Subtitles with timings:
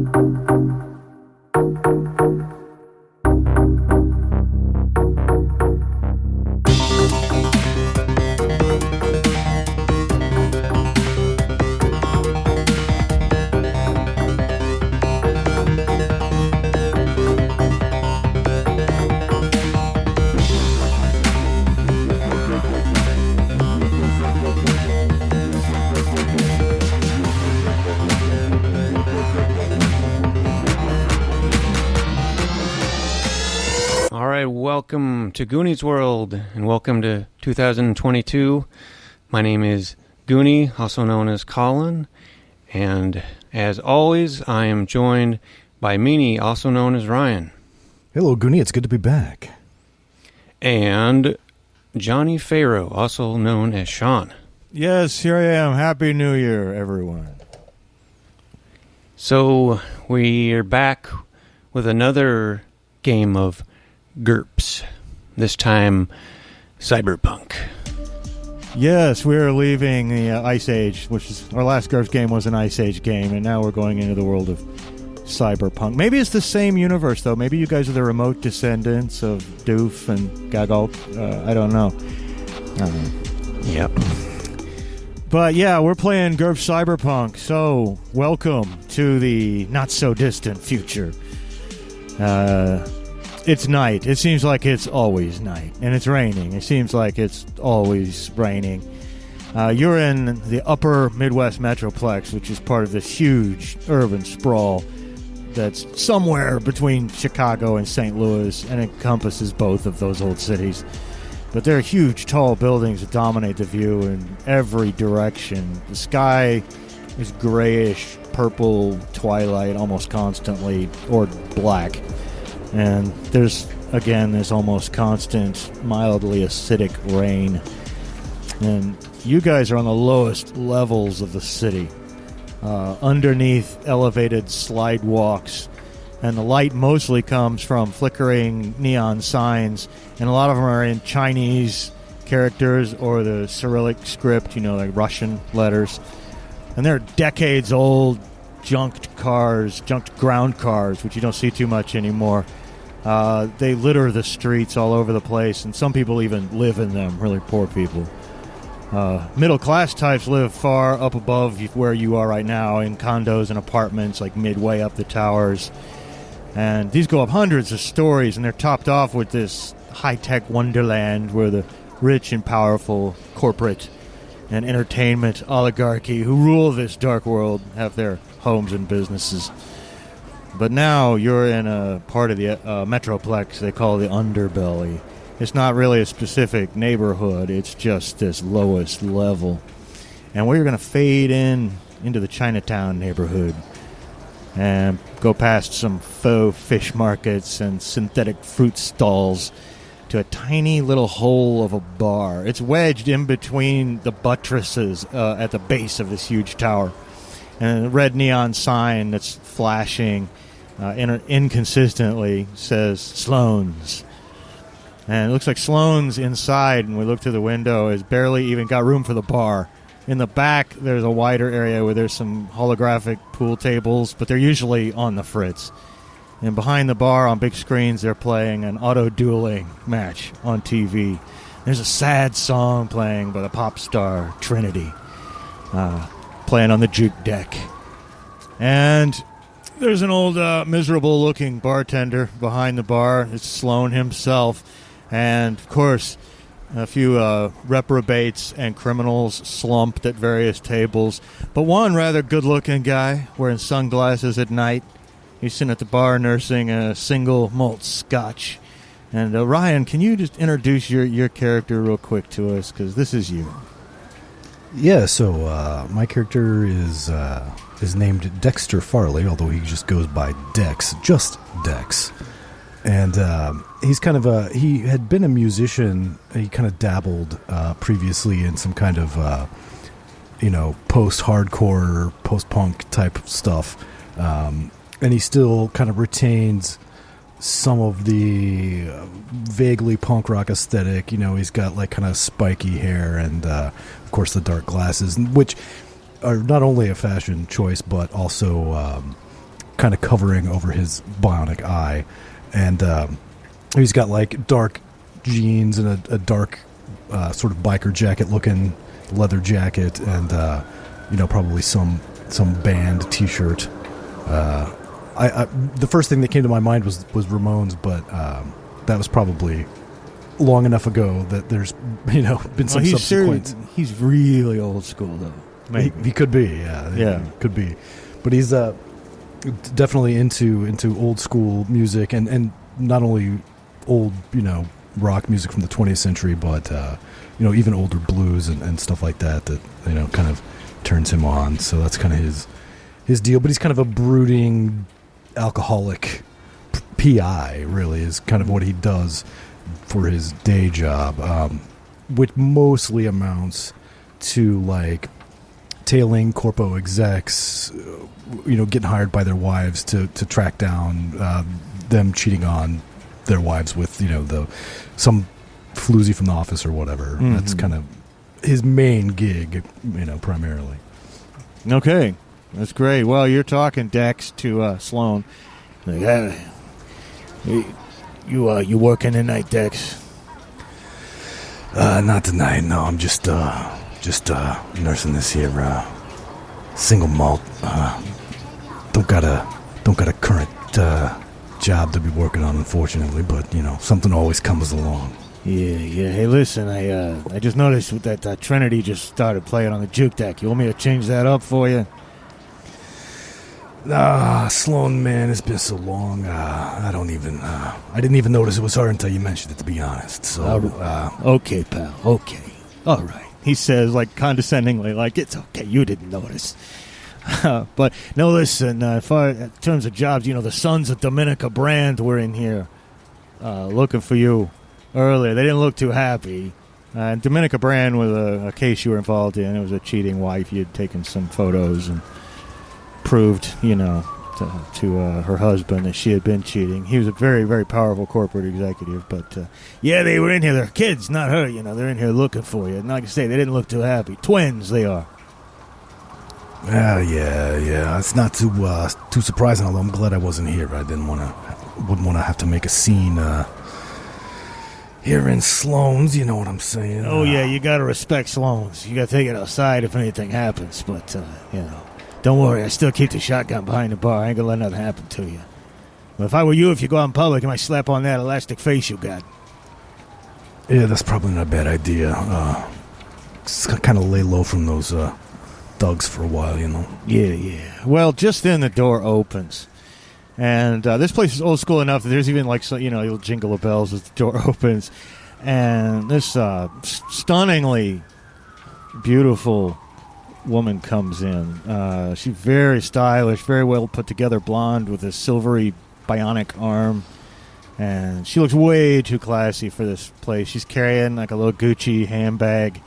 [0.00, 0.49] All
[35.40, 38.66] to Goonies World and welcome to 2022.
[39.30, 42.08] My name is Goonie, also known as Colin,
[42.74, 45.38] and as always, I am joined
[45.80, 47.52] by Meanie, also known as Ryan,
[48.12, 48.60] Hello, Goonie.
[48.60, 49.48] It's good to be back.
[50.60, 51.38] and
[51.96, 54.34] Johnny Farrow, also known as Sean.
[54.70, 55.72] Yes, here I am.
[55.72, 57.28] Happy New Year, everyone.
[59.16, 61.08] So, we're back
[61.72, 62.62] with another
[63.02, 63.64] game of
[64.22, 64.84] GURPS,
[65.40, 66.08] this time
[66.78, 67.54] Cyberpunk.
[68.76, 72.46] Yes, we are leaving the uh, Ice Age, which is our last GURPS game was
[72.46, 74.60] an Ice Age game, and now we're going into the world of
[75.24, 75.96] Cyberpunk.
[75.96, 77.34] Maybe it's the same universe, though.
[77.34, 80.90] Maybe you guys are the remote descendants of Doof and Gaggle.
[81.16, 81.92] Uh, I don't know.
[82.80, 83.10] Uh,
[83.64, 83.92] Yep.
[85.28, 87.36] But yeah, we're playing GURPS Cyberpunk.
[87.36, 91.12] So, welcome to the not so distant future.
[92.18, 92.84] Uh,
[93.46, 94.06] it's night.
[94.06, 95.74] It seems like it's always night.
[95.80, 96.52] And it's raining.
[96.52, 98.82] It seems like it's always raining.
[99.54, 104.84] Uh, you're in the upper Midwest Metroplex, which is part of this huge urban sprawl
[105.52, 108.16] that's somewhere between Chicago and St.
[108.16, 110.84] Louis and encompasses both of those old cities.
[111.52, 115.80] But there are huge, tall buildings that dominate the view in every direction.
[115.88, 116.62] The sky
[117.18, 122.00] is grayish, purple twilight almost constantly, or black.
[122.72, 127.60] And there's, again, this almost constant, mildly acidic rain.
[128.60, 131.88] And you guys are on the lowest levels of the city,
[132.62, 135.68] uh, underneath elevated slide walks
[136.22, 139.88] and the light mostly comes from flickering neon signs,
[140.18, 141.92] and a lot of them are in Chinese
[142.26, 145.98] characters or the Cyrillic script, you know, like Russian letters.
[146.76, 148.18] And they're decades old
[148.62, 152.44] junked cars, junked ground cars, which you don't see too much anymore.
[153.04, 156.90] Uh, they litter the streets all over the place, and some people even live in
[156.90, 158.06] them, really poor people.
[158.92, 163.48] Uh, middle class types live far up above where you are right now in condos
[163.48, 165.70] and apartments, like midway up the towers.
[166.54, 170.50] And these go up hundreds of stories, and they're topped off with this high tech
[170.50, 171.64] wonderland where the
[172.00, 173.88] rich and powerful corporate
[174.50, 179.50] and entertainment oligarchy who rule this dark world have their homes and businesses.
[180.54, 185.00] But now you're in a part of the uh, metroplex they call the underbelly.
[185.38, 189.60] It's not really a specific neighborhood, it's just this lowest level.
[190.34, 191.72] And we're going to fade in
[192.04, 193.54] into the Chinatown neighborhood
[194.56, 199.52] and go past some faux fish markets and synthetic fruit stalls
[200.08, 202.44] to a tiny little hole of a bar.
[202.44, 206.92] It's wedged in between the buttresses uh, at the base of this huge tower.
[207.60, 210.28] And a red neon sign that's flashing
[210.80, 214.02] uh, in- inconsistently says Sloan's.
[215.06, 218.66] And it looks like Sloan's inside, and we look through the window, has barely even
[218.66, 219.68] got room for the bar.
[220.06, 224.36] In the back, there's a wider area where there's some holographic pool tables, but they're
[224.36, 225.70] usually on the fritz.
[226.42, 231.20] And behind the bar on big screens, they're playing an auto dueling match on TV.
[231.64, 234.90] There's a sad song playing by the pop star Trinity,
[235.74, 236.06] uh,
[236.50, 237.56] playing on the juke deck.
[238.58, 239.14] And
[239.78, 243.28] there's an old, uh, miserable looking bartender behind the bar.
[243.30, 244.64] It's Sloan himself.
[245.12, 246.18] And of course,
[246.74, 251.20] a few uh, reprobates and criminals slumped at various tables,
[251.54, 254.82] but one rather good looking guy wearing sunglasses at night.
[255.40, 258.58] He's sitting at the bar nursing a single malt scotch.
[259.12, 262.72] And uh, Ryan, can you just introduce your, your character real quick to us?
[262.72, 263.46] Because this is you.
[264.74, 267.50] Yeah, so uh, my character is uh,
[267.80, 272.12] is named Dexter Farley, although he just goes by Dex, just Dex.
[272.84, 276.18] And um, he's kind of a he had been a musician.
[276.32, 279.46] He kind of dabbled uh, previously in some kind of uh,
[280.40, 283.76] you know post hardcore, post punk type stuff,
[284.18, 284.70] um,
[285.00, 286.78] and he still kind of retains
[287.40, 291.10] some of the uh, vaguely punk rock aesthetic.
[291.10, 293.70] You know, he's got like kind of spiky hair and, uh,
[294.10, 295.54] of course, the dark glasses, which
[296.24, 299.14] are not only a fashion choice but also um,
[299.76, 302.04] kind of covering over his bionic eye,
[302.52, 303.16] and um,
[303.76, 304.80] he's got like dark
[305.22, 306.58] jeans and a, a dark
[307.12, 308.74] uh, sort of biker jacket looking
[309.12, 310.64] leather jacket, and uh,
[311.12, 313.68] you know probably some some band T-shirt.
[314.26, 314.74] Uh,
[315.16, 315.44] I, I
[315.76, 318.52] the first thing that came to my mind was was Ramones, but um,
[318.86, 319.66] that was probably
[320.40, 321.72] long enough ago that there's
[322.12, 323.54] you know been some Well, he's subsequent.
[323.76, 325.32] he's really old school though.
[325.66, 326.02] He, Maybe.
[326.04, 327.22] he could be, yeah, Yeah.
[327.24, 327.76] he could be,
[328.24, 328.74] but he's uh,
[329.74, 333.38] definitely into into old school music and and not only
[333.86, 334.64] old you know
[334.96, 336.96] rock music from the 20th century, but uh,
[337.38, 340.42] you know even older blues and, and stuff like that that you know kind of
[340.84, 341.58] turns him on.
[341.58, 342.46] So that's kind of his
[343.06, 343.38] his deal.
[343.40, 344.86] But he's kind of a brooding
[345.36, 346.22] alcoholic
[346.96, 347.64] PI.
[347.68, 349.24] Really is kind of what he does
[349.86, 351.60] for his day job, um,
[352.14, 353.72] which mostly amounts
[354.20, 355.08] to like
[355.84, 358.06] tailing corpo execs, uh,
[358.46, 361.42] you know, getting hired by their wives to to track down uh,
[361.88, 362.80] them cheating on
[363.26, 364.46] their wives with you know the
[364.96, 365.26] some
[365.74, 367.16] floozy from the office or whatever.
[367.20, 367.58] That's Mhm.
[367.58, 367.84] kind of
[368.42, 369.62] his main gig,
[369.94, 370.76] you know, primarily.
[371.70, 372.14] Okay,
[372.54, 373.04] that's great.
[373.04, 375.24] Well, you're talking Dex to uh, Sloan.
[375.86, 376.34] Like, "Ah,
[378.30, 380.00] you, uh, you working tonight, Dex?
[381.74, 382.64] Uh, not tonight.
[382.64, 385.86] No, I'm just uh, just uh, nursing this here uh,
[386.74, 387.40] single malt.
[387.62, 388.02] Uh,
[388.92, 389.46] don't got a
[389.84, 391.16] don't got a current uh,
[391.60, 393.22] job to be working on, unfortunately.
[393.22, 395.16] But you know, something always comes along.
[395.44, 396.10] Yeah, yeah.
[396.10, 399.86] Hey, listen, I uh, I just noticed that uh, Trinity just started playing on the
[399.86, 400.42] juke deck.
[400.42, 401.86] You want me to change that up for you?
[403.88, 406.24] Ah, Sloan, man, it's been so long.
[406.26, 407.38] Uh, I don't even.
[407.40, 409.58] Uh, I didn't even notice it was her until you mentioned it.
[409.58, 411.94] To be honest, so uh, Okay, pal.
[412.04, 412.52] Okay.
[412.86, 413.26] All right.
[413.42, 415.64] He says, like condescendingly, like it's okay.
[415.64, 416.54] You didn't notice.
[417.42, 418.82] but no, listen.
[418.82, 422.34] Uh, far in terms of jobs, you know, the sons of Dominica Brand were in
[422.34, 422.68] here
[423.42, 424.50] uh, looking for you
[424.94, 425.34] earlier.
[425.34, 426.52] They didn't look too happy.
[426.92, 429.56] And Dominica Brand was a, a case you were involved in.
[429.56, 430.52] It was a cheating wife.
[430.52, 432.02] You had taken some photos and
[433.04, 434.04] proved, you know,
[434.38, 434.50] to,
[434.80, 436.84] to uh, her husband that she had been cheating.
[436.86, 439.08] He was a very, very powerful corporate executive.
[439.08, 439.44] But uh,
[439.82, 440.54] yeah, they were in here.
[440.54, 441.46] They're kids, not her.
[441.48, 442.76] You know, they're in here looking for you.
[442.76, 444.16] And like I say, they didn't look too happy.
[444.22, 445.06] Twins, they are.
[446.64, 447.98] Ah, yeah, yeah.
[447.98, 449.66] It's not too uh, too surprising.
[449.66, 450.68] Although I'm glad I wasn't here.
[450.74, 453.46] I didn't want to, wouldn't want to have to make a scene uh,
[455.02, 456.14] here in Sloan's.
[456.16, 457.06] You know what I'm saying?
[457.06, 458.86] Oh Uh, yeah, you gotta respect Sloan's.
[458.86, 460.82] You gotta take it outside if anything happens.
[460.82, 461.80] But uh, you know,
[462.22, 462.62] don't worry.
[462.62, 464.22] I still keep the shotgun behind the bar.
[464.22, 465.40] I ain't gonna let nothing happen to you.
[466.18, 468.02] But if I were you, if you go out in public, I might slap on
[468.02, 469.24] that elastic face you got.
[470.68, 470.86] yeah.
[470.86, 472.12] That's probably not a bad idea.
[472.12, 472.70] Uh,
[473.82, 475.16] kind of lay low from those uh,
[475.78, 476.58] thugs for a while.
[476.58, 476.86] You know.
[477.06, 477.86] Yeah, yeah.
[477.86, 479.66] Well, just then the door opens,
[480.36, 483.00] and uh, this place is old school enough that there's even like so, you know
[483.02, 484.90] you'll jingle of bells as the door opens,
[485.42, 488.02] and this uh, stunningly
[489.02, 489.78] beautiful
[490.46, 491.54] woman comes in.
[491.68, 495.74] Uh, she's very stylish, very well put together, blonde with a silvery
[496.08, 497.04] bionic arm.
[497.78, 500.48] And she looks way too classy for this place.
[500.48, 502.82] She's carrying like a little Gucci handbag,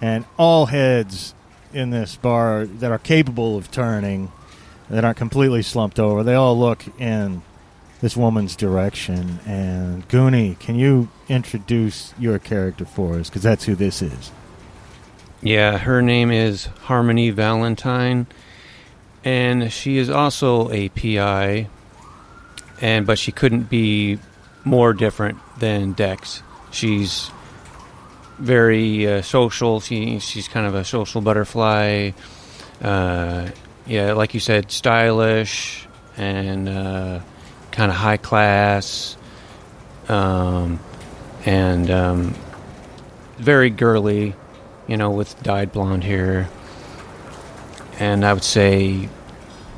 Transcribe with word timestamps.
and 0.00 0.24
all 0.38 0.66
heads 0.66 1.34
in 1.72 1.90
this 1.90 2.16
bar 2.16 2.66
that 2.66 2.90
are 2.90 2.98
capable 2.98 3.56
of 3.56 3.70
turning, 3.70 4.32
that 4.88 5.04
aren't 5.04 5.18
completely 5.18 5.62
slumped 5.62 5.98
over. 5.98 6.22
They 6.22 6.34
all 6.34 6.58
look 6.58 6.84
in 6.98 7.42
this 8.00 8.16
woman's 8.16 8.56
direction. 8.56 9.38
And 9.46 10.06
Goonie, 10.08 10.58
can 10.58 10.76
you 10.76 11.08
introduce 11.28 12.12
your 12.18 12.38
character 12.38 12.84
for 12.84 13.18
us? 13.18 13.28
Because 13.28 13.42
that's 13.42 13.64
who 13.64 13.74
this 13.74 14.02
is. 14.02 14.32
Yeah, 15.44 15.76
her 15.76 16.02
name 16.02 16.30
is 16.30 16.66
Harmony 16.82 17.30
Valentine, 17.30 18.28
and 19.24 19.72
she 19.72 19.98
is 19.98 20.08
also 20.08 20.70
a 20.70 20.88
PI, 20.90 21.68
and 22.80 23.04
but 23.08 23.18
she 23.18 23.32
couldn't 23.32 23.68
be 23.68 24.20
more 24.64 24.92
different 24.92 25.38
than 25.58 25.94
Dex. 25.94 26.44
She's 26.70 27.28
very 28.38 29.04
uh, 29.04 29.22
social. 29.22 29.80
She 29.80 30.20
she's 30.20 30.46
kind 30.46 30.64
of 30.64 30.76
a 30.76 30.84
social 30.84 31.20
butterfly. 31.20 32.12
Uh, 32.80 33.48
yeah, 33.84 34.12
like 34.12 34.34
you 34.34 34.40
said, 34.40 34.70
stylish 34.70 35.88
and 36.16 36.68
uh, 36.68 37.20
kind 37.72 37.90
of 37.90 37.96
high 37.96 38.16
class, 38.16 39.16
um, 40.08 40.78
and 41.44 41.90
um, 41.90 42.36
very 43.38 43.70
girly 43.70 44.36
you 44.86 44.96
know, 44.96 45.10
with 45.10 45.40
dyed 45.42 45.72
blonde 45.72 46.04
hair. 46.04 46.48
And 47.98 48.24
I 48.24 48.32
would 48.32 48.44
say, 48.44 49.08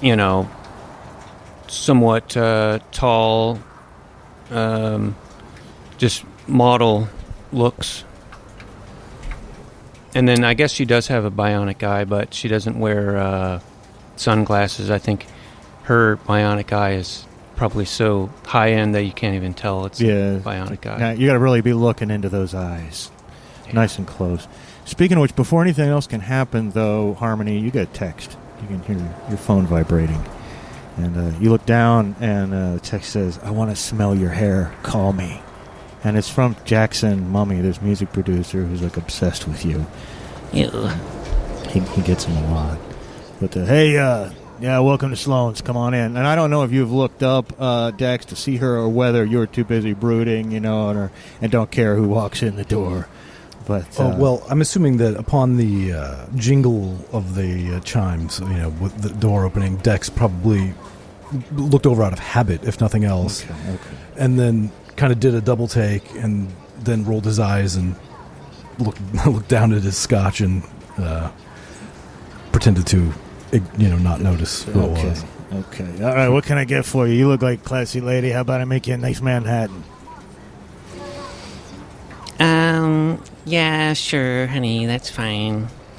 you 0.00 0.16
know, 0.16 0.48
somewhat 1.66 2.36
uh, 2.36 2.78
tall, 2.92 3.58
um, 4.50 5.16
just 5.98 6.24
model 6.46 7.08
looks. 7.52 8.04
And 10.14 10.28
then 10.28 10.44
I 10.44 10.54
guess 10.54 10.70
she 10.70 10.84
does 10.84 11.08
have 11.08 11.24
a 11.24 11.30
bionic 11.30 11.82
eye, 11.82 12.04
but 12.04 12.32
she 12.34 12.46
doesn't 12.48 12.78
wear 12.78 13.16
uh, 13.18 13.60
sunglasses. 14.16 14.90
I 14.90 14.98
think 14.98 15.26
her 15.84 16.16
bionic 16.18 16.72
eye 16.72 16.92
is 16.92 17.26
probably 17.56 17.84
so 17.84 18.30
high 18.46 18.72
end 18.72 18.94
that 18.94 19.02
you 19.04 19.12
can't 19.12 19.34
even 19.34 19.54
tell 19.54 19.86
it's 19.86 20.00
Yeah. 20.00 20.36
a 20.36 20.40
bionic 20.40 20.86
eye. 20.86 21.14
You 21.14 21.26
got 21.26 21.34
to 21.34 21.38
really 21.40 21.60
be 21.62 21.72
looking 21.72 22.10
into 22.10 22.28
those 22.28 22.54
eyes, 22.54 23.10
nice 23.72 23.98
and 23.98 24.06
close. 24.06 24.46
Speaking 24.84 25.16
of 25.16 25.22
which, 25.22 25.34
before 25.34 25.62
anything 25.62 25.88
else 25.88 26.06
can 26.06 26.20
happen, 26.20 26.70
though, 26.70 27.14
Harmony, 27.14 27.58
you 27.58 27.70
get 27.70 27.88
a 27.88 27.92
text. 27.92 28.36
You 28.62 28.68
can 28.68 28.82
hear 28.82 28.96
your 29.28 29.38
phone 29.38 29.66
vibrating, 29.66 30.22
and 30.96 31.16
uh, 31.16 31.38
you 31.38 31.50
look 31.50 31.66
down, 31.66 32.14
and 32.20 32.52
uh, 32.54 32.74
the 32.74 32.80
text 32.80 33.10
says, 33.10 33.38
"I 33.42 33.50
want 33.50 33.70
to 33.70 33.76
smell 33.76 34.14
your 34.14 34.30
hair. 34.30 34.72
Call 34.82 35.12
me." 35.12 35.40
And 36.02 36.18
it's 36.18 36.28
from 36.28 36.54
Jackson 36.66 37.30
Mummy, 37.30 37.60
this 37.62 37.80
music 37.80 38.12
producer 38.12 38.62
who's 38.64 38.82
like 38.82 38.96
obsessed 38.98 39.48
with 39.48 39.64
you. 39.64 39.86
He, 41.70 41.80
he 41.80 42.02
gets 42.02 42.24
him 42.24 42.36
a 42.36 42.50
lot. 42.54 42.78
But 43.40 43.56
uh, 43.56 43.64
hey, 43.64 43.96
uh, 43.96 44.30
Yeah, 44.60 44.78
welcome 44.80 45.10
to 45.10 45.16
Sloan's. 45.16 45.62
Come 45.62 45.76
on 45.76 45.94
in. 45.94 46.16
And 46.16 46.26
I 46.26 46.36
don't 46.36 46.50
know 46.50 46.62
if 46.62 46.72
you've 46.72 46.92
looked 46.92 47.22
up 47.22 47.52
uh, 47.58 47.90
Dex 47.90 48.26
to 48.26 48.36
see 48.36 48.58
her 48.58 48.76
or 48.76 48.88
whether 48.88 49.24
you're 49.24 49.46
too 49.46 49.64
busy 49.64 49.94
brooding, 49.94 50.52
you 50.52 50.60
know, 50.60 50.90
and, 50.90 50.98
or, 50.98 51.12
and 51.40 51.50
don't 51.50 51.70
care 51.70 51.96
who 51.96 52.06
walks 52.06 52.42
in 52.42 52.56
the 52.56 52.64
door. 52.64 53.08
But 53.66 53.86
Oh 53.98 54.10
uh, 54.12 54.16
well, 54.16 54.46
I'm 54.50 54.60
assuming 54.60 54.98
that 54.98 55.16
upon 55.16 55.56
the 55.56 55.92
uh, 55.94 56.26
jingle 56.36 56.98
of 57.12 57.34
the 57.34 57.76
uh, 57.76 57.80
chimes, 57.80 58.40
you 58.40 58.46
know, 58.48 58.68
with 58.68 58.96
the 59.02 59.08
door 59.08 59.44
opening, 59.44 59.76
Dex 59.78 60.10
probably 60.10 60.74
looked 61.52 61.86
over 61.86 62.02
out 62.02 62.12
of 62.12 62.18
habit, 62.18 62.62
if 62.64 62.80
nothing 62.80 63.04
else, 63.04 63.42
Okay, 63.44 63.54
okay. 63.74 63.96
and 64.16 64.38
then 64.38 64.70
kind 64.96 65.12
of 65.12 65.18
did 65.20 65.34
a 65.34 65.40
double 65.40 65.66
take, 65.66 66.08
and 66.16 66.48
then 66.80 67.04
rolled 67.04 67.24
his 67.24 67.38
eyes 67.40 67.74
and 67.76 67.96
looked 68.78 69.00
looked 69.26 69.48
down 69.48 69.72
at 69.72 69.82
his 69.82 69.96
scotch 69.96 70.40
and 70.40 70.62
uh, 70.98 71.30
pretended 72.52 72.86
to, 72.88 73.12
you 73.52 73.88
know, 73.88 73.98
not 73.98 74.20
notice 74.20 74.64
who 74.64 74.80
it 74.80 74.84
Okay. 74.90 75.08
was. 75.08 75.24
Okay. 75.52 76.04
All 76.04 76.14
right. 76.14 76.28
What 76.28 76.44
can 76.44 76.58
I 76.58 76.64
get 76.64 76.84
for 76.84 77.06
you? 77.06 77.14
You 77.14 77.28
look 77.28 77.40
like 77.42 77.64
classy 77.64 78.00
lady. 78.00 78.30
How 78.30 78.40
about 78.40 78.60
I 78.60 78.64
make 78.64 78.86
you 78.88 78.94
a 78.94 78.96
nice 78.96 79.20
Manhattan? 79.20 79.84
Um, 82.40 83.22
yeah, 83.44 83.92
sure, 83.92 84.46
honey, 84.46 84.86
that's 84.86 85.10
fine. 85.10 85.68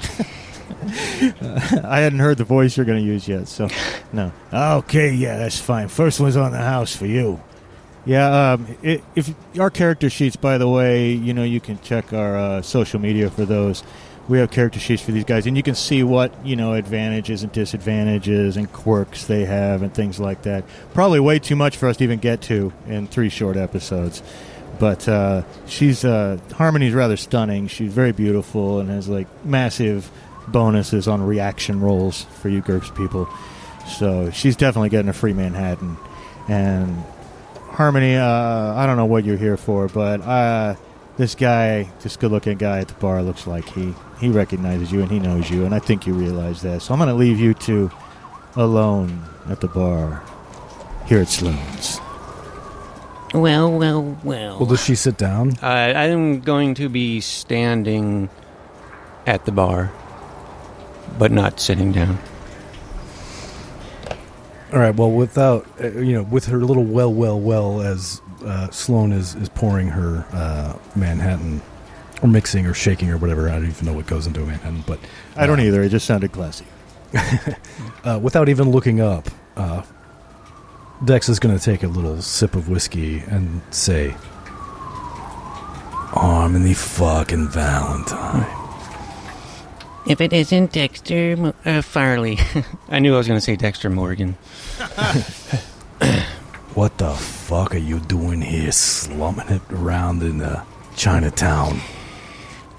I 1.84 2.00
hadn't 2.00 2.18
heard 2.18 2.38
the 2.38 2.44
voice 2.44 2.76
you're 2.76 2.86
going 2.86 3.02
to 3.02 3.04
use 3.04 3.26
yet, 3.26 3.48
so 3.48 3.68
no. 4.12 4.32
Okay, 4.52 5.12
yeah, 5.12 5.38
that's 5.38 5.58
fine. 5.58 5.88
First 5.88 6.20
one's 6.20 6.36
on 6.36 6.52
the 6.52 6.58
house 6.58 6.94
for 6.94 7.06
you. 7.06 7.40
Yeah, 8.04 8.52
um, 8.52 8.66
if 8.82 9.34
our 9.58 9.70
character 9.70 10.08
sheets, 10.08 10.36
by 10.36 10.58
the 10.58 10.68
way, 10.68 11.10
you 11.12 11.34
know 11.34 11.42
you 11.42 11.60
can 11.60 11.80
check 11.80 12.12
our 12.12 12.36
uh, 12.36 12.62
social 12.62 13.00
media 13.00 13.30
for 13.30 13.44
those. 13.44 13.82
We 14.28 14.38
have 14.38 14.50
character 14.50 14.80
sheets 14.80 15.02
for 15.02 15.12
these 15.12 15.24
guys, 15.24 15.46
and 15.46 15.56
you 15.56 15.62
can 15.62 15.74
see 15.74 16.04
what 16.04 16.32
you 16.46 16.54
know 16.54 16.74
advantages 16.74 17.42
and 17.42 17.50
disadvantages 17.50 18.56
and 18.56 18.72
quirks 18.72 19.24
they 19.24 19.44
have 19.44 19.82
and 19.82 19.92
things 19.92 20.20
like 20.20 20.42
that. 20.42 20.64
Probably 20.94 21.18
way 21.18 21.40
too 21.40 21.56
much 21.56 21.76
for 21.76 21.88
us 21.88 21.96
to 21.96 22.04
even 22.04 22.20
get 22.20 22.42
to 22.42 22.72
in 22.86 23.08
three 23.08 23.28
short 23.28 23.56
episodes. 23.56 24.22
But 24.78 25.08
uh, 25.08 25.42
she's 25.66 26.04
uh, 26.04 26.38
Harmony's 26.54 26.92
rather 26.92 27.16
stunning. 27.16 27.68
She's 27.68 27.92
very 27.92 28.12
beautiful 28.12 28.80
and 28.80 28.90
has 28.90 29.08
like 29.08 29.26
massive 29.44 30.10
bonuses 30.48 31.08
on 31.08 31.22
reaction 31.22 31.80
rolls 31.80 32.24
for 32.40 32.48
you 32.48 32.62
GURPS 32.62 32.94
people. 32.94 33.28
So 33.98 34.30
she's 34.30 34.56
definitely 34.56 34.90
getting 34.90 35.08
a 35.08 35.12
free 35.12 35.32
Manhattan. 35.32 35.96
And 36.48 37.02
Harmony, 37.54 38.16
uh, 38.16 38.74
I 38.74 38.86
don't 38.86 38.96
know 38.96 39.06
what 39.06 39.24
you're 39.24 39.36
here 39.36 39.56
for, 39.56 39.88
but 39.88 40.20
uh, 40.22 40.76
this 41.16 41.34
guy, 41.34 41.90
this 42.02 42.16
good-looking 42.16 42.58
guy 42.58 42.80
at 42.80 42.88
the 42.88 42.94
bar, 42.94 43.22
looks 43.22 43.46
like 43.46 43.68
he 43.68 43.94
he 44.20 44.28
recognizes 44.30 44.90
you 44.90 45.02
and 45.02 45.10
he 45.10 45.18
knows 45.18 45.50
you, 45.50 45.64
and 45.66 45.74
I 45.74 45.78
think 45.78 46.06
you 46.06 46.14
realize 46.14 46.62
that. 46.62 46.80
So 46.82 46.94
I'm 46.94 46.98
going 46.98 47.08
to 47.08 47.14
leave 47.14 47.38
you 47.38 47.52
two 47.52 47.90
alone 48.54 49.22
at 49.48 49.60
the 49.60 49.68
bar 49.68 50.22
here 51.06 51.20
at 51.20 51.28
Sloan's. 51.28 52.00
Well, 53.34 53.70
well, 53.72 54.18
well. 54.24 54.58
Well, 54.58 54.66
does 54.66 54.84
she 54.84 54.94
sit 54.94 55.16
down? 55.16 55.52
uh, 55.62 55.66
I'm 55.66 56.40
going 56.40 56.74
to 56.74 56.88
be 56.88 57.20
standing 57.20 58.30
at 59.26 59.44
the 59.44 59.52
bar, 59.52 59.92
but 61.18 61.32
not 61.32 61.58
sitting 61.60 61.92
down. 61.92 62.18
All 64.72 64.78
right. 64.80 64.94
Well, 64.94 65.10
without 65.10 65.66
uh, 65.80 65.88
you 65.90 66.12
know, 66.12 66.22
with 66.22 66.46
her 66.46 66.58
little 66.58 66.84
well, 66.84 67.12
well, 67.12 67.38
well, 67.38 67.80
as 67.82 68.20
uh, 68.44 68.70
Sloan 68.70 69.12
is 69.12 69.34
is 69.36 69.48
pouring 69.48 69.88
her 69.88 70.26
uh, 70.32 70.76
Manhattan, 70.94 71.62
or 72.22 72.28
mixing 72.28 72.66
or 72.66 72.74
shaking 72.74 73.10
or 73.10 73.16
whatever. 73.16 73.48
I 73.48 73.52
don't 73.54 73.66
even 73.68 73.86
know 73.86 73.92
what 73.92 74.06
goes 74.06 74.26
into 74.26 74.42
a 74.42 74.46
Manhattan, 74.46 74.84
but 74.86 74.98
I 75.36 75.46
don't 75.46 75.60
uh, 75.60 75.64
either. 75.64 75.82
It 75.82 75.90
just 75.90 76.06
sounded 76.06 76.32
classy. 76.32 76.66
Uh, 78.04 78.20
without 78.22 78.48
even 78.48 78.70
looking 78.70 79.00
up, 79.00 79.28
uh, 79.56 79.82
Dex 81.04 81.28
is 81.28 81.38
going 81.38 81.56
to 81.56 81.62
take 81.62 81.82
a 81.82 81.88
little 81.88 82.20
sip 82.22 82.54
of 82.54 82.68
whiskey 82.68 83.18
and 83.18 83.60
say, 83.70 84.14
"Harmony 86.12 86.74
fucking 86.74 87.48
Valentine." 87.48 88.46
If 90.08 90.20
it 90.20 90.32
isn't 90.32 90.72
Dexter 90.72 91.36
Mo- 91.36 91.54
uh, 91.64 91.82
Farley, 91.82 92.38
I 92.88 93.00
knew 93.00 93.14
I 93.14 93.18
was 93.18 93.26
going 93.26 93.38
to 93.38 93.44
say 93.44 93.56
Dexter 93.56 93.90
Morgan. 93.90 94.36
What 96.76 96.98
the 96.98 97.14
fuck 97.14 97.74
are 97.74 97.78
you 97.78 98.00
doing 98.00 98.42
here, 98.42 98.70
slumming 98.70 99.48
it 99.48 99.62
around 99.70 100.22
in 100.22 100.42
uh, 100.42 100.62
Chinatown? 100.94 101.80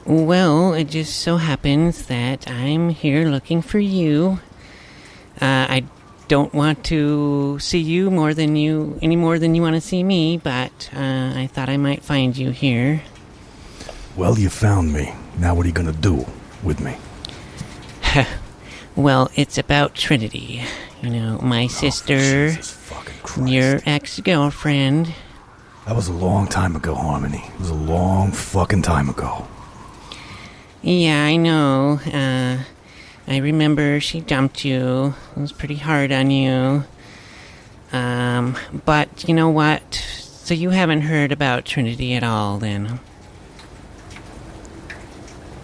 Well, 0.06 0.76
it 0.76 0.84
just 0.84 1.18
so 1.20 1.38
happens 1.38 2.06
that 2.06 2.48
I'm 2.48 2.90
here 2.90 3.28
looking 3.28 3.64
for 3.64 3.80
you. 3.80 4.40
Uh, 5.42 5.66
I 5.68 5.84
don't 6.28 6.54
want 6.54 6.84
to 6.86 7.58
see 7.60 7.80
you 7.80 8.12
more 8.12 8.34
than 8.34 8.56
you 8.56 9.00
any 9.02 9.16
more 9.16 9.40
than 9.40 9.56
you 9.56 9.62
want 9.62 9.76
to 9.76 9.82
see 9.82 10.04
me, 10.04 10.38
but 10.38 10.90
uh, 10.94 11.34
I 11.36 11.50
thought 11.52 11.70
I 11.70 11.78
might 11.78 12.04
find 12.04 12.36
you 12.38 12.52
here. 12.52 13.02
Well, 14.16 14.38
you 14.38 14.50
found 14.50 14.94
me. 14.94 15.14
Now, 15.40 15.56
what 15.56 15.66
are 15.66 15.70
you 15.70 15.74
gonna 15.74 15.92
do 15.92 16.26
with 16.64 16.80
me? 16.80 16.98
Well, 18.98 19.30
it's 19.36 19.60
about 19.60 19.94
Trinity. 19.94 20.64
You 21.04 21.12
know, 21.12 21.38
my 21.44 21.68
sister, 21.68 22.16
Oh, 22.16 22.56
Jesus 22.56 22.78
your 23.46 23.80
ex-girlfriend. 23.86 25.14
That 25.86 25.96
was 25.96 26.08
a 26.08 26.14
long 26.14 26.48
time 26.48 26.76
ago, 26.76 26.96
Harmony. 26.96 27.44
It 27.54 27.60
was 27.60 27.70
a 27.70 27.76
long 27.76 28.32
fucking 28.32 28.82
time 28.82 29.08
ago. 29.08 29.48
Yeah, 30.82 31.24
I 31.26 31.36
know. 31.36 32.00
Uh, 32.12 32.64
I 33.28 33.38
remember 33.38 34.00
she 34.00 34.22
dumped 34.22 34.64
you. 34.64 35.14
It 35.36 35.40
was 35.40 35.52
pretty 35.52 35.76
hard 35.76 36.12
on 36.12 36.32
you. 36.32 36.86
Um, 37.92 38.58
but 38.86 39.28
you 39.28 39.34
know 39.34 39.50
what? 39.50 39.94
So 39.94 40.54
you 40.54 40.70
haven't 40.70 41.02
heard 41.02 41.32
about 41.32 41.66
Trinity 41.66 42.14
at 42.14 42.24
all, 42.24 42.58
then? 42.58 43.00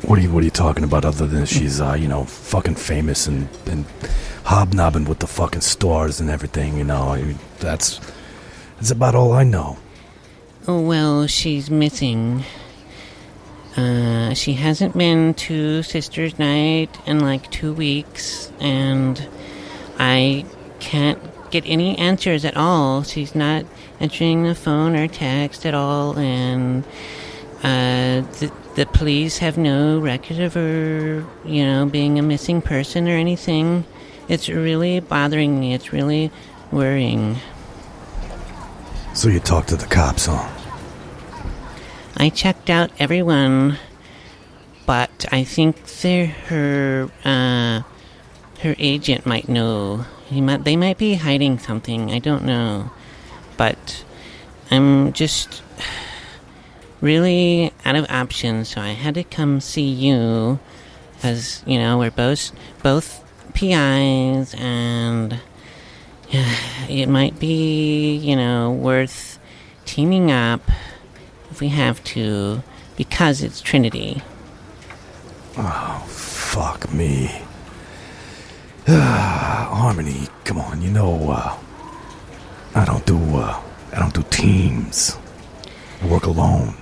What 0.02 0.20
are 0.20 0.22
you 0.22 0.32
What 0.32 0.42
are 0.42 0.46
you 0.46 0.52
talking 0.52 0.84
about? 0.84 1.06
Other 1.06 1.26
than 1.26 1.46
she's, 1.46 1.80
uh, 1.80 1.94
you 1.94 2.10
know, 2.10 2.26
fucking 2.26 2.76
famous 2.76 3.28
and 3.28 3.48
and 3.66 3.86
hobnobbing 4.44 5.06
with 5.06 5.20
the 5.20 5.28
fucking 5.28 5.62
stars 5.62 6.20
and 6.20 6.30
everything. 6.30 6.78
You 6.78 6.84
know, 6.84 7.10
I 7.10 7.22
mean, 7.22 7.40
that's 7.60 8.02
that's 8.76 8.92
about 8.92 9.16
all 9.16 9.32
I 9.32 9.44
know. 9.44 9.78
Oh 10.68 10.82
well, 10.82 11.28
she's 11.28 11.72
missing. 11.72 12.44
Uh, 13.76 14.34
she 14.34 14.54
hasn't 14.54 14.96
been 14.96 15.34
to 15.34 15.82
Sisters 15.82 16.38
Night 16.38 16.90
in 17.08 17.20
like 17.22 17.50
two 17.50 17.74
weeks, 17.74 18.52
and 18.60 19.28
I 19.98 20.46
can't 20.80 21.20
get 21.50 21.64
any 21.66 21.98
answers 21.98 22.46
at 22.46 22.56
all. 22.56 23.04
She's 23.04 23.34
not 23.34 23.66
answering 24.00 24.44
the 24.44 24.54
phone 24.54 24.96
or 24.96 25.08
text 25.08 25.66
at 25.66 25.74
all, 25.74 26.18
and 26.20 26.84
uh, 27.64 28.22
the, 28.40 28.52
the 28.76 28.86
police 28.86 29.40
have 29.40 29.58
no 29.58 30.00
record 30.00 30.40
of 30.40 30.54
her, 30.54 31.26
you 31.46 31.66
know, 31.66 31.86
being 31.86 32.20
a 32.20 32.22
missing 32.22 32.62
person 32.62 33.08
or 33.08 33.14
anything. 33.14 33.86
It's 34.28 34.50
really 34.50 35.00
bothering 35.00 35.60
me. 35.60 35.74
It's 35.74 35.92
really 35.92 36.32
worrying. 36.72 37.38
So 39.14 39.30
you 39.30 39.40
talked 39.40 39.70
to 39.70 39.76
the 39.76 39.86
cops, 39.86 40.26
huh? 40.28 40.53
I 42.16 42.30
checked 42.30 42.70
out 42.70 42.92
everyone, 43.00 43.78
but 44.86 45.26
I 45.32 45.44
think 45.44 45.90
her 46.48 47.10
uh, 47.26 47.82
her 48.62 48.76
agent 48.78 49.26
might 49.26 49.50
know. 49.50 50.06
He 50.28 50.40
might 50.40 50.64
they 50.64 50.76
might 50.76 50.98
be 50.98 51.16
hiding 51.16 51.58
something. 51.58 52.12
I 52.12 52.20
don't 52.20 52.44
know, 52.44 52.92
but 53.58 54.04
I'm 54.70 55.12
just 55.14 55.64
really 57.02 57.74
out 57.84 57.96
of 57.96 58.06
options. 58.10 58.70
So 58.70 58.82
I 58.82 58.90
had 58.90 59.16
to 59.16 59.24
come 59.24 59.60
see 59.60 59.88
you, 59.88 60.60
as 61.24 61.64
you 61.66 61.80
know 61.80 61.98
we're 61.98 62.12
both 62.12 62.52
both 62.84 63.24
PIs, 63.56 64.54
and 64.54 65.40
it 66.32 67.10
might 67.10 67.40
be 67.40 68.16
you 68.18 68.36
know 68.36 68.72
worth 68.72 69.40
teaming 69.86 70.32
up 70.32 70.62
if 71.54 71.62
we 71.62 71.68
have 71.68 72.04
to, 72.04 72.64
because 72.98 73.44
it's 73.44 73.62
Trinity. 73.62 74.24
Oh, 75.56 76.04
fuck 76.08 76.92
me. 76.92 77.30
Harmony, 78.88 80.28
come 80.46 80.58
on, 80.58 80.82
you 80.82 80.90
know, 80.90 81.30
uh, 81.30 81.56
I 82.74 82.86
don't 82.86 83.06
do, 83.06 83.20
uh, 83.36 83.62
I 83.92 84.00
don't 84.00 84.16
do 84.16 84.24
teams. 84.32 85.16
I 86.02 86.08
work 86.08 86.26
alone. 86.26 86.74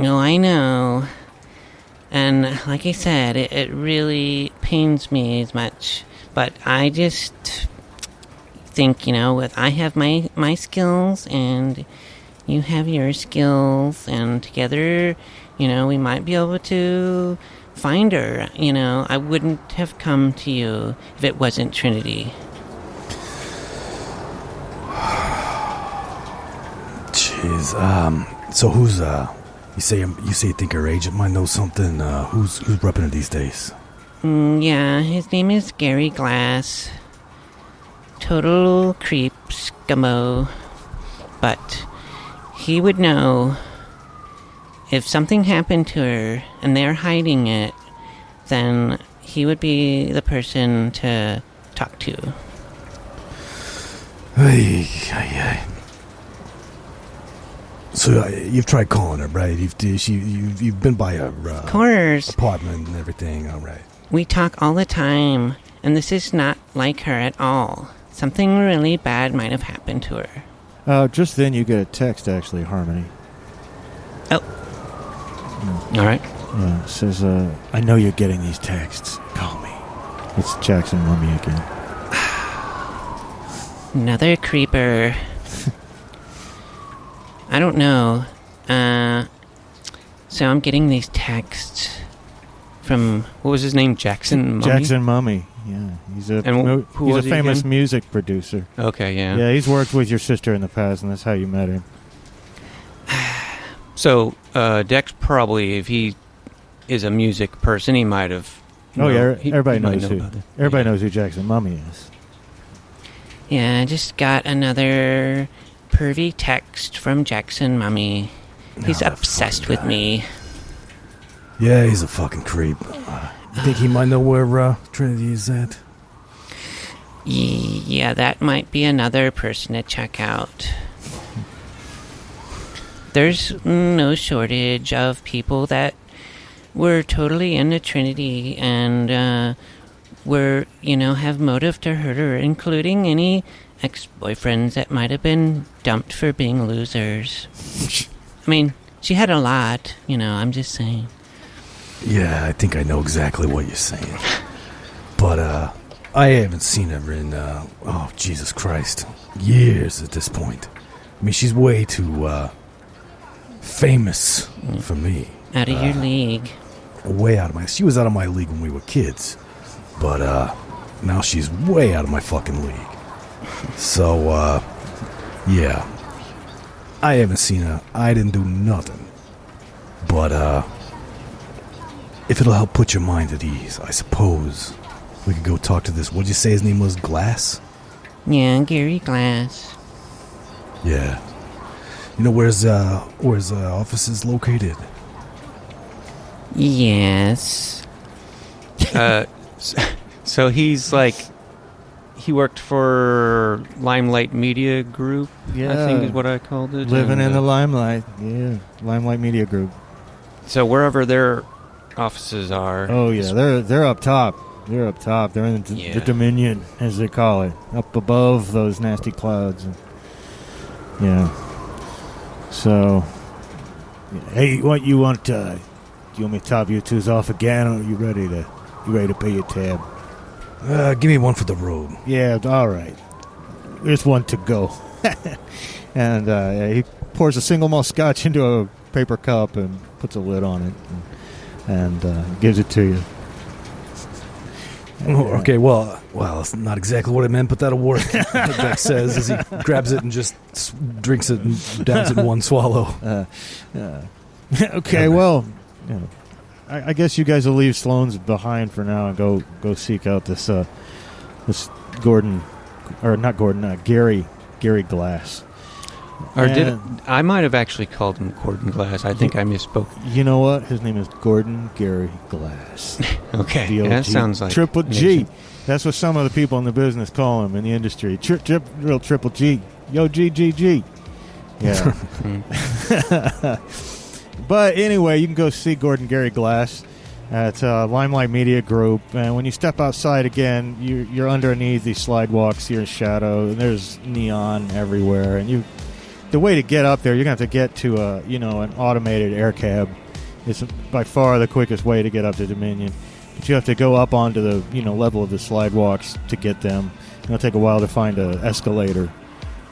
Oh, 0.00 0.18
I 0.18 0.36
know. 0.36 1.04
And 2.10 2.42
like 2.66 2.86
I 2.86 2.92
said, 2.92 3.36
it, 3.36 3.52
it 3.52 3.70
really 3.70 4.50
pains 4.62 5.12
me 5.12 5.40
as 5.42 5.54
much. 5.54 6.02
But 6.34 6.54
I 6.66 6.90
just 6.90 7.68
think, 8.66 9.06
you 9.06 9.12
know, 9.12 9.34
with 9.34 9.56
I 9.56 9.68
have 9.68 9.94
my 9.94 10.28
my 10.34 10.56
skills 10.56 11.28
and 11.28 11.84
you 12.48 12.62
have 12.62 12.88
your 12.88 13.12
skills, 13.12 14.08
and 14.08 14.42
together, 14.42 15.14
you 15.58 15.68
know, 15.68 15.86
we 15.86 15.98
might 15.98 16.24
be 16.24 16.34
able 16.34 16.58
to 16.58 17.36
find 17.74 18.10
her. 18.12 18.48
You 18.56 18.72
know, 18.72 19.06
I 19.08 19.18
wouldn't 19.18 19.72
have 19.72 19.98
come 19.98 20.32
to 20.32 20.50
you 20.50 20.96
if 21.16 21.24
it 21.24 21.38
wasn't 21.38 21.74
Trinity. 21.74 22.32
Jeez. 27.12 27.74
Um. 27.74 28.26
So 28.50 28.70
who's 28.70 29.00
uh? 29.00 29.32
You 29.76 29.82
say 29.82 30.02
um, 30.02 30.18
you 30.24 30.32
say 30.32 30.48
you 30.48 30.54
think 30.54 30.72
her 30.72 30.88
agent 30.88 31.14
might 31.14 31.30
know 31.30 31.44
something. 31.44 32.00
Uh, 32.00 32.24
who's 32.24 32.58
who's 32.58 32.78
repping 32.78 33.02
her 33.02 33.08
these 33.08 33.28
days? 33.28 33.72
Mm, 34.22 34.64
yeah, 34.64 35.00
his 35.02 35.30
name 35.30 35.50
is 35.50 35.70
Gary 35.78 36.10
Glass. 36.10 36.90
Total 38.18 38.94
creep, 38.94 39.32
scummo. 39.48 40.48
But 41.40 41.86
he 42.58 42.80
would 42.80 42.98
know 42.98 43.56
if 44.90 45.06
something 45.06 45.44
happened 45.44 45.86
to 45.86 46.00
her 46.00 46.42
and 46.60 46.76
they're 46.76 46.94
hiding 46.94 47.46
it, 47.46 47.72
then 48.48 48.98
he 49.20 49.46
would 49.46 49.60
be 49.60 50.10
the 50.12 50.22
person 50.22 50.90
to 50.90 51.42
talk 51.74 51.98
to. 52.00 52.34
Hey, 54.34 54.82
hey, 54.82 55.26
hey. 55.26 55.64
So 57.92 58.22
uh, 58.22 58.28
you've 58.28 58.66
tried 58.66 58.88
calling 58.88 59.20
her, 59.20 59.28
right? 59.28 59.56
You've 59.56 59.74
she, 60.00 60.14
you've, 60.14 60.60
you've 60.62 60.80
been 60.80 60.94
by 60.94 61.14
her 61.16 61.32
uh, 61.46 61.62
Of 61.62 61.66
course, 61.66 62.30
apartment 62.30 62.88
and 62.88 62.96
everything. 62.96 63.50
All 63.50 63.60
right. 63.60 63.82
we 64.10 64.24
talk 64.24 64.60
all 64.62 64.74
the 64.74 64.84
time, 64.84 65.56
and 65.82 65.96
this 65.96 66.12
is 66.12 66.32
not 66.32 66.58
like 66.74 67.00
her 67.02 67.12
at 67.12 67.38
all. 67.40 67.90
Something 68.12 68.58
really 68.58 68.96
bad 68.96 69.34
might 69.34 69.50
have 69.52 69.62
happened 69.62 70.02
to 70.04 70.16
her. 70.16 70.44
Uh, 70.88 71.06
just 71.06 71.36
then 71.36 71.52
you 71.52 71.64
get 71.64 71.78
a 71.78 71.84
text, 71.84 72.28
actually, 72.28 72.62
Harmony. 72.62 73.04
Oh. 74.30 74.40
All 75.94 76.06
right. 76.06 76.22
Yeah, 76.22 76.82
it 76.82 76.88
says, 76.88 77.22
uh, 77.22 77.54
I 77.74 77.80
know 77.80 77.96
you're 77.96 78.10
getting 78.12 78.40
these 78.40 78.58
texts. 78.58 79.18
Call 79.34 79.60
me. 79.60 79.70
It's 80.38 80.56
Jackson 80.66 80.98
Mummy 81.00 81.30
again. 81.34 81.62
Another 83.92 84.34
creeper. 84.36 85.14
I 87.50 87.58
don't 87.58 87.76
know. 87.76 88.24
Uh, 88.66 89.26
so 90.28 90.46
I'm 90.46 90.60
getting 90.60 90.88
these 90.88 91.08
texts 91.08 91.98
from 92.80 93.24
What 93.42 93.50
was 93.50 93.60
his 93.60 93.74
name? 93.74 93.94
Jackson. 93.94 94.56
Mummy? 94.60 94.72
Jackson 94.72 95.02
Mummy. 95.02 95.44
Yeah, 95.68 95.90
he's 96.14 96.30
a 96.30 96.42
And 96.44 96.84
wh- 96.84 96.94
who 96.96 97.14
he's 97.14 97.26
a 97.26 97.28
famous 97.28 97.60
again? 97.60 97.70
music 97.70 98.10
producer. 98.10 98.66
Okay, 98.78 99.14
yeah. 99.16 99.36
Yeah, 99.36 99.52
he's 99.52 99.68
worked 99.68 99.92
with 99.92 100.08
your 100.08 100.18
sister 100.18 100.54
in 100.54 100.60
the 100.62 100.68
past, 100.68 101.02
and 101.02 101.10
that's 101.12 101.22
how 101.24 101.32
you 101.32 101.46
met 101.46 101.68
him. 101.68 101.84
So 103.94 104.34
uh, 104.54 104.84
Dex 104.84 105.12
probably, 105.18 105.74
if 105.78 105.88
he 105.88 106.14
is 106.86 107.02
a 107.02 107.10
music 107.10 107.50
person, 107.62 107.96
he 107.96 108.04
might 108.04 108.30
have. 108.30 108.48
Oh, 108.96 109.08
yeah, 109.08 109.14
know- 109.18 109.34
he- 109.34 109.50
everybody 109.50 109.78
he 109.78 109.82
might 109.82 109.92
knows 110.00 110.02
know 110.10 110.18
who- 110.18 110.42
Everybody 110.56 110.84
Yeah. 110.84 110.90
knows 110.92 111.00
who 111.00 111.10
Jackson 111.10 111.46
Mummy 111.46 111.80
is. 111.90 112.10
Yeah, 113.48 113.80
I 113.80 113.84
just 113.86 114.16
got 114.16 114.46
another 114.46 115.48
pervy 115.90 116.32
text 116.36 116.96
from 116.98 117.24
Jackson 117.24 117.76
Mummy. 117.78 118.30
He's 118.86 119.00
that 119.00 119.12
obsessed 119.14 119.68
with 119.68 119.80
guy. 119.80 119.86
me. 119.86 120.24
Yeah, 121.58 121.84
he's 121.84 122.02
a 122.04 122.08
fucking 122.08 122.42
creep. 122.42 122.76
Uh, 123.08 123.28
you 123.58 123.64
think 123.64 123.78
he 123.78 123.88
might 123.88 124.06
know 124.06 124.20
where 124.20 124.60
uh, 124.60 124.76
Trinity 124.92 125.32
is 125.32 125.50
at? 125.50 125.78
Yeah, 127.24 128.14
that 128.14 128.40
might 128.40 128.70
be 128.70 128.84
another 128.84 129.32
person 129.32 129.74
to 129.74 129.82
check 129.82 130.20
out. 130.20 130.72
There's 133.14 133.64
no 133.64 134.14
shortage 134.14 134.92
of 134.92 135.24
people 135.24 135.66
that 135.66 135.94
were 136.72 137.02
totally 137.02 137.56
into 137.56 137.80
Trinity 137.80 138.56
and 138.58 139.10
uh, 139.10 139.54
were, 140.24 140.66
you 140.80 140.96
know, 140.96 141.14
have 141.14 141.40
motive 141.40 141.80
to 141.80 141.96
hurt 141.96 142.16
her, 142.16 142.36
including 142.36 143.08
any 143.08 143.42
ex 143.82 144.06
boyfriends 144.20 144.74
that 144.74 144.90
might 144.90 145.10
have 145.10 145.22
been 145.22 145.64
dumped 145.82 146.12
for 146.12 146.32
being 146.32 146.68
losers. 146.68 147.48
I 148.46 148.50
mean, 148.50 148.74
she 149.00 149.14
had 149.14 149.30
a 149.30 149.40
lot, 149.40 149.96
you 150.06 150.16
know, 150.16 150.34
I'm 150.34 150.52
just 150.52 150.70
saying. 150.70 151.08
Yeah, 152.04 152.44
I 152.44 152.52
think 152.52 152.76
I 152.76 152.82
know 152.82 153.00
exactly 153.00 153.46
what 153.46 153.66
you're 153.66 153.74
saying. 153.74 154.18
But 155.16 155.38
uh 155.38 155.72
I 156.14 156.28
haven't 156.28 156.60
seen 156.60 156.88
her 156.90 157.12
in 157.12 157.34
uh 157.34 157.66
oh 157.84 158.10
Jesus 158.16 158.52
Christ. 158.52 159.06
Years 159.40 160.02
at 160.02 160.12
this 160.12 160.28
point. 160.28 160.68
I 161.20 161.24
mean 161.24 161.32
she's 161.32 161.52
way 161.52 161.84
too 161.84 162.26
uh 162.26 162.50
famous 163.60 164.48
for 164.80 164.94
me. 164.94 165.28
Out 165.54 165.68
of 165.68 165.82
your 165.82 165.94
league. 165.94 166.48
Way 167.04 167.38
out 167.38 167.50
of 167.50 167.56
my 167.56 167.66
she 167.66 167.84
was 167.84 167.98
out 167.98 168.06
of 168.06 168.12
my 168.12 168.26
league 168.26 168.48
when 168.48 168.60
we 168.60 168.70
were 168.70 168.80
kids. 168.82 169.36
But 170.00 170.20
uh 170.20 170.54
now 171.02 171.20
she's 171.20 171.50
way 171.50 171.94
out 171.94 172.04
of 172.04 172.10
my 172.10 172.20
fucking 172.20 172.64
league. 172.64 173.76
So 173.76 174.28
uh 174.28 174.62
yeah. 175.48 175.86
I 177.02 177.14
haven't 177.14 177.36
seen 177.38 177.62
her. 177.62 177.80
I 177.94 178.14
didn't 178.14 178.32
do 178.32 178.44
nothing. 178.44 179.04
But 180.08 180.32
uh 180.32 180.62
if 182.28 182.40
it'll 182.40 182.52
help 182.52 182.72
put 182.72 182.94
your 182.94 183.02
mind 183.02 183.32
at 183.32 183.42
ease, 183.42 183.80
I 183.80 183.90
suppose 183.90 184.74
we 185.26 185.34
could 185.34 185.44
go 185.44 185.56
talk 185.56 185.84
to 185.84 185.92
this. 185.92 186.12
What'd 186.12 186.28
you 186.28 186.34
say 186.34 186.50
his 186.50 186.62
name 186.62 186.78
was? 186.78 186.96
Glass? 186.96 187.60
Yeah, 188.26 188.62
Gary 188.62 188.98
Glass. 188.98 189.74
Yeah. 190.84 191.20
You 192.18 192.24
know 192.24 192.30
where's 192.30 192.64
uh 192.64 193.00
where's 193.18 193.52
uh 193.52 193.74
office 193.74 194.08
is 194.08 194.24
located? 194.24 194.76
Yes. 196.54 197.86
Uh, 198.94 199.26
so 200.24 200.48
he's 200.48 200.92
like, 200.92 201.14
he 202.16 202.32
worked 202.32 202.58
for 202.58 203.62
Limelight 203.78 204.32
Media 204.32 204.82
Group. 204.82 205.28
Yeah, 205.54 205.72
I 205.72 205.86
think 205.86 206.04
is 206.04 206.10
what 206.10 206.26
I 206.26 206.38
called 206.38 206.74
it. 206.74 206.88
Living 206.88 207.12
and, 207.12 207.22
in 207.22 207.32
the 207.32 207.38
uh, 207.38 207.42
limelight. 207.42 208.04
Yeah, 208.20 208.58
Limelight 208.82 209.20
Media 209.20 209.46
Group. 209.46 209.70
So 210.46 210.64
wherever 210.64 211.04
their 211.06 211.44
offices 211.98 212.50
are. 212.50 212.90
Oh 212.90 213.10
yeah, 213.10 213.32
they're 213.32 213.60
they're 213.60 213.84
up 213.84 214.00
top. 214.00 214.36
They're 214.68 214.86
up 214.86 214.98
top. 214.98 215.32
They're 215.32 215.44
in 215.46 215.62
the, 215.62 215.74
Yeah. 215.74 215.94
the 215.94 216.00
Dominion, 216.00 216.62
as 216.78 216.98
they 216.98 217.08
call 217.08 217.42
it, 217.42 217.52
up 217.74 217.96
above 217.96 218.52
those 218.52 218.80
nasty 218.80 219.10
clouds. 219.10 219.64
And, 219.64 219.74
yeah. 221.00 222.50
So, 222.50 223.04
hey, 224.32 224.60
what 224.60 224.82
you 224.84 224.98
want? 224.98 225.28
Uh, 225.30 225.54
do 225.54 225.60
you 226.16 226.22
want 226.24 226.32
me 226.34 226.40
to 226.40 226.44
top 226.46 226.70
you 226.70 226.80
twos 226.80 227.08
off 227.08 227.30
again, 227.30 227.66
or 227.66 227.80
are 227.80 227.82
you 227.82 227.94
ready 227.96 228.28
to 228.28 228.46
you 228.86 228.92
ready 228.92 229.08
to 229.08 229.14
pay 229.14 229.30
your 229.30 229.44
tab? 229.44 229.80
Uh 230.62 230.94
give 230.94 231.08
me 231.08 231.18
one 231.18 231.34
for 231.34 231.44
the 231.44 231.54
road. 231.54 231.90
Yeah, 232.06 232.38
all 232.44 232.68
right. 232.68 232.94
There's 233.82 234.04
one 234.04 234.24
to 234.24 234.36
go. 234.38 234.72
and 235.94 236.28
uh, 236.28 236.50
yeah, 236.54 236.72
he 236.72 236.82
pours 237.14 237.36
a 237.36 237.40
single 237.40 237.68
malt 237.68 237.86
scotch 237.86 238.26
into 238.26 238.44
a 238.44 238.66
paper 238.92 239.16
cup 239.16 239.56
and 239.56 239.78
puts 240.00 240.16
a 240.16 240.20
lid 240.20 240.42
on 240.42 240.62
it 240.62 240.74
and, 240.90 241.02
and 241.68 242.04
uh, 242.04 242.24
gives 242.40 242.58
it 242.58 242.68
to 242.70 242.82
you. 242.82 243.02
Oh, 245.06 245.38
okay, 245.38 245.58
well, 245.58 246.00
well, 246.12 246.40
it's 246.40 246.56
not 246.56 246.76
exactly 246.76 247.12
what 247.12 247.24
I 247.24 247.28
meant, 247.28 247.48
but 247.48 247.60
that'll 247.60 247.78
work. 247.78 248.02
Dex 248.12 248.82
says 248.82 249.16
as 249.16 249.28
he 249.28 249.36
grabs 249.62 249.92
it 249.92 250.02
and 250.02 250.10
just 250.10 250.34
s- 250.52 250.74
drinks 251.00 251.30
it 251.30 251.40
and 251.40 251.84
downs 251.84 252.10
it 252.10 252.18
in 252.18 252.26
one 252.26 252.42
swallow. 252.42 252.88
Uh, 253.02 253.24
uh, 253.78 254.02
okay, 254.78 255.08
well, 255.08 255.44
you 255.88 255.94
know, 255.94 256.08
I, 256.68 256.90
I 256.90 256.92
guess 256.94 257.16
you 257.18 257.24
guys 257.24 257.46
will 257.46 257.54
leave 257.54 257.76
Sloan's 257.76 258.18
behind 258.18 258.72
for 258.72 258.82
now 258.82 259.08
and 259.08 259.16
go 259.16 259.42
go 259.60 259.74
seek 259.74 260.06
out 260.06 260.24
this 260.24 260.48
uh, 260.48 260.64
this 261.46 261.68
Gordon, 262.00 262.42
or 263.02 263.16
not 263.16 263.36
Gordon, 263.36 263.64
uh, 263.64 263.76
Gary 263.84 264.24
Gary 264.60 264.82
Glass. 264.82 265.44
Or 266.36 266.46
did 266.46 266.68
And- 266.68 267.00
I 267.06 267.22
might 267.22 267.42
have 267.44 267.54
actually 267.54 267.86
called 267.86 268.18
him 268.18 268.34
Gordon 268.44 268.70
Glass. 268.70 269.04
I 269.04 269.14
think 269.14 269.34
I 269.36 269.44
misspoke. 269.44 269.86
You 270.14 270.24
know 270.24 270.38
what? 270.38 270.64
His 270.64 270.82
name 270.82 270.96
is 270.96 271.08
Gordon 271.20 271.70
Gary 271.76 272.10
Glass. 272.28 273.00
Okay, 273.34 273.66
The 273.66 273.88
that 273.88 274.06
sounds 274.06 274.40
like 274.40 274.52
Triple 274.52 274.82
G. 274.84 275.26
That's 275.66 275.84
what 275.84 275.94
some 275.94 276.16
of 276.16 276.24
the 276.24 276.30
people 276.30 276.58
in 276.58 276.64
the 276.64 276.72
business 276.72 277.10
call 277.10 277.44
him 277.44 277.54
in 277.56 277.62
the 277.64 277.72
industry. 277.72 278.16
Tri- 278.16 278.38
tri- 278.38 278.60
real 278.80 278.98
Triple 278.98 279.28
G. 279.30 279.60
Yo, 279.92 280.08
G, 280.08 280.30
G, 280.30 280.50
G. 280.52 280.82
Yeah. 281.60 281.94
but 284.48 284.76
anyway, 284.76 285.18
you 285.18 285.26
can 285.26 285.34
go 285.34 285.50
see 285.50 285.74
Gordon 285.74 286.06
Gary 286.06 286.30
Glass 286.30 286.84
at 287.30 287.62
uh, 287.62 287.86
Limelight 287.86 288.30
Media 288.30 288.62
Group. 288.62 289.02
And 289.12 289.36
when 289.36 289.44
you 289.44 289.50
step 289.50 289.80
outside 289.80 290.24
again, 290.26 290.76
you, 290.80 291.06
you're 291.12 291.28
underneath 291.28 291.84
these 291.84 291.98
slide 291.98 292.30
walks. 292.30 292.70
You're 292.70 292.80
in 292.80 292.86
shadow, 292.86 293.48
and 293.48 293.56
there's 293.58 293.98
neon 294.04 294.70
everywhere. 294.70 295.36
And 295.36 295.50
you, 295.50 295.64
the 296.30 296.40
way 296.40 296.56
to 296.56 296.62
get 296.62 296.84
up 296.84 297.02
there, 297.02 297.14
you're 297.14 297.24
gonna 297.24 297.32
have 297.32 297.38
to 297.38 297.46
get 297.46 297.74
to 297.76 297.96
a 297.96 298.22
you 298.26 298.38
know 298.38 298.62
an 298.62 298.74
automated 298.74 299.32
air 299.32 299.52
cab. 299.52 299.88
It's 300.46 300.62
by 300.90 301.04
far 301.04 301.38
the 301.38 301.48
quickest 301.48 301.84
way 301.84 302.02
to 302.02 302.10
get 302.10 302.24
up 302.24 302.36
to 302.36 302.46
Dominion. 302.46 302.92
But 303.36 303.48
you 303.48 303.54
have 303.54 303.66
to 303.66 303.74
go 303.74 303.94
up 303.94 304.14
onto 304.14 304.40
the 304.40 304.62
you 304.74 304.82
know 304.82 304.94
level 304.94 305.22
of 305.22 305.30
the 305.30 305.38
slide 305.38 305.72
walks 305.72 306.16
to 306.28 306.36
get 306.36 306.60
them. 306.60 306.90
It'll 307.24 307.38
take 307.38 307.54
a 307.54 307.58
while 307.58 307.80
to 307.80 307.88
find 307.88 308.18
an 308.18 308.38
escalator. 308.44 309.12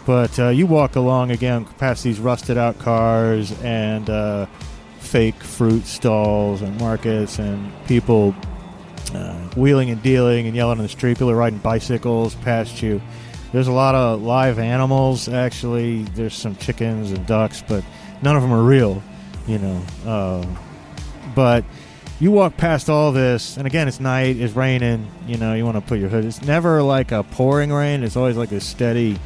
But 0.07 0.38
uh, 0.38 0.49
you 0.51 0.66
walk 0.66 0.95
along 0.95 1.33
again 1.33 1.64
past 1.64 2.05
these 2.05 2.21
rusted 2.21 2.57
out 2.57 2.79
cars 2.79 3.51
and 3.62 4.09
uh, 4.09 4.47
fake 5.01 5.42
fruit 5.42 5.85
stalls 5.85 6.62
and 6.62 6.79
markets 6.79 7.40
and 7.40 7.73
people 7.87 8.35
uh, 9.14 9.35
wheeling 9.57 9.90
and 9.90 10.01
dealing 10.03 10.47
and 10.47 10.55
yelling 10.55 10.79
on 10.79 10.85
the 10.85 10.88
street. 10.88 11.14
People 11.14 11.31
are 11.31 11.37
riding 11.37 11.59
bicycles 11.59 12.37
past 12.37 12.83
you. 12.83 13.01
There's 13.57 13.69
a 13.69 13.73
lot 13.73 13.95
of 13.95 14.21
live 14.21 14.59
animals. 14.59 15.31
Actually, 15.31 16.03
there's 16.03 16.35
some 16.35 16.57
chickens 16.57 17.11
and 17.11 17.27
ducks, 17.27 17.64
but 17.66 17.83
none 18.21 18.37
of 18.37 18.42
them 18.42 18.53
are 18.53 18.62
real. 18.62 19.03
You 19.47 19.59
know, 19.59 19.83
uh, 20.05 20.47
but 21.35 21.64
you 22.21 22.33
walk 22.33 22.59
past 22.59 22.90
all 22.90 23.12
this, 23.12 23.57
and 23.57 23.66
again, 23.66 23.88
it's 23.88 23.99
night, 23.99 24.37
it's 24.37 24.53
raining. 24.53 25.11
You 25.27 25.38
know, 25.38 25.55
you 25.55 25.64
want 25.64 25.79
to 25.79 25.81
put 25.81 25.99
your 25.99 26.11
hood. 26.11 26.27
It's 26.27 26.42
never 26.42 26.83
like 26.83 27.12
a 27.12 27.23
pouring 27.23 27.73
rain. 27.73 28.03
It's 28.03 28.14
always 28.14 28.37
like 28.37 28.53
a 28.53 28.61
steady, 28.61 29.19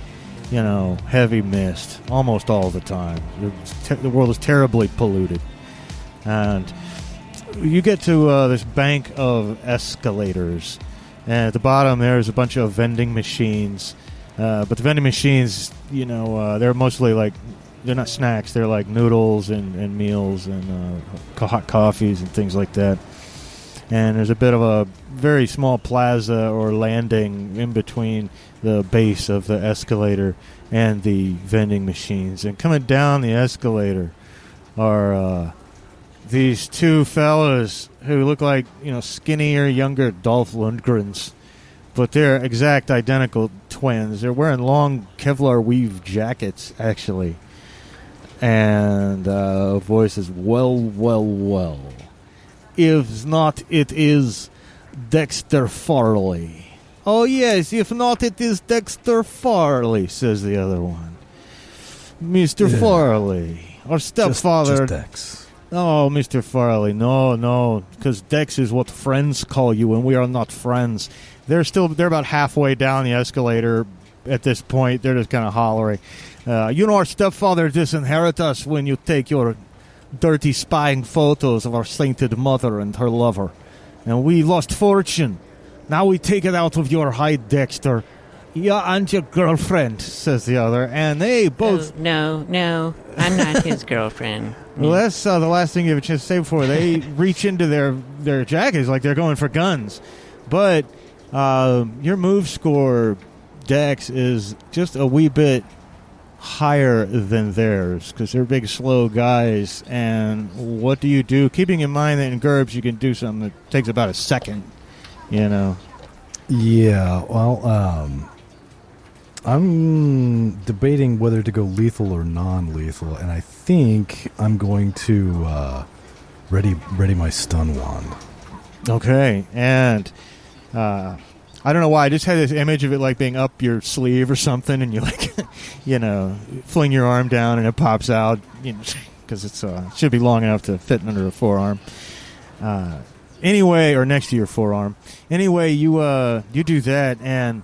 you 0.52 0.62
know, 0.62 0.96
heavy 1.08 1.42
mist, 1.42 2.00
almost 2.08 2.50
all 2.50 2.70
the 2.70 2.82
time. 2.82 3.20
The, 3.88 3.96
the 3.96 4.10
world 4.10 4.30
is 4.30 4.38
terribly 4.38 4.86
polluted, 4.96 5.40
and 6.24 6.72
you 7.56 7.82
get 7.82 8.02
to 8.02 8.28
uh, 8.28 8.46
this 8.46 8.62
bank 8.62 9.10
of 9.16 9.58
escalators, 9.66 10.78
and 11.26 11.48
at 11.48 11.52
the 11.52 11.58
bottom 11.58 11.98
there's 11.98 12.28
a 12.28 12.32
bunch 12.32 12.56
of 12.56 12.70
vending 12.70 13.12
machines. 13.12 13.96
Uh, 14.38 14.64
but 14.64 14.78
the 14.78 14.82
vending 14.82 15.02
machines, 15.02 15.70
you 15.90 16.06
know, 16.06 16.36
uh, 16.36 16.58
they're 16.58 16.74
mostly 16.74 17.12
like 17.12 17.34
they're 17.84 17.94
not 17.94 18.08
snacks. 18.08 18.52
They're 18.52 18.66
like 18.66 18.86
noodles 18.86 19.50
and, 19.50 19.74
and 19.74 19.96
meals 19.96 20.46
and 20.46 21.02
uh, 21.38 21.46
hot 21.46 21.66
coffees 21.66 22.20
and 22.20 22.30
things 22.30 22.54
like 22.54 22.72
that. 22.74 22.98
And 23.90 24.16
there's 24.16 24.30
a 24.30 24.36
bit 24.36 24.54
of 24.54 24.62
a 24.62 24.84
very 25.10 25.46
small 25.46 25.76
plaza 25.76 26.48
or 26.48 26.72
landing 26.72 27.56
in 27.56 27.72
between 27.72 28.30
the 28.62 28.84
base 28.88 29.28
of 29.28 29.46
the 29.46 29.58
escalator 29.58 30.36
and 30.70 31.02
the 31.02 31.32
vending 31.32 31.84
machines. 31.84 32.44
And 32.44 32.58
coming 32.58 32.82
down 32.82 33.20
the 33.20 33.32
escalator 33.32 34.12
are 34.78 35.14
uh, 35.14 35.52
these 36.28 36.68
two 36.68 37.04
fellas 37.04 37.88
who 38.02 38.24
look 38.24 38.40
like 38.40 38.66
you 38.82 38.92
know 38.92 39.00
skinnier, 39.00 39.66
younger 39.66 40.12
Dolph 40.12 40.52
Lundgrens, 40.52 41.32
but 41.94 42.12
they're 42.12 42.36
exact 42.44 42.90
identical 42.90 43.50
twins. 43.68 44.20
They're 44.20 44.32
wearing 44.32 44.60
long 44.60 45.06
Kevlar 45.18 45.62
weave 45.62 46.02
jackets, 46.04 46.72
actually 46.78 47.36
and 48.40 49.28
uh, 49.28 49.78
voice 49.80 50.16
is 50.16 50.30
well, 50.30 50.76
well, 50.76 51.24
well. 51.24 51.78
If 52.76 53.26
not, 53.26 53.62
it 53.68 53.92
is 53.92 54.48
Dexter 55.10 55.68
Farley. 55.68 56.66
Oh 57.06 57.24
yes, 57.24 57.72
if 57.72 57.92
not, 57.92 58.22
it 58.22 58.40
is 58.40 58.60
Dexter 58.60 59.22
Farley," 59.22 60.06
says 60.06 60.42
the 60.42 60.56
other 60.56 60.80
one. 60.80 61.16
Mister 62.20 62.66
Yeah. 62.68 62.78
Farley, 62.78 63.60
our 63.88 63.98
Just, 63.98 64.08
stepfather. 64.08 64.86
just 64.86 64.88
Dex. 64.88 65.46
Oh, 65.72 66.10
Mr. 66.10 66.42
Farley, 66.42 66.92
no, 66.92 67.36
no, 67.36 67.84
because 67.96 68.22
Dex 68.22 68.58
is 68.58 68.72
what 68.72 68.90
friends 68.90 69.44
call 69.44 69.72
you, 69.72 69.94
and 69.94 70.02
we 70.02 70.16
are 70.16 70.26
not 70.26 70.50
friends. 70.50 71.08
They're 71.50 71.64
still 71.64 71.88
they're 71.88 72.06
about 72.06 72.26
halfway 72.26 72.76
down 72.76 73.04
the 73.04 73.12
escalator 73.12 73.84
at 74.24 74.44
this 74.44 74.62
point. 74.62 75.02
They're 75.02 75.16
just 75.16 75.30
kind 75.30 75.44
of 75.44 75.52
hollering. 75.52 75.98
Uh, 76.46 76.68
you 76.68 76.86
know, 76.86 76.94
our 76.94 77.04
stepfather 77.04 77.68
disinherit 77.68 78.38
us 78.38 78.64
when 78.64 78.86
you 78.86 78.96
take 79.04 79.30
your 79.30 79.56
dirty 80.16 80.52
spying 80.52 81.02
photos 81.02 81.66
of 81.66 81.74
our 81.74 81.84
sainted 81.84 82.38
mother 82.38 82.78
and 82.78 82.94
her 82.94 83.10
lover, 83.10 83.50
and 84.06 84.22
we 84.22 84.44
lost 84.44 84.72
fortune. 84.72 85.40
Now 85.88 86.04
we 86.04 86.18
take 86.18 86.44
it 86.44 86.54
out 86.54 86.76
of 86.76 86.92
your 86.92 87.10
hide, 87.10 87.48
Dexter. 87.48 88.04
Yeah, 88.54 88.94
and 88.94 89.12
your 89.12 89.22
girlfriend, 89.22 90.00
says 90.00 90.44
the 90.44 90.56
other, 90.56 90.86
and 90.86 91.20
they 91.20 91.48
both 91.48 91.92
Oh, 91.96 92.00
no, 92.00 92.42
no, 92.48 92.94
I'm 93.16 93.36
not 93.36 93.64
his 93.64 93.82
girlfriend. 93.94 94.54
well, 94.76 94.92
that's 94.92 95.26
uh, 95.26 95.40
the 95.40 95.48
last 95.48 95.74
thing 95.74 95.86
you 95.86 95.90
have 95.90 95.98
a 95.98 96.00
chance 96.00 96.20
to 96.20 96.26
say 96.28 96.38
before 96.38 96.66
they 96.66 96.96
reach 97.16 97.44
into 97.44 97.66
their 97.66 97.96
their 98.20 98.44
jackets 98.44 98.88
like 98.88 99.02
they're 99.02 99.16
going 99.16 99.34
for 99.34 99.48
guns. 99.48 100.00
But 100.48 100.84
uh, 101.32 101.84
your 102.02 102.16
move 102.16 102.48
score, 102.48 103.16
Dex, 103.66 104.10
is 104.10 104.54
just 104.72 104.96
a 104.96 105.06
wee 105.06 105.28
bit 105.28 105.64
higher 106.38 107.04
than 107.04 107.52
theirs 107.52 108.12
because 108.12 108.32
they're 108.32 108.44
big, 108.44 108.66
slow 108.66 109.08
guys. 109.08 109.84
And 109.86 110.80
what 110.80 111.00
do 111.00 111.08
you 111.08 111.22
do? 111.22 111.48
Keeping 111.50 111.80
in 111.80 111.90
mind 111.90 112.20
that 112.20 112.32
in 112.32 112.40
GURPS 112.40 112.74
you 112.74 112.82
can 112.82 112.96
do 112.96 113.14
something 113.14 113.50
that 113.50 113.70
takes 113.70 113.88
about 113.88 114.08
a 114.08 114.14
second. 114.14 114.62
You 115.30 115.48
know. 115.48 115.76
Yeah, 116.48 117.24
well, 117.28 117.64
um, 117.64 118.28
I'm 119.44 120.56
debating 120.64 121.20
whether 121.20 121.42
to 121.42 121.52
go 121.52 121.62
lethal 121.62 122.12
or 122.12 122.24
non-lethal, 122.24 123.14
and 123.16 123.30
I 123.30 123.38
think 123.40 124.32
I'm 124.38 124.58
going 124.58 124.92
to 124.94 125.44
uh, 125.44 125.84
ready 126.50 126.74
ready 126.92 127.14
my 127.14 127.30
stun 127.30 127.76
wand. 127.76 128.12
Okay, 128.88 129.46
and 129.52 130.10
uh, 130.74 131.16
I 131.64 131.72
don't 131.72 131.82
know 131.82 131.88
why 131.88 132.06
I 132.06 132.08
just 132.08 132.24
had 132.24 132.36
this 132.36 132.52
image 132.52 132.84
of 132.84 132.92
it 132.92 132.98
like 132.98 133.18
being 133.18 133.36
up 133.36 133.60
your 133.60 133.80
sleeve 133.80 134.30
or 134.30 134.36
something, 134.36 134.80
and 134.80 134.94
you 134.94 135.00
like, 135.00 135.30
you 135.84 135.98
know, 135.98 136.36
fling 136.64 136.92
your 136.92 137.06
arm 137.06 137.28
down 137.28 137.58
and 137.58 137.66
it 137.66 137.76
pops 137.76 138.08
out, 138.08 138.40
you 138.62 138.72
know, 138.72 138.80
because 139.22 139.44
it's 139.44 139.62
uh, 139.62 139.90
should 139.90 140.10
be 140.10 140.18
long 140.18 140.42
enough 140.42 140.62
to 140.62 140.78
fit 140.78 141.02
under 141.06 141.26
a 141.26 141.30
forearm. 141.30 141.78
Uh, 142.60 142.98
anyway, 143.42 143.94
or 143.94 144.06
next 144.06 144.30
to 144.30 144.36
your 144.36 144.46
forearm. 144.46 144.96
Anyway, 145.30 145.72
you 145.72 145.98
uh, 145.98 146.42
you 146.52 146.64
do 146.64 146.80
that, 146.80 147.18
and 147.20 147.62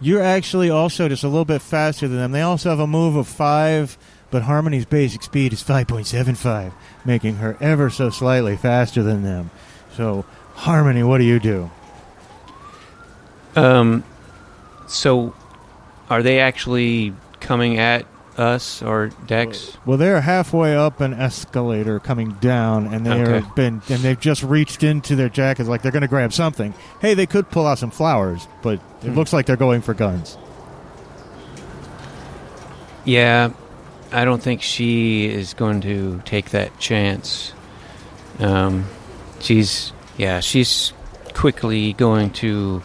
you're 0.00 0.22
actually 0.22 0.70
also 0.70 1.08
just 1.08 1.24
a 1.24 1.28
little 1.28 1.44
bit 1.44 1.62
faster 1.62 2.06
than 2.06 2.18
them. 2.18 2.32
They 2.32 2.42
also 2.42 2.70
have 2.70 2.80
a 2.80 2.86
move 2.86 3.16
of 3.16 3.26
five, 3.26 3.98
but 4.30 4.42
Harmony's 4.42 4.86
basic 4.86 5.22
speed 5.22 5.52
is 5.52 5.62
five 5.62 5.88
point 5.88 6.06
seven 6.06 6.36
five, 6.36 6.72
making 7.04 7.36
her 7.36 7.56
ever 7.60 7.90
so 7.90 8.10
slightly 8.10 8.56
faster 8.56 9.02
than 9.02 9.24
them. 9.24 9.50
So 9.96 10.24
Harmony, 10.54 11.02
what 11.02 11.18
do 11.18 11.24
you 11.24 11.40
do? 11.40 11.70
Um, 13.56 14.04
so 14.86 15.34
are 16.10 16.22
they 16.22 16.40
actually 16.40 17.14
coming 17.40 17.78
at 17.78 18.06
us 18.38 18.82
or 18.82 19.08
Dex? 19.26 19.76
Well, 19.84 19.98
they're 19.98 20.22
halfway 20.22 20.74
up 20.74 21.00
an 21.00 21.12
escalator 21.12 22.00
coming 22.00 22.32
down, 22.40 22.86
and 22.86 23.04
they've 23.04 23.28
Okay. 23.28 23.46
been 23.54 23.82
and 23.90 23.98
they've 24.00 24.18
just 24.18 24.42
reached 24.42 24.82
into 24.82 25.14
their 25.16 25.28
jackets 25.28 25.68
like 25.68 25.82
they're 25.82 25.92
going 25.92 26.00
to 26.02 26.08
grab 26.08 26.32
something. 26.32 26.72
Hey, 27.00 27.12
they 27.14 27.26
could 27.26 27.50
pull 27.50 27.66
out 27.66 27.78
some 27.78 27.90
flowers, 27.90 28.46
but 28.62 28.74
it 29.02 29.08
Hmm. 29.10 29.14
looks 29.14 29.32
like 29.34 29.44
they're 29.46 29.56
going 29.56 29.82
for 29.82 29.92
guns. 29.92 30.38
Yeah, 33.04 33.50
I 34.12 34.24
don't 34.24 34.42
think 34.42 34.62
she 34.62 35.26
is 35.26 35.54
going 35.54 35.80
to 35.82 36.22
take 36.24 36.50
that 36.50 36.78
chance. 36.78 37.52
Um, 38.38 38.86
she's 39.40 39.92
yeah, 40.16 40.40
she's 40.40 40.92
quickly 41.34 41.92
going 41.94 42.30
to 42.30 42.82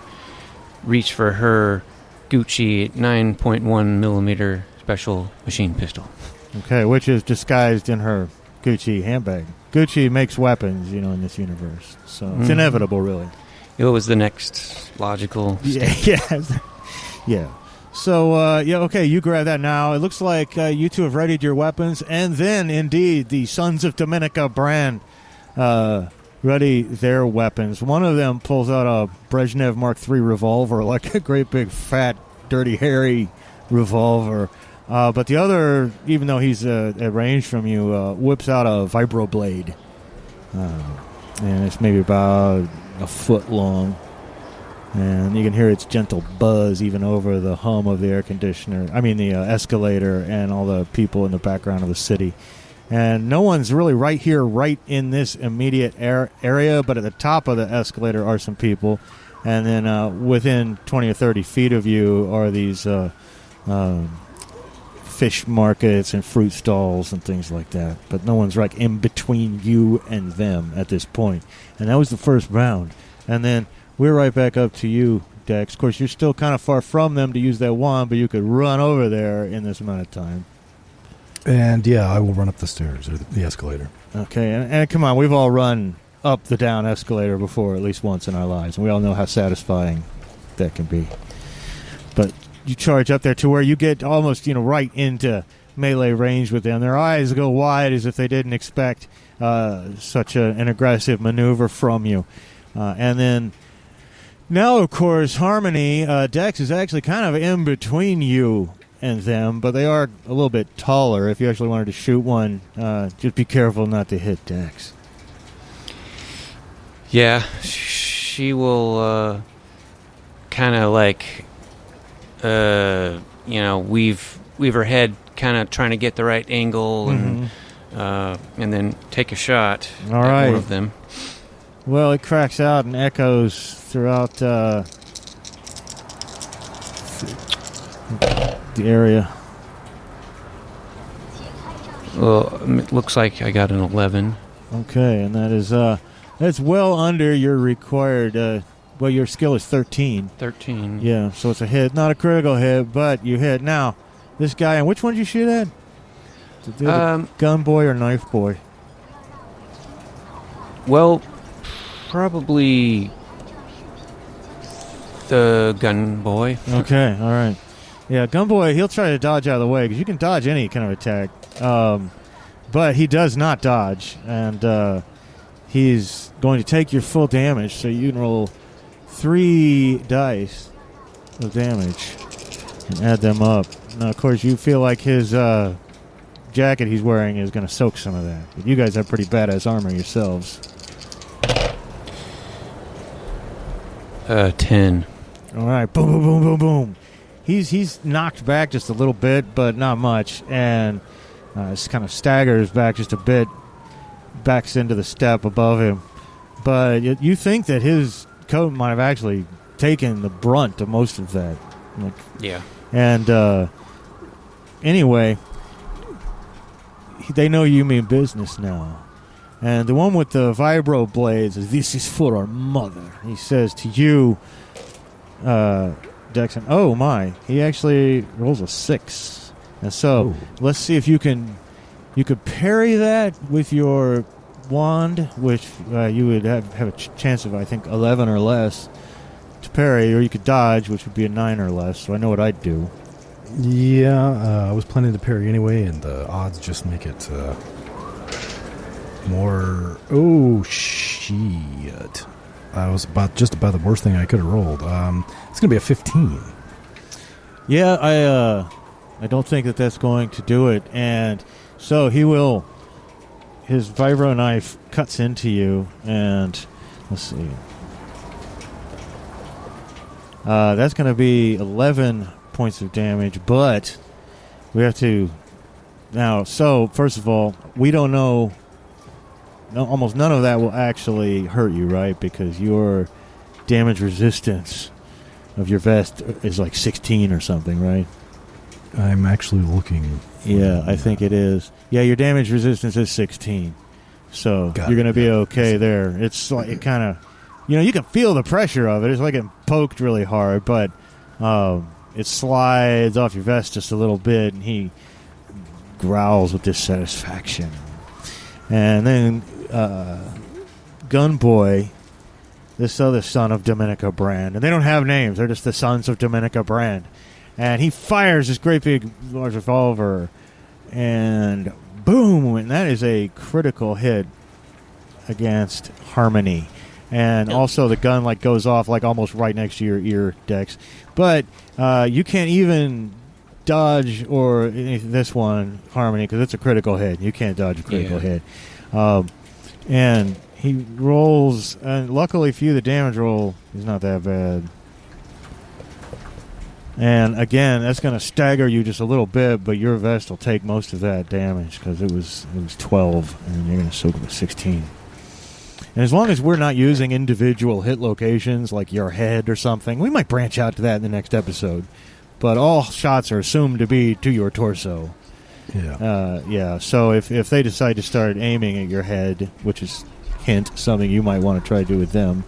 reach 0.84 1.14
for 1.14 1.34
her 1.34 1.84
Gucci 2.30 2.92
9.1 2.92 4.00
millimeter 4.00 4.66
special 4.80 5.32
machine 5.46 5.74
pistol. 5.76 6.08
Okay, 6.60 6.86
which 6.86 7.08
is 7.08 7.24
disguised 7.24 7.90
in 7.90 8.00
her 8.00 8.30
Gucci 8.64 9.04
handbag. 9.04 9.46
Gucci 9.72 10.10
makes 10.10 10.38
weapons, 10.38 10.92
you 10.92 11.02
know, 11.02 11.12
in 11.12 11.22
this 11.22 11.38
universe, 11.38 11.98
so 12.06 12.28
it's 12.40 12.48
Mhm. 12.48 12.52
inevitable, 12.52 13.02
really. 13.02 13.28
It 13.78 13.86
was 13.86 14.08
the 14.08 14.16
next 14.16 14.92
logical. 15.00 15.60
Yeah, 15.64 15.94
yeah, 16.02 16.42
yeah. 17.28 17.48
So 17.94 18.34
uh, 18.34 18.60
yeah, 18.60 18.78
okay, 18.80 19.06
you 19.06 19.22
grab 19.22 19.46
that 19.46 19.60
now. 19.60 19.94
It 19.94 20.00
looks 20.00 20.22
like 20.22 20.58
uh, 20.58 20.66
you 20.66 20.88
two 20.90 21.04
have 21.04 21.16
readied 21.16 21.44
your 21.44 21.54
weapons, 21.56 22.02
and 22.04 22.36
then 22.36 22.70
indeed 22.70 23.30
the 23.30 23.46
Sons 23.46 23.84
of 23.84 23.96
Dominica 23.96 24.48
brand 24.50 25.02
uh, 25.56 26.08
ready 26.48 26.82
their 26.82 27.28
weapons. 27.28 27.82
One 27.82 28.06
of 28.06 28.16
them 28.16 28.40
pulls 28.40 28.70
out 28.70 28.88
a 28.88 29.12
Brezhnev 29.30 29.76
Mark 29.76 29.98
III 30.08 30.22
revolver, 30.22 30.84
like 30.94 31.14
a 31.14 31.20
great 31.20 31.52
big 31.52 31.70
fat, 31.70 32.18
dirty, 32.50 32.76
hairy 32.76 33.30
revolver. 33.70 34.50
Uh, 34.88 35.12
but 35.12 35.28
the 35.28 35.36
other, 35.36 35.92
even 36.08 36.28
though 36.28 36.40
he's 36.40 36.66
uh, 36.66 36.94
at 37.00 37.14
range 37.14 37.46
from 37.46 37.68
you, 37.68 37.94
uh, 37.94 38.14
whips 38.14 38.48
out 38.48 38.66
a 38.66 38.88
vibroblade, 38.88 39.76
uh, 40.56 40.98
and 41.42 41.66
it's 41.66 41.82
maybe 41.82 42.00
about 42.00 42.68
a 43.00 43.08
foot 43.08 43.52
long 43.52 43.96
and 44.94 45.38
you 45.38 45.44
can 45.44 45.54
hear 45.54 45.70
its 45.70 45.86
gentle 45.86 46.24
buzz 46.40 46.82
even 46.82 47.04
over 47.04 47.40
the 47.40 47.56
hum 47.56 47.88
of 47.88 48.00
the 48.00 48.08
air 48.08 48.24
conditioner. 48.24 48.88
I 48.94 49.02
mean, 49.02 49.18
the 49.18 49.34
uh, 49.34 49.44
escalator 49.44 50.26
and 50.28 50.52
all 50.52 50.66
the 50.66 50.86
people 50.86 51.26
in 51.26 51.32
the 51.32 51.38
background 51.38 51.84
of 51.84 51.90
the 51.90 51.96
city. 51.96 52.34
And 52.90 53.28
no 53.28 53.42
one's 53.42 53.74
really 53.74 53.94
right 53.94 54.20
here, 54.20 54.44
right 54.44 54.80
in 54.88 55.10
this 55.10 55.36
immediate 55.36 55.94
air 55.98 56.32
area, 56.42 56.82
but 56.84 56.98
at 56.98 57.04
the 57.04 57.12
top 57.12 57.48
of 57.48 57.58
the 57.58 57.70
escalator 57.70 58.26
are 58.26 58.40
some 58.40 58.56
people. 58.56 59.00
And 59.44 59.66
then 59.66 59.86
uh, 59.86 60.10
within 60.10 60.78
20 60.86 61.10
or 61.10 61.14
30 61.14 61.44
feet 61.44 61.74
of 61.74 61.86
you 61.86 62.30
are 62.34 62.50
these 62.50 62.86
uh, 62.86 63.12
um, 63.66 64.18
fish 65.04 65.48
markets 65.48 66.14
and 66.14 66.24
fruit 66.24 66.52
stalls 66.52 67.12
and 67.12 67.24
things 67.24 67.52
like 67.52 67.72
that. 67.72 67.98
But 68.08 68.24
no 68.24 68.36
one's 68.36 68.56
right 68.56 68.74
in 68.76 69.00
between 69.00 69.62
you 69.64 70.02
and 70.10 70.34
them 70.34 70.72
at 70.76 70.88
this 70.88 71.06
point. 71.06 71.44
And 71.80 71.90
that 71.90 71.96
was 71.96 72.10
the 72.10 72.18
first 72.18 72.50
round. 72.50 72.94
And 73.28 73.44
then 73.44 73.68
we're 73.98 74.14
right 74.14 74.34
back 74.34 74.56
up 74.56 74.74
to 74.76 74.88
you, 74.88 75.24
Dex. 75.46 75.74
Of 75.74 75.80
course, 75.80 76.00
you're 76.00 76.08
still 76.08 76.34
kind 76.34 76.54
of 76.54 76.62
far 76.62 76.82
from 76.82 77.16
them 77.16 77.34
to 77.34 77.40
use 77.40 77.60
that 77.60 77.74
wand, 77.74 78.10
but 78.10 78.18
you 78.18 78.28
could 78.28 78.44
run 78.44 78.80
over 78.80 79.10
there 79.10 79.44
in 79.44 79.64
this 79.64 79.82
amount 79.82 80.02
of 80.02 80.12
time. 80.12 80.46
And 81.48 81.88
yeah, 81.88 82.12
I 82.12 82.20
will 82.20 82.34
run 82.34 82.50
up 82.50 82.58
the 82.58 82.68
stairs 82.68 83.08
or 83.08 83.18
the, 83.18 83.44
escalator. 83.44 83.90
Okay, 84.14 84.52
and, 84.52 84.72
and 84.72 84.90
come 84.90 85.06
on, 85.06 85.16
we've 85.16 85.32
all 85.32 85.50
run 85.50 85.96
up 86.24 86.44
the 86.44 86.58
down 86.58 86.86
escalator 86.86 87.38
before 87.38 87.76
at 87.76 87.82
least 87.82 88.04
once 88.04 88.28
in 88.28 88.36
our 88.36 88.46
lives, 88.46 88.78
and 88.78 88.84
we 88.84 88.90
all 88.90 89.00
know 89.00 89.14
how 89.14 89.24
satisfying 89.24 90.04
that 90.58 90.76
can 90.76 90.86
be. 90.86 91.08
But 92.16 92.34
you 92.66 92.76
charge 92.76 93.10
up 93.10 93.22
there 93.22 93.36
to 93.36 93.48
where 93.48 93.62
you 93.62 93.78
get 93.78 94.04
almost 94.04 94.46
you 94.46 94.54
know 94.54 94.62
right 94.62 94.92
into 94.94 95.46
melee 95.78 96.12
range 96.12 96.52
with 96.52 96.64
them. 96.64 96.82
Their 96.82 96.98
eyes 96.98 97.32
go 97.32 97.48
wide 97.48 97.94
as 97.94 98.06
if 98.06 98.18
they 98.18 98.28
didn't 98.28 98.52
expect 98.52 99.08
uh, 99.40 99.96
such 99.96 100.36
a, 100.36 100.44
an 100.44 100.68
aggressive 100.68 101.22
maneuver 101.22 101.70
from 101.70 102.06
you. 102.06 102.26
Uh, 102.76 102.94
and 102.98 103.18
then 103.18 103.54
now, 104.50 104.80
of 104.80 104.90
course, 104.90 105.38
Harmony 105.38 106.06
uh, 106.06 106.28
Dex 106.28 106.60
is 106.60 106.72
actually 106.72 107.02
kind 107.02 107.26
of 107.26 107.42
in 107.42 107.64
between 107.64 108.22
you 108.22 108.74
and 109.02 109.22
them, 109.22 109.60
but 109.60 109.72
they 109.72 109.86
are 109.86 110.10
a 110.26 110.30
little 110.30 110.50
bit 110.50 110.76
taller. 110.78 111.30
If 111.30 111.40
you 111.40 111.50
actually 111.50 111.70
wanted 111.70 111.86
to 111.86 111.92
shoot 111.92 112.20
one, 112.20 112.62
uh, 112.78 113.10
just 113.18 113.36
be 113.36 113.46
careful 113.46 113.86
not 113.86 114.08
to 114.10 114.18
hit 114.18 114.44
Dex. 114.46 114.94
Yeah, 117.10 117.42
she 117.62 118.54
will 118.54 119.00
uh, 119.00 119.42
kind 120.50 120.76
of 120.76 120.92
like, 120.92 121.46
uh, 122.44 123.20
you 123.46 123.62
know, 123.62 123.80
weave 123.80 124.38
weave 124.58 124.74
her 124.74 124.84
head, 124.84 125.16
kind 125.36 125.56
of 125.58 125.70
trying 125.70 125.92
to 125.92 125.98
get 125.98 126.16
the 126.16 126.24
right 126.26 126.46
angle, 126.50 127.10
and 127.10 127.50
uh, 127.96 128.38
and 128.58 128.74
then 128.74 128.96
take 129.12 129.32
a 129.32 129.36
shot 129.36 129.90
Mm-hmm. 130.04 130.16
All 130.16 130.24
at 130.24 130.30
right. 130.30 130.46
one 130.48 130.56
of 130.56 130.68
them. 130.70 130.92
Well, 131.86 132.12
it 132.12 132.22
cracks 132.22 132.60
out 132.60 132.84
and 132.84 132.96
echoes 132.98 133.74
throughout 133.74 134.42
uh, 134.42 134.84
the 138.78 138.88
area. 138.88 139.30
Well, 142.16 142.62
it 142.80 142.92
looks 142.92 143.16
like 143.16 143.42
I 143.42 143.52
got 143.52 143.72
an 143.72 143.80
eleven. 143.80 144.36
Okay, 144.74 145.22
and 145.22 145.36
that 145.36 145.52
is 145.52 145.72
uh, 145.72 145.98
that's 146.40 146.60
well 146.60 146.94
under 146.94 147.34
your 147.34 147.58
required. 147.58 148.36
Uh, 148.36 148.62
well, 149.00 149.12
your 149.12 149.28
skill 149.28 149.54
is 149.54 149.66
thirteen. 149.66 150.30
Thirteen. 150.38 151.00
Yeah, 151.02 151.32
so 151.32 151.52
it's 151.52 151.62
a 151.62 151.68
hit, 151.68 151.94
not 151.94 152.10
a 152.10 152.16
critical 152.16 152.56
hit, 152.56 152.92
but 152.92 153.24
you 153.26 153.38
hit. 153.38 153.62
Now, 153.62 153.96
this 154.40 154.54
guy, 154.56 154.76
and 154.76 154.88
which 154.88 155.04
one 155.04 155.14
did 155.14 155.20
you 155.20 155.26
shoot 155.26 155.48
at? 155.48 155.68
Um. 156.86 157.30
gun 157.38 157.64
boy 157.64 157.86
or 157.86 157.94
knife 157.94 158.30
boy? 158.32 158.58
Well, 160.86 161.22
probably 162.10 163.12
the 165.28 165.78
gun 165.80 166.24
boy. 166.24 166.58
Okay, 166.68 167.18
all 167.22 167.30
right. 167.30 167.56
Yeah, 168.10 168.26
Gunboy, 168.26 168.74
he'll 168.74 168.88
try 168.88 169.10
to 169.10 169.20
dodge 169.20 169.48
out 169.48 169.56
of 169.56 169.60
the 169.62 169.68
way 169.68 169.86
because 169.86 170.00
you 170.00 170.06
can 170.06 170.16
dodge 170.16 170.48
any 170.48 170.70
kind 170.70 170.86
of 170.86 170.92
attack. 170.92 171.62
Um, 171.62 172.12
but 172.72 172.96
he 172.96 173.06
does 173.06 173.36
not 173.36 173.62
dodge, 173.62 174.18
and 174.26 174.64
uh, 174.64 175.02
he's 175.68 176.32
going 176.40 176.60
to 176.60 176.64
take 176.64 176.94
your 176.94 177.02
full 177.02 177.28
damage. 177.28 177.76
So 177.76 177.90
you 177.90 178.12
can 178.12 178.20
roll 178.22 178.50
three 179.08 179.98
dice 180.08 180.70
of 181.42 181.52
damage 181.54 182.16
and 182.88 183.02
add 183.02 183.20
them 183.20 183.42
up. 183.42 183.66
Now, 183.98 184.10
of 184.10 184.18
course, 184.18 184.44
you 184.44 184.56
feel 184.56 184.80
like 184.80 185.02
his 185.02 185.34
uh, 185.34 185.76
jacket 186.54 186.88
he's 186.88 187.02
wearing 187.02 187.38
is 187.38 187.52
going 187.52 187.68
to 187.68 187.74
soak 187.74 187.98
some 187.98 188.16
of 188.16 188.24
that. 188.24 188.46
But 188.56 188.68
you 188.68 188.76
guys 188.78 188.96
have 188.96 189.10
pretty 189.10 189.26
badass 189.26 189.70
armor 189.70 189.92
yourselves. 189.92 190.62
Uh, 194.30 194.52
ten. 194.58 195.06
All 195.58 195.66
right, 195.66 195.92
boom, 195.92 196.12
boom, 196.12 196.22
boom, 196.22 196.42
boom, 196.44 196.58
boom. 196.58 196.96
He's 197.48 197.70
he's 197.70 198.04
knocked 198.04 198.46
back 198.46 198.70
just 198.72 198.90
a 198.90 198.94
little 198.94 199.14
bit, 199.14 199.56
but 199.56 199.76
not 199.78 199.98
much, 199.98 200.44
and 200.50 201.00
uh, 201.56 201.72
just 201.72 201.90
kind 201.90 202.04
of 202.04 202.12
staggers 202.12 202.70
back 202.70 202.98
just 202.98 203.14
a 203.14 203.18
bit, 203.18 203.48
backs 204.44 204.76
into 204.76 204.94
the 204.96 205.04
step 205.04 205.46
above 205.46 205.80
him. 205.80 206.02
But 206.66 207.02
you 207.22 207.36
think 207.38 207.68
that 207.68 207.82
his 207.82 208.28
coat 208.50 208.74
might 208.74 208.90
have 208.90 209.00
actually 209.00 209.46
taken 209.78 210.22
the 210.22 210.30
brunt 210.30 210.82
of 210.82 210.90
most 210.90 211.20
of 211.20 211.32
that. 211.32 211.56
Like, 211.98 212.14
Yeah. 212.42 212.62
and 212.92 213.30
uh, 213.30 213.68
anyway, 214.84 215.38
they 217.34 217.48
know 217.50 217.64
you 217.64 217.86
mean 217.86 218.06
business 218.06 218.60
now. 218.60 219.04
And 219.62 219.88
the 219.90 219.96
one 219.96 220.14
with 220.14 220.32
the 220.32 220.54
vibro 220.54 221.12
blades 221.12 221.58
is 221.58 221.72
this 221.72 221.96
is 221.96 222.08
for 222.08 222.38
our 222.38 222.46
mother. 222.46 223.14
He 223.26 223.36
says 223.36 223.74
to 223.76 223.88
you, 223.88 224.38
uh, 225.44 225.94
Dexon. 226.38 226.64
Oh 226.70 226.96
my! 226.96 227.34
He 227.48 227.62
actually 227.62 228.22
rolls 228.38 228.62
a 228.62 228.68
six, 228.68 229.52
and 229.82 229.92
so 229.92 230.34
Oh. 230.36 230.48
let's 230.62 230.80
see 230.80 230.96
if 230.96 231.08
you 231.08 231.20
can 231.20 231.56
you 232.16 232.24
could 232.24 232.44
parry 232.46 232.96
that 232.96 233.36
with 233.52 233.74
your 233.74 234.24
wand, 234.70 235.20
which 235.38 235.68
uh, 235.94 236.06
you 236.06 236.28
would 236.28 236.46
have 236.46 236.74
have 236.74 236.88
a 236.90 236.92
ch- 236.92 237.10
chance 237.18 237.46
of 237.46 237.54
I 237.56 237.64
think 237.66 237.86
eleven 237.88 238.30
or 238.30 238.40
less 238.40 238.90
to 239.64 239.70
parry, 239.72 240.14
or 240.14 240.20
you 240.22 240.30
could 240.30 240.44
dodge, 240.44 240.88
which 240.90 241.06
would 241.06 241.14
be 241.16 241.26
a 241.26 241.30
nine 241.30 241.60
or 241.60 241.70
less. 241.72 242.00
So 242.00 242.14
I 242.14 242.18
know 242.18 242.30
what 242.30 242.40
I'd 242.40 242.62
do. 242.62 242.90
Yeah, 243.60 244.28
uh, 244.28 244.70
I 244.70 244.72
was 244.74 244.84
planning 244.86 245.14
to 245.14 245.20
parry 245.20 245.48
anyway, 245.48 245.84
and 245.84 246.02
the 246.02 246.28
odds 246.28 246.60
just 246.60 246.86
make 246.86 247.06
it 247.06 247.30
uh, 247.32 247.56
more. 249.30 249.98
Oh 250.12 250.64
shit! 250.64 252.26
I 252.74 252.90
was 252.90 253.06
about 253.06 253.36
just 253.36 253.54
about 253.54 253.72
the 253.74 253.80
worst 253.80 254.04
thing 254.04 254.16
I 254.16 254.26
could 254.26 254.40
have 254.40 254.48
rolled. 254.52 254.84
Um, 254.84 255.26
it's 255.58 255.62
gonna 255.64 255.72
be 255.72 255.78
a 255.78 255.80
fifteen. 255.80 256.40
Yeah, 257.68 257.96
I 257.96 258.24
uh, 258.26 258.70
I 259.22 259.26
don't 259.26 259.48
think 259.48 259.66
that 259.66 259.76
that's 259.76 259.98
going 259.98 260.30
to 260.30 260.44
do 260.44 260.68
it, 260.68 260.84
and 260.94 261.44
so 261.80 262.10
he 262.10 262.24
will. 262.24 262.64
His 263.64 263.90
vibro 263.90 264.38
knife 264.38 264.78
cuts 264.92 265.20
into 265.20 265.50
you, 265.50 265.88
and 266.04 266.64
let's 267.10 267.24
see. 267.24 267.50
Uh, 270.46 270.76
that's 270.76 270.94
going 270.94 271.08
to 271.08 271.16
be 271.16 271.56
eleven 271.56 272.28
points 272.54 272.82
of 272.82 272.92
damage, 272.92 273.44
but 273.48 273.98
we 274.76 274.84
have 274.84 274.94
to 274.98 275.32
now. 276.14 276.44
So 276.44 276.86
first 276.94 277.18
of 277.18 277.28
all, 277.28 277.56
we 277.76 277.90
don't 277.90 278.12
know. 278.12 278.52
No, 279.72 279.88
almost 279.88 280.16
none 280.16 280.32
of 280.32 280.44
that 280.44 280.62
will 280.62 280.72
actually 280.72 281.46
hurt 281.46 281.72
you, 281.72 281.88
right? 281.88 282.18
Because 282.20 282.62
your 282.62 283.10
damage 283.66 284.02
resistance 284.02 284.92
of 285.58 285.70
your 285.70 285.80
vest 285.80 286.22
is 286.44 286.60
like 286.60 286.76
16 286.76 287.32
or 287.32 287.40
something, 287.40 287.82
right? 287.82 288.08
I'm 288.98 289.26
actually 289.26 289.62
looking. 289.64 290.20
Yeah, 290.46 290.84
I 290.88 290.96
think 290.96 291.22
it 291.22 291.34
is. 291.34 291.72
Yeah, 291.90 292.02
your 292.02 292.16
damage 292.16 292.52
resistance 292.52 292.96
is 292.96 293.12
16. 293.12 293.76
So 294.32 294.72
Got 294.72 294.90
you're 294.90 294.96
going 294.96 295.08
to 295.08 295.14
be 295.14 295.26
it. 295.28 295.32
okay 295.32 295.78
there. 295.78 296.16
It's 296.18 296.52
like 296.52 296.68
it 296.68 296.82
kind 296.82 297.04
of, 297.04 297.26
you 297.68 297.76
know, 297.76 297.82
you 297.82 297.92
can 297.92 298.04
feel 298.04 298.34
the 298.34 298.44
pressure 298.44 298.88
of 298.88 299.04
it. 299.04 299.12
It's 299.12 299.22
like 299.22 299.34
it 299.34 299.46
poked 299.66 300.00
really 300.00 300.24
hard, 300.24 300.64
but 300.66 300.92
um, 301.40 301.90
it 302.16 302.26
slides 302.28 303.18
off 303.18 303.36
your 303.36 303.44
vest 303.44 303.74
just 303.74 303.92
a 303.92 303.96
little 303.96 304.18
bit, 304.18 304.54
and 304.54 304.64
he 304.64 304.92
growls 305.98 306.54
with 306.54 306.64
dissatisfaction. 306.64 307.72
And 308.70 309.06
then 309.08 309.42
uh, 309.72 310.34
Gunboy, 311.08 311.90
this 312.78 313.00
other 313.00 313.22
son 313.22 313.52
of 313.52 313.64
Dominica 313.64 314.12
Brand, 314.12 314.56
and 314.56 314.64
they 314.64 314.70
don't 314.70 314.82
have 314.84 315.06
names; 315.06 315.38
they're 315.38 315.48
just 315.48 315.64
the 315.64 315.74
sons 315.74 316.08
of 316.10 316.18
Dominica 316.18 316.64
Brand. 316.64 317.06
And 317.58 317.82
he 317.82 317.90
fires 317.90 318.48
this 318.48 318.58
great 318.60 318.84
big 318.84 319.10
large 319.32 319.56
revolver, 319.56 320.30
and 320.92 321.74
boom! 322.06 322.56
And 322.56 322.70
that 322.72 322.88
is 322.88 323.04
a 323.04 323.30
critical 323.36 323.96
hit 323.96 324.28
against 325.28 325.88
Harmony. 326.14 326.68
And 327.10 327.52
also, 327.52 327.88
the 327.88 327.96
gun 327.96 328.24
like 328.24 328.42
goes 328.42 328.66
off 328.68 328.88
like 328.90 329.04
almost 329.04 329.34
right 329.34 329.56
next 329.56 329.78
to 329.78 329.86
your 329.86 329.98
ear, 330.00 330.36
Dex. 330.46 330.78
But 331.16 331.46
uh, 331.78 332.08
you 332.10 332.24
can't 332.24 332.50
even 332.50 333.12
dodge 333.66 334.26
or 334.30 334.70
this 334.70 335.34
one 335.34 335.80
Harmony 335.92 336.24
because 336.24 336.42
it's 336.42 336.54
a 336.54 336.58
critical 336.58 336.98
hit. 336.98 337.22
You 337.22 337.32
can't 337.32 337.58
dodge 337.58 337.80
a 337.80 337.84
critical 337.84 338.18
Yeah. 338.22 338.40
hit. 338.40 338.42
Um, 338.94 339.28
and 339.90 340.36
he 340.58 340.86
rolls, 340.96 341.78
and 341.78 342.10
luckily 342.10 342.52
for 342.52 342.66
you, 342.66 342.74
the 342.74 342.82
damage 342.82 343.16
roll 343.16 343.56
is 343.76 343.86
not 343.86 344.02
that 344.02 344.24
bad. 344.24 344.68
And 347.00 347.40
again, 347.40 347.84
that's 347.84 348.00
going 348.00 348.16
to 348.16 348.20
stagger 348.20 348.68
you 348.68 348.84
just 348.84 349.00
a 349.00 349.06
little 349.06 349.28
bit, 349.28 349.64
but 349.64 349.78
your 349.78 349.98
vest 349.98 350.32
will 350.32 350.38
take 350.38 350.64
most 350.64 350.94
of 350.94 351.00
that 351.02 351.30
damage 351.30 351.78
because 351.78 352.02
it 352.02 352.12
was 352.12 352.48
it 352.56 352.64
was 352.64 352.76
twelve, 352.76 353.38
and 353.48 353.68
you're 353.68 353.78
going 353.78 353.90
to 353.90 353.96
soak 353.96 354.16
it 354.16 354.22
with 354.22 354.32
sixteen. 354.32 354.84
And 355.96 356.04
as 356.04 356.12
long 356.12 356.30
as 356.30 356.42
we're 356.42 356.58
not 356.58 356.76
using 356.76 357.12
individual 357.12 357.82
hit 357.82 358.00
locations 358.00 358.72
like 358.72 358.92
your 358.92 359.12
head 359.12 359.50
or 359.50 359.56
something, 359.56 360.00
we 360.00 360.10
might 360.10 360.28
branch 360.28 360.58
out 360.58 360.76
to 360.78 360.82
that 360.84 360.96
in 360.96 361.02
the 361.04 361.10
next 361.10 361.36
episode. 361.36 361.86
But 362.40 362.58
all 362.58 362.84
shots 362.84 363.32
are 363.32 363.40
assumed 363.40 363.80
to 363.80 363.88
be 363.88 364.16
to 364.16 364.32
your 364.32 364.50
torso. 364.50 365.14
Yeah. 365.74 365.96
Uh, 365.96 366.44
yeah. 366.48 366.78
So 366.80 367.12
if 367.12 367.32
if 367.32 367.52
they 367.52 367.62
decide 367.62 367.98
to 367.98 368.02
start 368.02 368.38
aiming 368.38 368.78
at 368.78 368.90
your 368.90 369.04
head, 369.04 369.52
which 369.62 369.84
is 369.84 370.04
hint 370.48 370.72
something 370.80 371.12
you 371.12 371.22
might 371.22 371.40
want 371.40 371.62
to 371.62 371.68
try 371.68 371.82
to 371.82 371.86
do 371.86 372.00
with 372.00 372.14
them, 372.14 372.46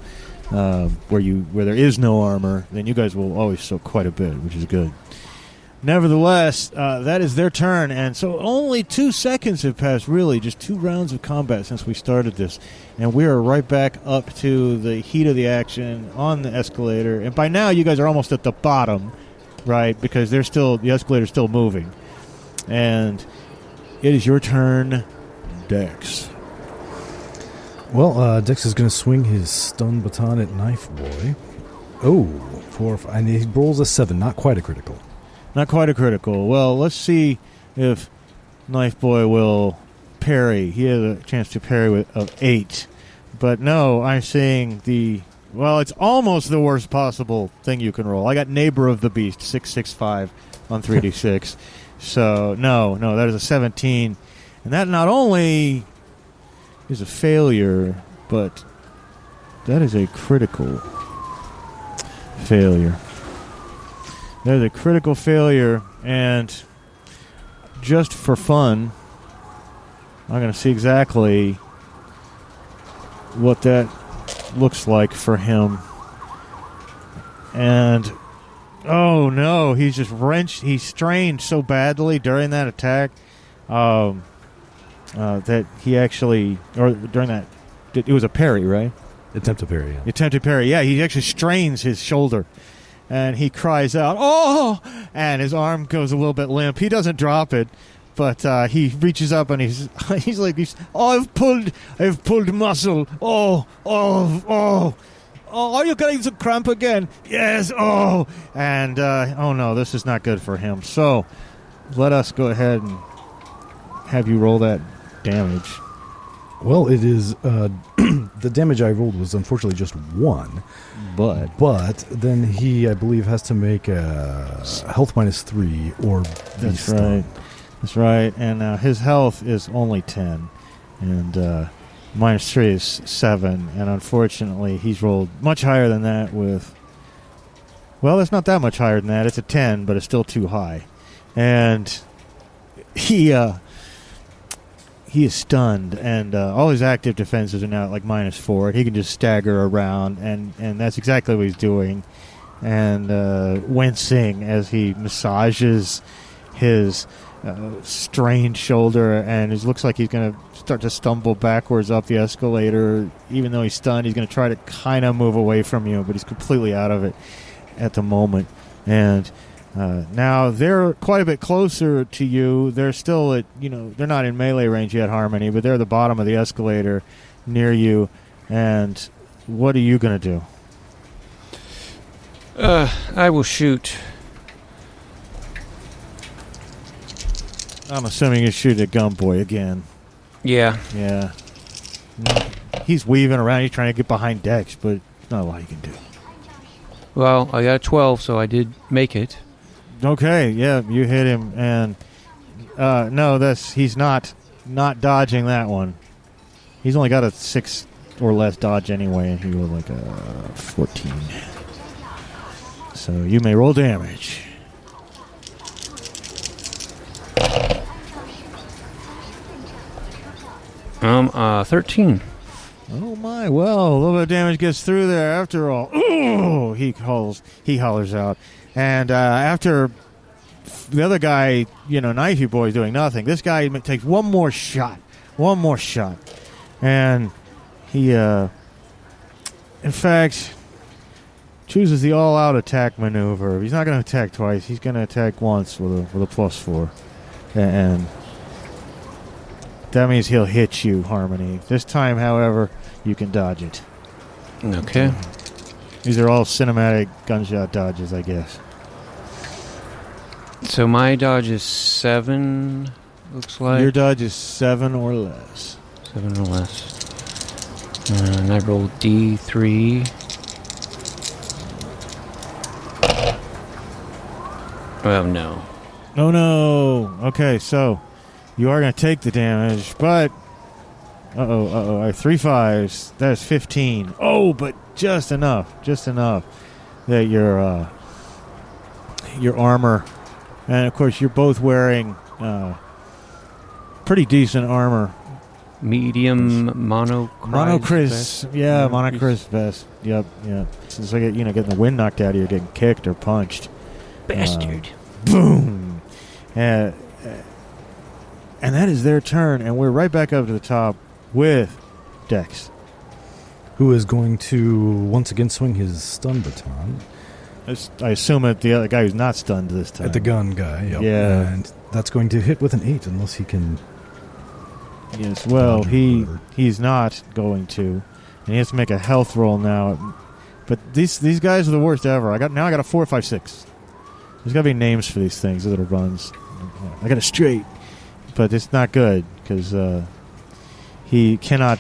um, 0.52 0.98
where 1.10 1.22
you 1.22 1.42
where 1.52 1.66
there 1.66 1.76
is 1.76 2.00
no 2.00 2.22
armor, 2.22 2.66
then 2.72 2.88
you 2.88 2.94
guys 2.94 3.14
will 3.16 3.38
always 3.38 3.62
soak 3.62 3.84
quite 3.84 4.08
a 4.08 4.12
bit, 4.12 4.34
which 4.42 4.56
is 4.56 4.66
good. 4.66 4.92
Nevertheless, 5.84 6.72
uh, 6.76 7.02
that 7.02 7.22
is 7.22 7.36
their 7.36 7.50
turn, 7.50 7.92
and 7.92 8.16
so 8.16 8.40
only 8.40 8.84
two 8.84 9.12
seconds 9.12 9.62
have 9.64 9.78
passed. 9.78 10.08
Really, 10.08 10.40
just 10.40 10.60
two 10.60 10.76
rounds 10.76 11.12
of 11.14 11.22
combat 11.22 11.66
since 11.66 11.86
we 11.86 11.94
started 11.94 12.36
this, 12.36 12.58
and 12.98 13.14
we 13.14 13.26
are 13.26 13.42
right 13.42 13.68
back 13.68 13.98
up 14.06 14.34
to 14.38 14.78
the 14.78 14.98
heat 14.98 15.28
of 15.28 15.36
the 15.36 15.48
action 15.48 16.10
on 16.16 16.42
the 16.42 16.50
escalator. 16.50 17.22
And 17.22 17.36
by 17.36 17.50
now, 17.50 17.70
you 17.70 17.84
guys 17.84 18.00
are 18.00 18.08
almost 18.08 18.32
at 18.32 18.44
the 18.44 18.54
bottom, 18.54 19.12
right? 19.66 20.00
Because 20.00 20.32
they're 20.32 20.44
still 20.44 20.78
the 20.78 20.90
escalator's 20.90 21.30
still 21.30 21.50
moving, 21.50 21.92
and 22.68 23.26
it 24.02 24.16
is 24.16 24.26
your 24.26 24.40
turn, 24.40 25.04
Dex. 25.68 26.30
Well, 27.92 28.20
uh, 28.20 28.42
Dex 28.42 28.68
is 28.68 28.76
going 28.76 28.88
to 28.88 28.96
swing 28.96 29.24
his 29.24 29.50
stun 29.50 30.02
baton 30.02 30.40
at 30.40 30.52
Knife 30.52 30.92
Boy. 30.92 31.36
Oh, 32.04 32.26
four, 32.70 32.96
five, 33.00 33.16
and 33.16 33.28
he 33.28 33.44
rolls 33.48 33.80
a 33.80 33.86
seven, 33.86 34.20
not 34.20 34.36
quite 34.36 34.60
a 34.60 34.62
critical. 34.62 34.96
Not 35.56 35.70
quite 35.70 35.90
a 35.90 35.96
critical. 35.96 36.48
Well, 36.48 36.78
let's 36.78 36.94
see 36.94 37.40
if 37.76 38.08
Knife 38.68 39.00
Boy 39.00 39.28
will 39.28 39.80
parry. 40.20 40.70
He 40.70 40.86
has 40.86 41.02
a 41.02 41.24
chance 41.24 41.50
to 41.50 41.60
parry 41.60 41.90
with 41.90 42.16
of 42.16 42.32
eight, 42.44 42.86
but 43.40 43.60
no, 43.60 44.04
I'm 44.04 44.22
saying 44.22 44.84
the 44.86 45.22
well, 45.52 45.80
it's 45.80 45.92
almost 45.94 46.52
the 46.52 46.60
worst 46.60 46.92
possible 46.92 47.50
thing 47.64 47.80
you 47.80 47.92
can 47.92 48.06
roll. 48.08 48.28
I 48.28 48.36
got 48.36 48.48
Neighbor 48.48 48.88
of 48.88 49.02
the 49.02 49.10
Beast 49.10 49.42
six 49.42 49.72
six 49.72 49.92
five 49.94 50.32
on 50.70 50.84
three 50.84 51.02
d 51.02 51.10
six, 51.10 51.58
so 52.00 52.54
no, 52.54 52.94
no, 52.94 53.16
that 53.16 53.30
is 53.30 53.36
a 53.36 53.40
seventeen, 53.40 54.16
and 54.64 54.74
that 54.74 54.88
not 54.88 55.08
only 55.08 55.86
is 56.90 57.02
a 57.02 57.06
failure, 57.06 57.96
but 58.28 58.64
that 59.66 59.82
is 59.82 59.96
a 59.96 60.08
critical 60.08 60.78
failure. 62.46 62.96
That 64.46 64.56
is 64.56 64.64
a 64.64 64.70
critical 64.70 65.16
failure, 65.16 65.82
and 66.04 66.64
just 67.82 68.14
for 68.14 68.36
fun, 68.36 68.92
I'm 70.28 70.40
going 70.42 70.52
to 70.52 70.58
see 70.58 70.72
exactly 70.72 71.54
what 73.36 73.62
that 73.64 73.88
looks 74.56 74.88
like 74.88 75.14
for 75.14 75.38
him. 75.38 75.80
And 77.54 78.12
oh 78.86 79.30
no, 79.30 79.74
he's 79.74 79.96
just 79.96 80.12
wrenched. 80.12 80.62
He 80.62 80.78
strained 80.78 81.42
so 81.42 81.62
badly 81.62 82.20
during 82.20 82.50
that 82.52 82.68
attack 82.68 83.12
um, 83.68 84.24
uh, 85.18 85.40
that 85.42 85.66
he 85.82 85.98
actually, 85.98 86.58
or 86.78 86.92
during 86.92 87.30
that, 87.30 87.46
it 87.94 88.08
was 88.08 88.24
a 88.24 88.30
parry, 88.30 88.66
right? 88.66 88.92
Attempt 89.36 89.60
to 89.60 89.68
parry. 89.68 89.94
Yeah. 89.94 90.02
Attempted 90.08 90.44
parry. 90.44 90.70
Yeah, 90.70 90.82
he 90.82 91.02
actually 91.04 91.22
strains 91.22 91.82
his 91.84 92.02
shoulder. 92.02 92.46
And 93.10 93.38
he 93.38 93.50
cries 93.50 93.96
out, 93.96 94.18
"Oh!" 94.20 94.82
And 95.14 95.42
his 95.42 95.54
arm 95.54 95.86
goes 95.86 96.12
a 96.12 96.18
little 96.18 96.34
bit 96.34 96.48
limp. 96.48 96.78
He 96.78 96.90
doesn't 96.90 97.18
drop 97.18 97.54
it, 97.54 97.68
but 98.16 98.46
uh, 98.46 98.68
he 98.68 98.90
reaches 99.00 99.34
up 99.34 99.50
and 99.50 99.62
he's 99.62 99.90
he's 100.24 100.40
like, 100.40 100.58
he's, 100.58 100.76
"Oh, 100.94 101.20
I've 101.20 101.34
pulled, 101.34 101.72
I've 101.98 102.24
pulled 102.24 102.54
muscle. 102.54 103.08
Oh, 103.22 103.66
oh, 103.86 104.44
oh." 104.48 104.96
Oh, 105.52 105.74
are 105.74 105.84
you 105.84 105.96
getting 105.96 106.22
some 106.22 106.36
cramp 106.36 106.68
again? 106.68 107.08
Yes. 107.28 107.72
Oh, 107.76 108.28
and 108.54 109.00
uh, 109.00 109.34
oh 109.36 109.54
no, 109.54 109.74
this 109.74 109.96
is 109.96 110.06
not 110.06 110.22
good 110.22 110.40
for 110.40 110.58
him. 110.58 110.84
So, 110.84 111.26
let 111.96 112.12
us 112.12 112.32
go 112.32 112.50
ahead 112.50 112.84
and 112.84 113.00
have 114.06 114.28
you 114.28 114.38
roll 114.38 114.60
that 114.60 114.80
damage. 115.24 115.70
Well, 116.62 116.88
it 116.90 117.04
is. 117.04 117.36
Uh, 117.44 117.70
the 117.98 118.50
damage 118.52 118.82
I 118.82 118.92
rolled 118.92 119.18
was 119.18 119.34
unfortunately 119.34 119.78
just 119.78 119.96
one, 119.96 120.62
But 121.16 121.58
but 121.58 122.04
then 122.10 122.44
he, 122.44 122.88
I 122.90 122.94
believe, 122.96 123.26
has 123.28 123.42
to 123.44 123.54
make 123.54 123.88
a 123.88 124.64
health 124.94 125.16
minus 125.16 125.42
three 125.42 125.94
or 126.04 126.22
That's 126.60 126.82
stunned. 126.82 127.24
right. 127.24 127.42
That's 127.82 127.96
right. 127.96 128.34
And 128.38 128.62
uh, 128.62 128.76
his 128.78 129.00
health 129.00 129.42
is 129.48 129.70
only 129.70 130.02
10. 130.02 130.50
And 131.00 131.38
uh, 131.38 131.70
minus 132.14 132.52
3 132.52 132.68
is 132.68 133.02
7. 133.06 133.70
And 133.78 133.90
unfortunately, 133.90 134.76
he's 134.76 135.02
rolled 135.02 135.30
much 135.42 135.62
higher 135.62 135.88
than 135.88 136.02
that 136.02 136.34
with. 136.34 136.76
Well, 138.02 138.20
it's 138.20 138.34
not 138.34 138.44
that 138.46 138.60
much 138.60 138.80
higher 138.80 139.00
than 139.00 139.08
that. 139.08 139.26
It's 139.26 139.38
a 139.38 139.42
10, 139.42 139.86
but 139.86 139.96
it's 139.96 140.04
still 140.04 140.26
too 140.26 140.48
high. 140.48 140.88
And 141.38 142.00
he. 142.96 143.32
Uh, 143.32 143.54
he 145.10 145.26
is 145.26 145.34
stunned, 145.34 145.98
and 145.98 146.36
uh, 146.36 146.56
all 146.56 146.70
his 146.70 146.84
active 146.84 147.16
defenses 147.16 147.64
are 147.64 147.68
now 147.68 147.86
at 147.86 147.92
like 147.92 148.04
minus 148.04 148.38
four. 148.38 148.72
He 148.72 148.84
can 148.84 148.94
just 148.94 149.12
stagger 149.12 149.64
around, 149.64 150.20
and, 150.20 150.54
and 150.60 150.80
that's 150.80 150.98
exactly 150.98 151.36
what 151.36 151.46
he's 151.46 151.58
doing. 151.58 152.04
And 152.62 153.10
uh, 153.10 153.62
wincing 153.68 154.44
as 154.44 154.70
he 154.70 154.94
massages 154.94 156.02
his 156.54 157.08
uh, 157.44 157.82
strained 157.82 158.58
shoulder, 158.58 159.14
and 159.14 159.52
it 159.52 159.64
looks 159.64 159.84
like 159.84 159.98
he's 159.98 160.10
going 160.10 160.34
to 160.34 160.40
start 160.56 160.82
to 160.82 160.90
stumble 160.90 161.34
backwards 161.34 161.90
up 161.90 162.06
the 162.06 162.18
escalator. 162.18 163.10
Even 163.32 163.52
though 163.52 163.64
he's 163.64 163.74
stunned, 163.74 164.06
he's 164.06 164.14
going 164.14 164.28
to 164.28 164.34
try 164.34 164.50
to 164.50 164.58
kind 164.58 165.06
of 165.06 165.16
move 165.16 165.36
away 165.36 165.64
from 165.64 165.88
you, 165.88 166.04
but 166.04 166.14
he's 166.14 166.24
completely 166.24 166.74
out 166.74 166.92
of 166.92 167.04
it 167.04 167.16
at 167.78 167.94
the 167.94 168.04
moment. 168.04 168.48
And 168.86 169.30
uh, 169.76 170.06
now 170.12 170.50
they're 170.50 170.94
quite 170.94 171.22
a 171.22 171.26
bit 171.26 171.40
closer 171.40 172.06
to 172.06 172.26
you. 172.26 172.72
They're 172.72 172.94
still 172.94 173.34
at, 173.34 173.46
you 173.60 173.70
know, 173.70 173.92
they're 173.92 174.08
not 174.08 174.26
in 174.26 174.36
melee 174.36 174.68
range 174.68 174.96
yet, 174.96 175.10
Harmony, 175.10 175.50
but 175.50 175.64
they're 175.64 175.76
at 175.76 175.78
the 175.78 175.86
bottom 175.86 176.20
of 176.20 176.26
the 176.26 176.36
escalator 176.36 177.04
near 177.46 177.72
you. 177.72 178.10
And 178.50 178.98
what 179.46 179.76
are 179.76 179.80
you 179.80 180.00
going 180.00 180.20
to 180.20 180.28
do? 180.30 180.42
Uh, 182.58 182.92
I 183.16 183.30
will 183.30 183.44
shoot. 183.44 183.96
I'm 187.92 188.06
assuming 188.06 188.44
you 188.44 188.52
shoot 188.52 188.80
at 188.80 188.90
Gumboy 188.90 189.42
again. 189.42 189.84
Yeah. 190.44 190.78
Yeah. 190.96 191.32
He's 192.86 193.06
weaving 193.06 193.38
around. 193.38 193.62
He's 193.62 193.72
trying 193.72 193.94
to 193.94 193.98
get 193.98 194.08
behind 194.08 194.44
Dex, 194.44 194.76
but 194.76 195.00
not 195.30 195.42
a 195.42 195.44
lot 195.44 195.62
you 195.62 195.68
can 195.68 195.80
do. 195.80 195.94
Well, 197.16 197.50
I 197.54 197.64
got 197.64 197.76
a 197.76 197.80
12, 197.80 198.22
so 198.22 198.40
I 198.40 198.46
did 198.46 198.74
make 198.90 199.16
it. 199.16 199.38
Okay, 200.04 200.52
yeah, 200.52 200.82
you 200.82 201.06
hit 201.06 201.28
him, 201.28 201.54
and 201.58 201.96
uh, 202.78 203.10
no, 203.12 203.38
that's 203.38 203.74
he's 203.74 203.98
not 203.98 204.34
not 204.66 205.02
dodging 205.02 205.46
that 205.48 205.68
one. 205.68 205.96
He's 206.82 206.96
only 206.96 207.10
got 207.10 207.26
a 207.26 207.32
six 207.32 207.86
or 208.22 208.32
less 208.32 208.56
dodge 208.56 208.92
anyway, 208.92 209.32
and 209.32 209.40
he 209.40 209.52
rolled 209.52 209.72
like 209.72 209.90
a 209.90 210.50
fourteen. 210.56 211.14
So 212.94 213.12
you 213.24 213.40
may 213.42 213.56
roll 213.56 213.74
damage. 213.74 214.44
Um, 221.02 221.32
uh, 221.34 221.64
13. 221.64 222.20
Oh 222.92 223.16
my! 223.16 223.48
Well, 223.48 223.88
a 223.88 223.98
little 223.98 224.14
bit 224.16 224.24
of 224.24 224.28
damage 224.30 224.60
gets 224.60 224.84
through 224.84 225.08
there 225.08 225.32
after 225.32 225.70
all. 225.70 225.90
Ooh! 225.96 226.74
He 226.80 226.94
calls, 226.94 227.42
he 227.64 227.78
hollers 227.78 228.14
out, 228.14 228.38
and 228.76 229.12
uh, 229.12 229.14
after 229.14 229.92
the 230.90 231.02
other 231.02 231.20
guy, 231.20 231.66
you 231.88 232.02
know, 232.02 232.14
knifey 232.14 232.50
boy 232.50 232.68
is 232.68 232.74
doing 232.74 232.94
nothing. 232.94 233.26
This 233.26 233.42
guy 233.42 233.68
takes 233.68 234.04
one 234.04 234.26
more 234.26 234.52
shot, 234.52 235.00
one 235.38 235.60
more 235.60 235.78
shot, 235.78 236.18
and 236.82 237.32
he, 237.92 238.14
uh, 238.14 238.50
in 239.84 239.92
fact, 239.92 240.54
chooses 241.68 242.02
the 242.02 242.12
all-out 242.12 242.56
attack 242.56 242.98
maneuver. 242.98 243.62
He's 243.62 243.72
not 243.72 243.86
going 243.86 243.96
to 243.96 244.02
attack 244.02 244.32
twice. 244.32 244.68
He's 244.68 244.80
going 244.80 244.96
to 244.96 245.04
attack 245.04 245.42
once 245.42 245.80
with 245.80 245.92
a 245.92 246.18
with 246.18 246.24
a 246.24 246.28
plus 246.28 246.58
four, 246.58 246.92
and 247.56 248.08
that 249.92 250.10
means 250.10 250.28
he'll 250.28 250.46
hit 250.46 250.84
you, 250.84 251.04
Harmony. 251.04 251.60
This 251.68 251.84
time, 251.84 252.18
however, 252.18 252.70
you 253.04 253.16
can 253.16 253.32
dodge 253.32 253.64
it. 253.64 253.82
Okay. 254.64 255.12
These 256.04 256.18
are 256.18 256.30
all 256.30 256.46
cinematic 256.46 257.10
gunshot 257.26 257.72
dodges, 257.72 258.14
I 258.14 258.22
guess. 258.22 258.60
So 260.64 260.88
my 260.88 261.16
dodge 261.16 261.50
is 261.50 261.64
7, 261.64 262.90
looks 263.34 263.60
like. 263.62 263.82
Your 263.82 263.92
dodge 263.92 264.22
is 264.22 264.34
seven 264.34 264.96
or 264.96 265.14
less. 265.14 265.78
7 266.14 266.38
or 266.38 266.46
less. 266.46 266.96
And 268.12 268.52
I 268.52 268.60
rolled 268.60 268.92
D3. 269.00 270.08
Oh, 275.06 275.26
no. 275.26 275.62
Oh 276.18 276.32
no! 276.32 277.18
Okay, 277.28 277.60
so 277.60 278.02
you 278.58 278.70
are 278.70 278.82
going 278.82 278.92
to 278.92 279.00
take 279.00 279.22
the 279.22 279.32
damage, 279.32 279.98
but 279.98 280.32
uh 281.36 281.46
oh, 281.46 281.68
uh 281.68 281.84
oh, 281.86 282.02
I 282.02 282.08
have 282.08 282.18
three 282.18 282.38
fives. 282.38 283.12
That 283.20 283.34
is 283.34 283.44
fifteen. 283.44 284.14
Oh, 284.20 284.54
but 284.54 284.76
just 284.96 285.32
enough, 285.32 285.82
just 285.84 286.08
enough 286.08 286.44
that 287.08 287.26
your 287.26 287.60
uh, 287.60 287.90
your 289.40 289.58
armor, 289.58 290.06
and 290.68 290.88
of 290.88 290.94
course 290.94 291.22
you're 291.22 291.30
both 291.30 291.60
wearing 291.60 292.16
uh, 292.40 292.76
pretty 294.06 294.26
decent 294.26 294.66
armor. 294.66 295.14
Medium 295.82 296.88
mono 296.88 297.32
Monocrys, 297.42 298.54
yeah, 298.54 298.90
monocrys 298.90 299.48
vest. 299.48 299.86
Yep, 300.04 300.26
yep. 300.44 300.68
It's 300.84 301.14
like 301.14 301.22
you 301.22 301.46
know, 301.46 301.54
getting 301.54 301.70
the 301.70 301.78
wind 301.78 301.96
knocked 301.96 302.20
out 302.20 302.36
of 302.36 302.42
you, 302.42 302.48
getting 302.48 302.68
kicked 302.74 303.08
or 303.08 303.14
punched. 303.14 303.70
Bastard. 304.28 304.90
Boom. 305.26 306.02
Uh, 306.54 306.92
and 308.62 308.76
that 308.76 308.90
is 308.90 309.04
their 309.04 309.22
turn, 309.22 309.62
and 309.62 309.78
we're 309.78 309.90
right 309.90 310.12
back 310.12 310.34
up 310.34 310.48
to 310.48 310.52
the 310.52 310.60
top 310.60 310.98
with 311.34 311.76
Dex. 312.28 312.70
Who 313.78 313.92
is 313.94 314.04
going 314.06 314.38
to 314.40 314.92
once 315.06 315.32
again 315.32 315.50
swing 315.50 315.76
his 315.76 316.04
stun 316.04 316.42
baton? 316.42 317.00
I 317.68 317.72
s- 317.72 317.90
I 318.02 318.10
assume 318.10 318.44
at 318.46 318.62
the 318.62 318.74
other 318.74 318.88
guy 318.88 319.04
who's 319.04 319.14
not 319.14 319.36
stunned 319.36 319.70
this 319.72 319.90
time. 319.92 320.08
At 320.08 320.14
the 320.14 320.20
gun 320.20 320.52
guy, 320.52 320.86
yep. 320.86 321.02
Yeah. 321.02 321.54
And 321.54 321.72
that's 321.92 322.10
going 322.10 322.30
to 322.30 322.42
hit 322.42 322.60
with 322.62 322.74
an 322.74 322.82
8 322.84 323.08
unless 323.08 323.36
he 323.36 323.46
can. 323.46 323.78
Yes. 325.18 325.48
Well, 325.48 325.84
he 325.84 326.26
he's 326.56 326.80
not 326.80 327.22
going 327.34 327.68
to, 327.68 327.82
and 327.84 328.04
he 328.48 328.58
has 328.58 328.70
to 328.70 328.76
make 328.76 328.92
a 328.92 328.98
health 328.98 329.36
roll 329.36 329.58
now. 329.58 330.16
But 330.68 330.78
these 330.94 331.18
these 331.18 331.40
guys 331.40 331.68
are 331.68 331.72
the 331.72 331.80
worst 331.80 332.06
ever. 332.06 332.32
I 332.32 332.38
got 332.38 332.52
now. 332.52 332.68
I 332.68 332.72
got 332.72 332.80
a 332.80 332.84
four, 332.84 333.06
five, 333.08 333.26
six. 333.26 333.66
There's 334.44 334.54
got 334.54 334.60
to 334.62 334.64
be 334.66 334.74
names 334.74 335.08
for 335.10 335.20
these 335.20 335.40
things. 335.40 335.64
These 335.64 335.72
little 335.72 335.86
runs. 335.86 336.32
I 337.02 337.08
got 337.08 337.18
a 337.18 337.22
straight, 337.22 337.66
but 338.36 338.54
it's 338.54 338.72
not 338.72 338.92
good 338.92 339.26
because 339.42 339.74
uh, 339.74 340.06
he 341.10 341.38
cannot 341.38 341.80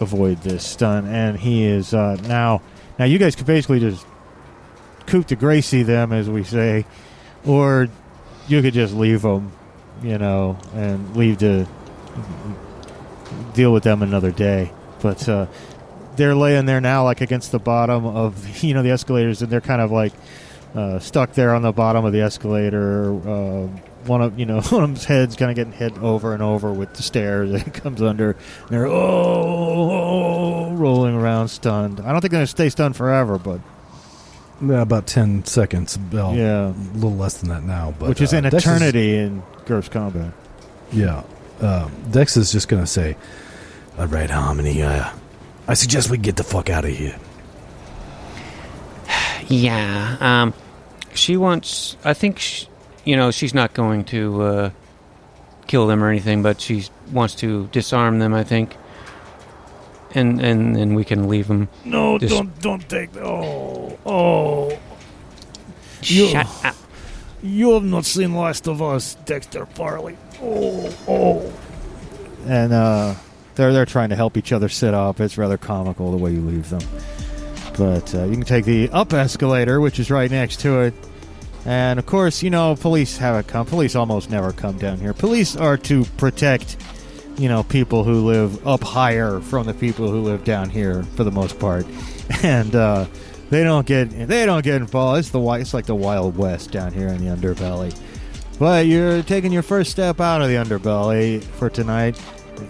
avoid 0.00 0.42
this 0.42 0.64
stun, 0.64 1.06
and 1.06 1.38
he 1.38 1.64
is 1.64 1.92
uh, 1.92 2.16
now. 2.26 2.62
Now 2.98 3.06
you 3.06 3.18
guys 3.18 3.34
could 3.34 3.46
basically 3.46 3.80
just 3.80 4.06
coop 5.06 5.26
de 5.26 5.36
Gracie 5.36 5.82
them, 5.82 6.12
as 6.12 6.30
we 6.30 6.44
say, 6.44 6.86
or 7.44 7.88
you 8.46 8.62
could 8.62 8.74
just 8.74 8.94
leave 8.94 9.22
them, 9.22 9.52
you 10.02 10.18
know, 10.18 10.56
and 10.74 11.16
leave 11.16 11.38
to 11.38 11.66
deal 13.54 13.72
with 13.72 13.82
them 13.82 14.02
another 14.02 14.30
day. 14.30 14.72
But 15.00 15.28
uh, 15.28 15.46
they're 16.16 16.34
laying 16.34 16.66
there 16.66 16.80
now, 16.80 17.04
like 17.04 17.20
against 17.20 17.52
the 17.52 17.58
bottom 17.58 18.06
of 18.06 18.62
you 18.62 18.74
know 18.74 18.82
the 18.82 18.90
escalators, 18.90 19.42
and 19.42 19.50
they're 19.50 19.60
kind 19.60 19.80
of 19.80 19.90
like 19.90 20.12
uh, 20.74 20.98
stuck 20.98 21.32
there 21.32 21.54
on 21.54 21.62
the 21.62 21.72
bottom 21.72 22.04
of 22.04 22.12
the 22.12 22.20
escalator. 22.20 23.12
Uh, 23.28 23.68
one 24.06 24.22
of 24.22 24.38
you 24.38 24.46
know 24.46 24.60
one 24.70 24.82
of 24.82 24.88
them's 24.90 25.04
heads 25.04 25.36
kind 25.36 25.50
of 25.50 25.56
getting 25.56 25.72
hit 25.72 25.96
over 25.98 26.32
and 26.34 26.42
over 26.42 26.72
with 26.72 26.94
the 26.94 27.02
stairs. 27.02 27.50
It 27.66 27.74
comes 27.74 28.00
under. 28.02 28.30
And 28.32 28.68
they're 28.68 28.86
oh, 28.86 30.72
rolling 30.72 31.14
around, 31.14 31.48
stunned. 31.48 32.00
I 32.00 32.12
don't 32.12 32.20
think 32.20 32.30
they're 32.30 32.38
gonna 32.40 32.46
stay 32.46 32.68
stunned 32.68 32.96
forever, 32.96 33.38
but 33.38 33.60
yeah, 34.64 34.82
About 34.82 35.06
10 35.06 35.44
seconds. 35.46 35.98
Well, 36.12 36.34
yeah, 36.34 36.68
A 36.68 36.94
little 36.94 37.16
less 37.16 37.38
than 37.38 37.50
that 37.50 37.64
now. 37.64 37.92
But, 37.98 38.08
which 38.08 38.20
is 38.20 38.32
uh, 38.32 38.38
an 38.38 38.44
Dex 38.44 38.64
eternity 38.64 39.16
in 39.16 39.42
GURPS 39.66 39.90
combat. 39.90 40.32
yeah. 40.92 41.24
Um, 41.60 41.92
Dex 42.10 42.36
is 42.36 42.52
just 42.52 42.68
going 42.68 42.82
to 42.82 42.86
say, 42.86 43.16
All 43.98 44.06
right, 44.06 44.30
Harmony, 44.30 44.82
uh, 44.82 45.10
I 45.66 45.74
suggest 45.74 46.08
we 46.10 46.18
get 46.18 46.36
the 46.36 46.44
fuck 46.44 46.70
out 46.70 46.84
of 46.84 46.90
here. 46.92 47.16
Yeah. 49.48 50.16
Um, 50.20 50.54
she 51.14 51.36
wants. 51.36 51.96
I 52.04 52.14
think. 52.14 52.38
She, 52.38 52.66
you 53.04 53.16
know, 53.16 53.30
she's 53.30 53.54
not 53.54 53.74
going 53.74 54.04
to 54.06 54.42
uh, 54.42 54.70
kill 55.66 55.86
them 55.86 56.02
or 56.02 56.08
anything, 56.10 56.42
but 56.42 56.60
she 56.60 56.84
wants 57.12 57.34
to 57.36 57.66
disarm 57.68 58.18
them. 58.18 58.34
I 58.34 58.44
think. 58.44 58.76
And 60.14 60.40
and 60.40 60.76
and 60.76 60.94
we 60.94 61.04
can 61.04 61.28
leave 61.28 61.48
them. 61.48 61.68
No, 61.84 62.18
Just- 62.18 62.32
don't 62.32 62.60
don't 62.60 62.88
take. 62.88 63.16
Oh, 63.16 63.98
oh. 64.06 64.78
You- 66.02 66.28
Shut 66.28 66.64
up. 66.64 66.76
You 67.42 67.72
have 67.74 67.84
not 67.84 68.06
seen 68.06 68.34
Last 68.34 68.66
of 68.68 68.80
Us, 68.80 69.16
Dexter 69.26 69.66
Farley. 69.66 70.16
Oh, 70.40 70.94
oh. 71.06 71.52
And 72.46 72.72
uh, 72.72 73.14
they're 73.54 73.72
they're 73.72 73.84
trying 73.86 74.08
to 74.10 74.16
help 74.16 74.36
each 74.38 74.52
other 74.52 74.68
sit 74.70 74.94
up. 74.94 75.20
It's 75.20 75.36
rather 75.36 75.58
comical 75.58 76.10
the 76.10 76.16
way 76.16 76.30
you 76.32 76.40
leave 76.40 76.70
them. 76.70 76.80
But 77.76 78.14
uh, 78.14 78.24
you 78.24 78.32
can 78.32 78.44
take 78.44 78.64
the 78.64 78.88
up 78.90 79.12
escalator, 79.12 79.80
which 79.80 79.98
is 79.98 80.10
right 80.10 80.30
next 80.30 80.60
to 80.60 80.80
it. 80.82 80.94
And 81.64 81.98
of 81.98 82.06
course, 82.06 82.42
you 82.42 82.50
know, 82.50 82.76
police 82.76 83.16
have 83.18 83.36
it 83.36 83.46
come. 83.46 83.66
Police 83.66 83.96
almost 83.96 84.30
never 84.30 84.52
come 84.52 84.76
down 84.78 84.98
here. 84.98 85.14
Police 85.14 85.56
are 85.56 85.76
to 85.78 86.04
protect, 86.16 86.76
you 87.38 87.48
know, 87.48 87.62
people 87.62 88.04
who 88.04 88.26
live 88.26 88.66
up 88.66 88.82
higher 88.82 89.40
from 89.40 89.66
the 89.66 89.74
people 89.74 90.10
who 90.10 90.20
live 90.20 90.44
down 90.44 90.68
here 90.68 91.02
for 91.16 91.24
the 91.24 91.32
most 91.32 91.58
part. 91.58 91.86
And 92.42 92.74
uh, 92.74 93.06
they 93.50 93.62
don't 93.62 93.86
get 93.86 94.10
they 94.28 94.46
don't 94.46 94.64
get 94.64 94.76
involved. 94.76 95.18
It's 95.18 95.30
the 95.30 95.40
it's 95.52 95.74
like 95.74 95.84
the 95.84 95.94
Wild 95.94 96.36
West 96.38 96.72
down 96.72 96.92
here 96.92 97.08
in 97.08 97.24
the 97.24 97.34
underbelly. 97.36 97.96
But 98.58 98.86
you're 98.86 99.22
taking 99.22 99.52
your 99.52 99.62
first 99.62 99.90
step 99.90 100.20
out 100.20 100.40
of 100.40 100.48
the 100.48 100.54
underbelly 100.54 101.42
for 101.42 101.68
tonight. 101.68 102.20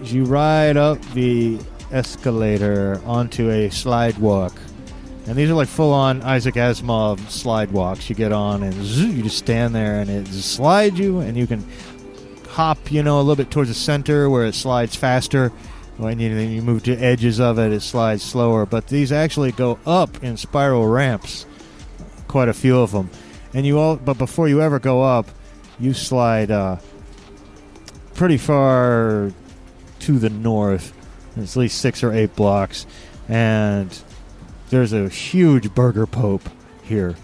as 0.01 0.13
You 0.13 0.25
ride 0.25 0.77
up 0.77 1.01
the 1.13 1.59
escalator 1.93 3.01
onto 3.07 3.51
a 3.51 3.71
slide 3.71 4.19
walk. 4.19 4.53
And 5.27 5.37
these 5.37 5.51
are 5.51 5.55
like 5.55 5.69
full 5.69 5.93
on 5.93 6.21
Isaac 6.23 6.57
Asimov 6.57 7.31
slide 7.31 7.73
walks. 7.73 8.11
You 8.11 8.15
get 8.15 8.33
on 8.33 8.63
and 8.63 8.75
zzz, 8.75 9.05
you 9.05 9.23
just 9.23 9.39
stand 9.39 9.75
there 9.75 10.01
and 10.01 10.11
it 10.11 10.27
slides 10.29 10.99
you, 10.99 11.21
and 11.21 11.37
you 11.37 11.47
can 11.47 11.65
hop, 12.51 12.93
you 12.93 13.03
know, 13.03 13.19
a 13.19 13.23
little 13.23 13.37
bit 13.37 13.51
towards 13.51 13.71
the 13.71 13.75
center 13.75 14.29
where 14.29 14.45
it 14.45 14.55
slides 14.55 14.95
faster. 14.95 15.51
When 15.97 16.19
you, 16.19 16.35
then 16.35 16.51
you 16.51 16.61
move 16.61 16.83
to 16.85 16.97
edges 16.97 17.41
of 17.41 17.59
it, 17.59 17.73
it 17.73 17.81
slides 17.81 18.23
slower. 18.23 18.67
But 18.67 18.89
these 18.89 19.13
actually 19.13 19.53
go 19.53 19.79
up 19.87 20.23
in 20.23 20.37
spiral 20.37 20.87
ramps, 20.87 21.47
quite 22.29 22.49
a 22.49 22.55
few 22.55 22.79
of 22.81 22.93
them. 22.93 23.11
And 23.55 23.65
you 23.65 23.79
all, 23.79 23.97
but 23.97 24.19
before 24.19 24.49
you 24.49 24.61
ever 24.61 24.79
go 24.79 25.03
up, 25.03 25.29
you 25.79 25.95
slide 25.95 26.51
uh, 26.51 26.77
pretty 28.15 28.37
far 28.37 29.33
to 30.01 30.19
the 30.19 30.31
north. 30.31 30.93
It's 31.37 31.57
at 31.57 31.61
least 31.61 31.81
six 31.81 32.03
or 32.03 32.13
eight 32.13 32.37
blocks, 32.37 32.87
and 33.29 33.91
there's 34.75 34.93
a 34.93 35.09
huge 35.09 35.75
Burger 35.75 36.07
Pope 36.07 36.43
here. 36.83 37.15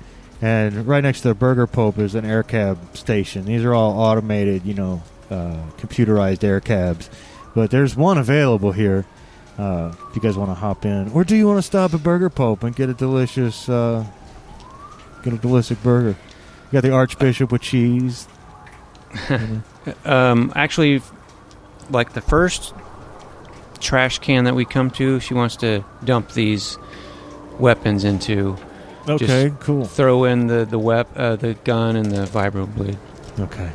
And 0.40 0.86
right 0.86 1.02
next 1.02 1.22
to 1.22 1.28
the 1.28 1.34
Burger 1.34 1.66
Pope 1.66 1.98
is 1.98 2.14
an 2.14 2.24
air 2.24 2.42
cab 2.42 2.96
station. 2.96 3.44
These 3.44 3.64
are 3.64 3.74
all 3.74 3.98
automated, 3.98 4.64
you 4.64 4.74
know, 4.74 5.02
uh, 5.30 5.58
computerized 5.76 6.44
air 6.44 6.60
cabs. 6.60 7.10
But 7.54 7.70
there's 7.70 7.96
one 7.96 8.18
available 8.18 8.72
here. 8.72 9.04
Uh, 9.58 9.92
if 10.08 10.16
you 10.16 10.22
guys 10.22 10.38
want 10.38 10.50
to 10.50 10.54
hop 10.54 10.86
in, 10.86 11.10
or 11.10 11.24
do 11.24 11.36
you 11.36 11.46
want 11.46 11.58
to 11.58 11.62
stop 11.62 11.92
at 11.92 12.02
Burger 12.02 12.30
Pope 12.30 12.62
and 12.62 12.74
get 12.74 12.88
a 12.88 12.94
delicious, 12.94 13.68
uh, 13.68 14.06
get 15.22 15.34
a 15.34 15.36
delicious 15.36 15.78
burger? 15.80 16.16
You 16.70 16.72
got 16.72 16.82
the 16.82 16.92
Archbishop 16.92 17.52
with 17.52 17.62
cheese. 17.62 18.28
Um, 20.04 20.52
actually, 20.54 21.00
like 21.88 22.12
the 22.12 22.20
first 22.20 22.74
trash 23.80 24.18
can 24.18 24.44
that 24.44 24.54
we 24.54 24.66
come 24.66 24.90
to, 24.92 25.20
she 25.20 25.32
wants 25.32 25.56
to 25.56 25.84
dump 26.04 26.32
these 26.32 26.76
weapons 27.60 28.04
into. 28.04 28.56
Okay, 29.08 29.52
cool. 29.60 29.84
Throw 29.84 30.24
in 30.24 30.46
the 30.46 30.64
the 30.64 30.78
wep- 30.78 31.10
uh, 31.16 31.36
the 31.36 31.54
gun 31.64 31.96
and 31.96 32.10
the 32.10 32.26
vibro 32.26 32.72
blade. 32.74 32.98
Okay. 33.38 33.70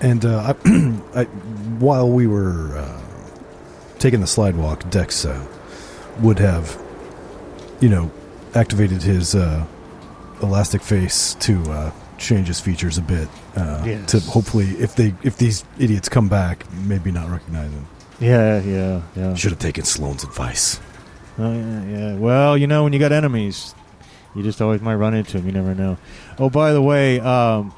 And 0.00 0.24
uh, 0.26 0.54
I, 0.64 0.90
I, 1.20 1.24
while 1.78 2.08
we 2.10 2.26
were 2.26 2.76
uh, 2.76 3.00
taking 3.98 4.20
the 4.20 4.26
slide 4.26 4.54
walk, 4.56 4.88
Dex 4.90 5.24
uh, 5.24 5.42
would 6.20 6.38
have, 6.38 6.78
you 7.80 7.88
know, 7.88 8.10
activated 8.54 9.02
his 9.02 9.34
uh, 9.34 9.64
elastic 10.42 10.82
face 10.82 11.34
to 11.40 11.62
uh, 11.72 11.90
change 12.18 12.48
his 12.48 12.60
features 12.60 12.98
a 12.98 13.02
bit 13.02 13.28
uh, 13.56 13.82
Yes. 13.86 14.10
to 14.10 14.20
hopefully, 14.30 14.66
if 14.78 14.94
they 14.96 15.14
if 15.22 15.38
these 15.38 15.64
idiots 15.78 16.10
come 16.10 16.28
back, 16.28 16.70
maybe 16.84 17.10
not 17.10 17.30
recognize 17.30 17.70
him. 17.72 17.86
Yeah, 18.20 18.60
yeah, 18.62 19.02
yeah. 19.16 19.34
Should 19.34 19.52
have 19.52 19.60
taken 19.60 19.84
Sloan's 19.84 20.24
advice. 20.24 20.78
Oh, 21.38 21.52
yeah, 21.52 21.84
yeah. 21.84 22.14
Well, 22.16 22.56
you 22.56 22.66
know, 22.66 22.84
when 22.84 22.92
you 22.92 22.98
got 22.98 23.12
enemies, 23.12 23.74
you 24.34 24.42
just 24.42 24.60
always 24.62 24.80
might 24.80 24.94
run 24.94 25.14
into 25.14 25.36
them. 25.38 25.46
You 25.46 25.52
never 25.52 25.74
know. 25.74 25.98
Oh, 26.38 26.48
by 26.50 26.72
the 26.72 26.80
way, 26.82 27.20
um, 27.20 27.74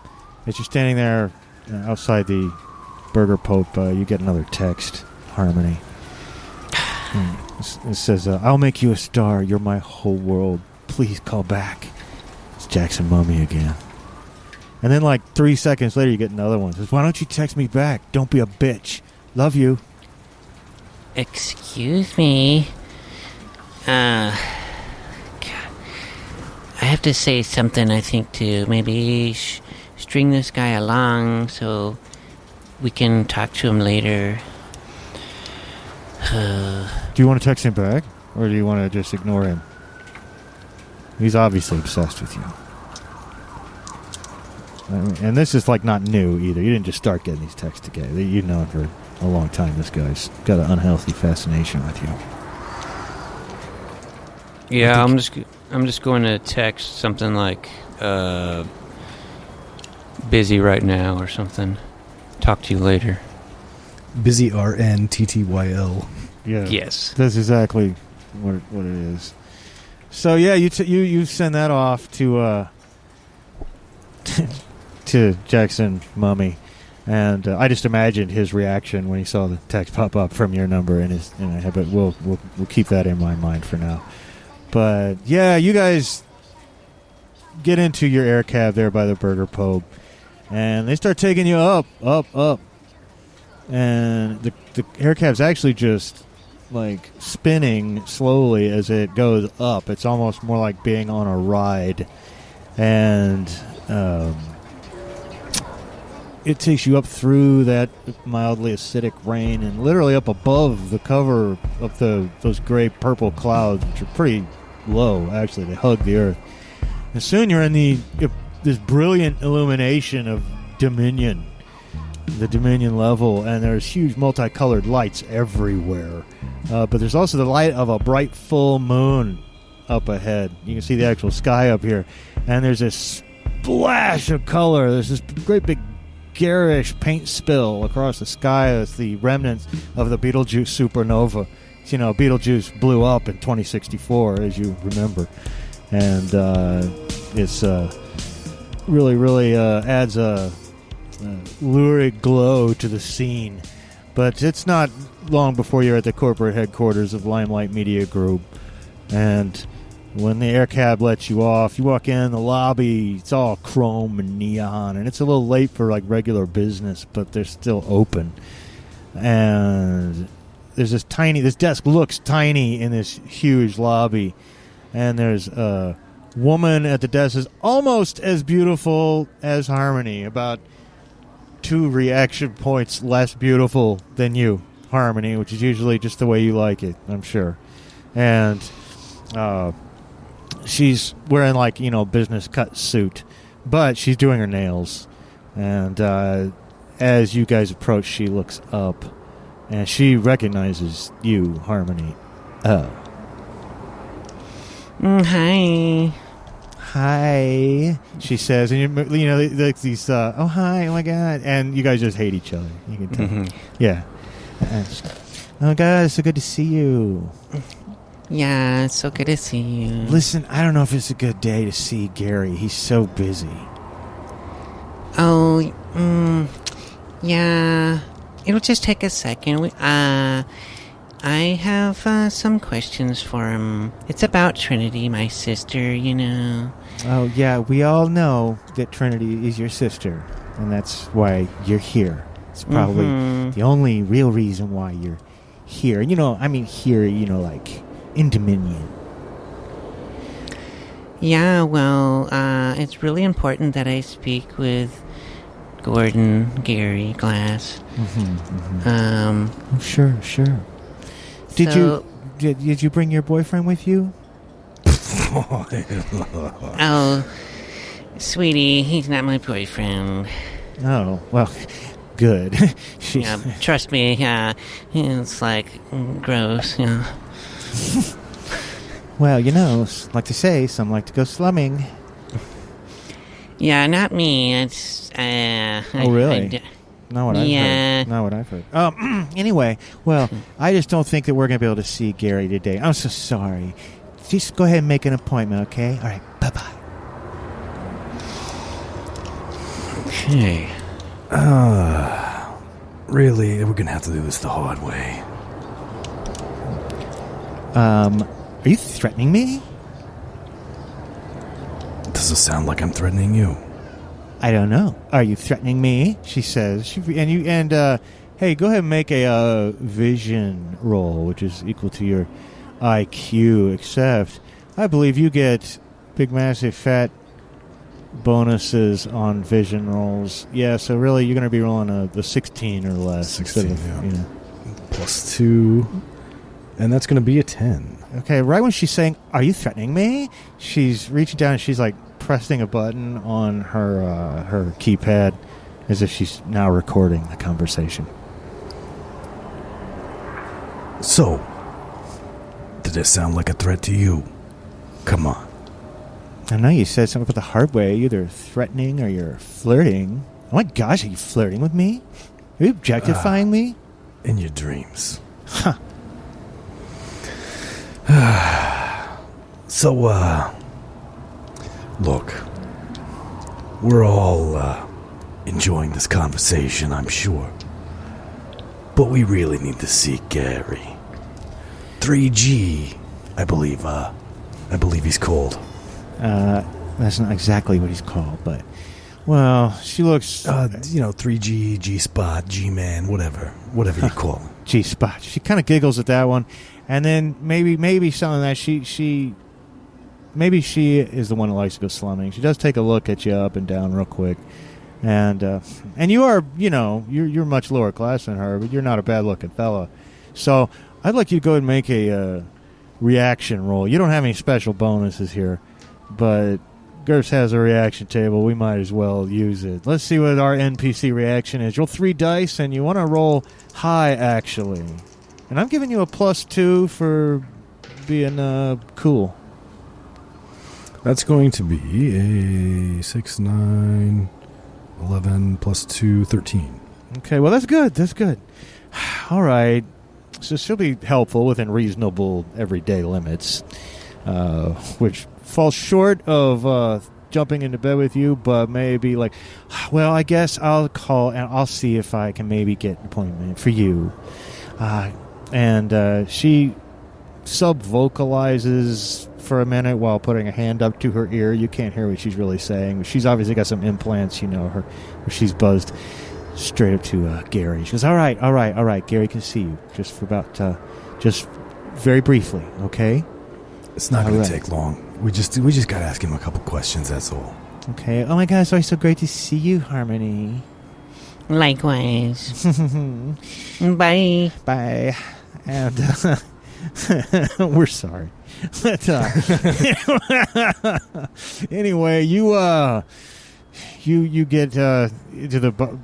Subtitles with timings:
[0.47, 1.33] as you're standing there
[1.73, 2.53] uh, outside the
[3.13, 5.79] Burger Pope, uh, you get another text, Harmony.
[6.73, 7.91] Hmm.
[7.91, 9.43] It- says, uh, I'll make you a star.
[9.43, 10.61] You're my whole world.
[10.87, 11.89] Please call back.
[12.57, 13.75] It's Jackson Mummy again.
[14.81, 16.71] And then, like, three seconds later, you get another one.
[16.71, 18.01] It says, Why don't you text me back?
[18.13, 19.01] Don't be a bitch.
[19.35, 19.79] Love you.
[21.17, 22.69] Excuse me.
[23.89, 24.37] Uh.
[26.81, 29.61] I have to say something, I think, to maybe sh-
[29.97, 31.99] string this guy along so
[32.81, 34.39] we can talk to him later.
[36.31, 38.05] Uh, Do you want to text him back,
[38.37, 39.61] or do you want to just ignore him?
[41.19, 42.45] He's obviously obsessed with you.
[45.27, 46.63] And this is like not new either.
[46.63, 48.21] You didn't just start getting these texts together.
[48.21, 48.89] You've known for
[49.21, 49.77] a long time.
[49.77, 52.38] This guy's got an unhealthy fascination with you.
[54.71, 55.33] Yeah, I'm just
[55.71, 57.69] I'm just going to text something like
[58.01, 58.65] uh,
[60.31, 61.77] busy right now or something.
[62.41, 63.21] Talk to you later.
[64.23, 66.09] Busy R N T T Y L.
[66.45, 66.67] Yeah.
[66.67, 67.13] Yes.
[67.15, 67.95] That's exactly
[68.41, 69.35] what it, what it is.
[70.11, 72.69] So yeah, you t- you you send that off to uh,
[75.07, 76.57] to Jackson Mummy,
[77.07, 80.55] and uh, I just imagined his reaction when he saw the text pop up from
[80.55, 81.33] your number in his.
[81.39, 84.03] In his but we'll we'll we'll keep that in my mind for now.
[84.71, 86.23] But yeah, you guys
[87.63, 89.85] get into your air cab there by the Burger Pope,
[90.51, 92.61] and they start taking you up, up, up,
[93.71, 96.25] and the the air cab's actually just
[96.71, 99.89] like spinning slowly as it goes up.
[99.89, 102.07] It's almost more like being on a ride,
[102.77, 103.51] and
[103.89, 104.37] um,
[106.45, 107.89] it takes you up through that
[108.27, 113.85] mildly acidic rain and literally up above the cover of the those gray purple clouds,
[113.87, 114.47] which are pretty
[114.89, 115.31] low.
[115.31, 116.39] Actually, they hug the earth.
[117.15, 117.99] And soon you're in the
[118.63, 120.43] this brilliant illumination of
[120.79, 121.47] Dominion,
[122.39, 126.25] the Dominion level, and there's huge multicolored lights everywhere.
[126.71, 129.39] Uh, but there's also the light of a bright full moon
[129.89, 130.51] up ahead.
[130.65, 132.05] You can see the actual sky up here,
[132.47, 133.23] and there's this
[133.63, 134.91] splash of color.
[134.91, 135.79] There's this great big
[136.35, 138.73] garish paint spill across the sky.
[138.73, 139.67] That's the remnants
[139.97, 141.47] of the Betelgeuse supernova.
[141.93, 145.27] You know, Betelgeuse blew up in 2064, as you remember,
[145.91, 146.83] and uh,
[147.35, 147.91] it's uh,
[148.87, 150.53] really, really uh, adds a,
[151.25, 153.63] a lurid glow to the scene.
[154.15, 154.91] But it's not
[155.31, 158.43] long before you're at the corporate headquarters of Limelight Media Group,
[159.11, 159.67] and
[160.15, 163.17] when the air cab lets you off, you walk in the lobby.
[163.17, 167.33] It's all chrome and neon, and it's a little late for like regular business, but
[167.33, 168.33] they're still open.
[169.15, 170.29] And
[170.79, 171.41] there's this tiny.
[171.41, 174.35] This desk looks tiny in this huge lobby,
[174.95, 175.99] and there's a
[176.37, 180.61] woman at the desk is almost as beautiful as Harmony, about
[181.63, 184.63] two reaction points less beautiful than you,
[184.93, 187.59] Harmony, which is usually just the way you like it, I'm sure.
[188.15, 188.63] And
[189.35, 189.73] uh,
[190.65, 193.25] she's wearing like you know business cut suit,
[193.67, 195.09] but she's doing her nails.
[195.57, 196.51] And uh,
[197.01, 199.05] as you guys approach, she looks up,
[199.71, 202.15] and she recognizes you, Harmony.
[202.65, 202.91] Oh,
[205.01, 206.13] Mm, hi.
[206.79, 210.11] hi, she says, and you you know like these.
[210.11, 212.67] Uh, oh hi, oh my god, and you guys just hate each other.
[212.89, 213.29] You can tell.
[213.29, 213.53] Mhm.
[213.79, 214.03] Yeah.
[214.61, 215.05] Uh, she-
[215.61, 217.31] oh god, it's so good to see you.
[218.29, 219.89] Yeah, it's so good to see you.
[220.11, 222.57] Listen, I don't know if it's a good day to see Gary.
[222.57, 223.49] He's so busy.
[225.17, 226.47] Oh, mm,
[227.23, 228.01] yeah.
[228.49, 229.61] It'll just take a second.
[229.61, 230.43] We, uh,
[231.23, 233.93] I have uh, some questions for him.
[234.09, 236.73] It's about Trinity, my sister, you know.
[237.05, 240.25] Oh, yeah, we all know that Trinity is your sister,
[240.57, 242.25] and that's why you're here.
[242.51, 243.53] It's probably Mhm.
[243.55, 245.19] the only real reason why you're
[245.67, 246.01] here.
[246.01, 247.83] You know, I mean, here, you know, like
[248.15, 248.89] in Dominion.
[251.21, 255.03] Yeah, well, uh, it's really important that I speak with
[255.93, 257.81] Gordon Gary Glass.
[257.97, 260.61] Mm-hmm, Um, Oh, sure, sure.
[261.57, 262.05] Did so- you
[262.39, 264.13] did, did you bring your boyfriend with you?
[266.81, 267.25] Oh,
[268.19, 270.29] sweetie, he's not my boyfriend.
[270.85, 271.51] Oh, well,
[272.17, 272.55] good.
[272.99, 274.23] she, Yeah, trust me.
[274.25, 274.53] Uh,
[274.93, 275.67] it's like
[276.23, 276.79] gross.
[276.79, 277.05] Yeah.
[279.19, 279.85] Well, you know,
[280.15, 281.85] like to say, some like to go slumming.
[283.59, 284.55] Yeah, not me.
[284.55, 285.83] It's uh.
[285.95, 286.37] Oh, really?
[286.37, 286.63] I d-
[287.11, 288.09] Not what I've heard.
[288.09, 288.65] Not what I've heard.
[288.73, 292.13] Um, anyway, well, I just don't think that we're going to be able to see
[292.13, 292.79] Gary today.
[292.79, 293.75] I'm so sorry.
[294.29, 295.97] Just go ahead and make an appointment, okay?
[295.99, 296.75] All right, bye bye.
[300.07, 300.69] Okay.
[301.31, 302.57] Uh,
[303.07, 305.21] really, we're gonna have to do this the hard way.
[307.75, 308.23] Um,
[308.65, 309.63] are you threatening me?
[312.13, 313.57] Does it sound like I'm threatening you?
[314.41, 314.97] I don't know.
[315.13, 316.19] Are you threatening me?
[316.23, 316.87] She says.
[316.87, 317.99] She, and you and uh,
[318.37, 322.29] hey, go ahead and make a uh, vision roll, which is equal to your
[322.81, 323.75] IQ.
[323.75, 324.41] Except,
[324.77, 325.79] I believe you get
[326.15, 327.11] big, massive, fat
[328.13, 330.47] bonuses on vision rolls.
[330.53, 333.79] Yeah, so really, you're going to be rolling a the 16 or less 16, instead
[333.79, 334.11] of yeah.
[334.11, 334.27] you know.
[334.91, 335.87] Plus two,
[336.79, 337.99] and that's gonna be a ten.
[338.17, 341.95] Okay, right when she's saying, "Are you threatening me?" She's reaching down and she's like
[342.19, 345.35] pressing a button on her uh, her keypad,
[345.89, 348.07] as if she's now recording the conversation.
[351.01, 351.45] So,
[352.83, 354.25] did it sound like a threat to you?
[355.05, 355.47] Come on.
[356.51, 360.25] I know you said something about the hard way, either threatening or you're flirting.
[360.51, 362.03] Oh my gosh, are you flirting with me?
[362.59, 363.77] Are you objectifying me?
[364.25, 365.21] In your dreams.
[365.47, 365.75] Huh.
[369.71, 370.58] So, uh,
[372.01, 372.33] look,
[373.83, 374.87] we're all uh,
[375.47, 377.51] enjoying this conversation, I'm sure.
[378.95, 380.97] But we really need to see Gary.
[382.01, 382.97] 3G,
[383.37, 384.13] I believe, uh,
[384.71, 385.59] I believe he's called.
[386.19, 386.65] Uh,
[386.99, 388.63] that's not exactly what he's called, but
[389.27, 394.37] well, she looks Uh, you know, 3G, G Spot, G Man, whatever, whatever you call
[394.37, 394.49] him.
[394.65, 395.23] G spot.
[395.23, 396.45] She kind of giggles at that one,
[396.89, 399.35] and then maybe maybe something that she she
[400.35, 402.31] maybe she is the one that likes to go slumming.
[402.31, 404.39] She does take a look at you up and down real quick,
[405.03, 405.61] and uh,
[405.97, 408.99] and you are you know you're you're much lower class than her, but you're not
[408.99, 409.89] a bad looking fella.
[410.35, 410.71] So
[411.03, 412.43] I'd like you to go ahead and make a uh,
[413.01, 413.89] reaction roll.
[413.89, 415.61] You don't have any special bonuses here,
[416.11, 416.59] but.
[417.05, 418.45] GURPS has a reaction table.
[418.45, 419.87] We might as well use it.
[419.87, 421.79] Let's see what our NPC reaction is.
[421.79, 424.85] Roll three dice, and you want to roll high, actually.
[425.49, 427.43] And I'm giving you a plus two for
[428.07, 429.35] being uh, cool.
[431.05, 434.29] That's going to be a 6, 9,
[435.01, 436.81] 11, plus 2, 13.
[437.19, 437.95] Okay, well, that's good.
[437.95, 438.41] That's good.
[439.31, 439.85] All right.
[440.41, 443.63] So she'll be helpful within reasonable everyday limits,
[444.27, 449.33] uh, which falls short of uh, jumping into bed with you, but maybe like,
[449.93, 453.59] well, I guess I'll call and I'll see if I can maybe get an appointment
[453.59, 454.13] for you.
[454.79, 455.11] Uh,
[455.53, 456.75] and uh, she
[457.45, 461.53] sub vocalizes for a minute while putting a hand up to her ear.
[461.53, 463.03] You can't hear what she's really saying.
[463.05, 464.85] She's obviously got some implants, you know, her
[465.29, 465.93] she's buzzed
[466.55, 467.85] straight up to uh, Gary.
[467.85, 469.05] She goes, "All right, all right, all right.
[469.07, 470.77] Gary can see you just for about, uh,
[471.19, 471.49] just
[471.95, 473.25] very briefly, okay?
[473.97, 474.47] It's not going right.
[474.47, 475.05] to take long.
[475.23, 477.57] We just we just got to ask him a couple questions, that's all.
[477.91, 478.25] Okay.
[478.25, 480.63] Oh my God, it's always so great to see you, Harmony.
[481.49, 482.65] Likewise.
[483.81, 484.53] Bye.
[484.65, 485.17] Bye.
[485.67, 486.37] And uh,
[487.67, 488.31] we're sorry.
[488.83, 489.29] But, uh,
[491.71, 493.03] anyway, you uh,
[494.03, 495.99] you you get uh, to the bo-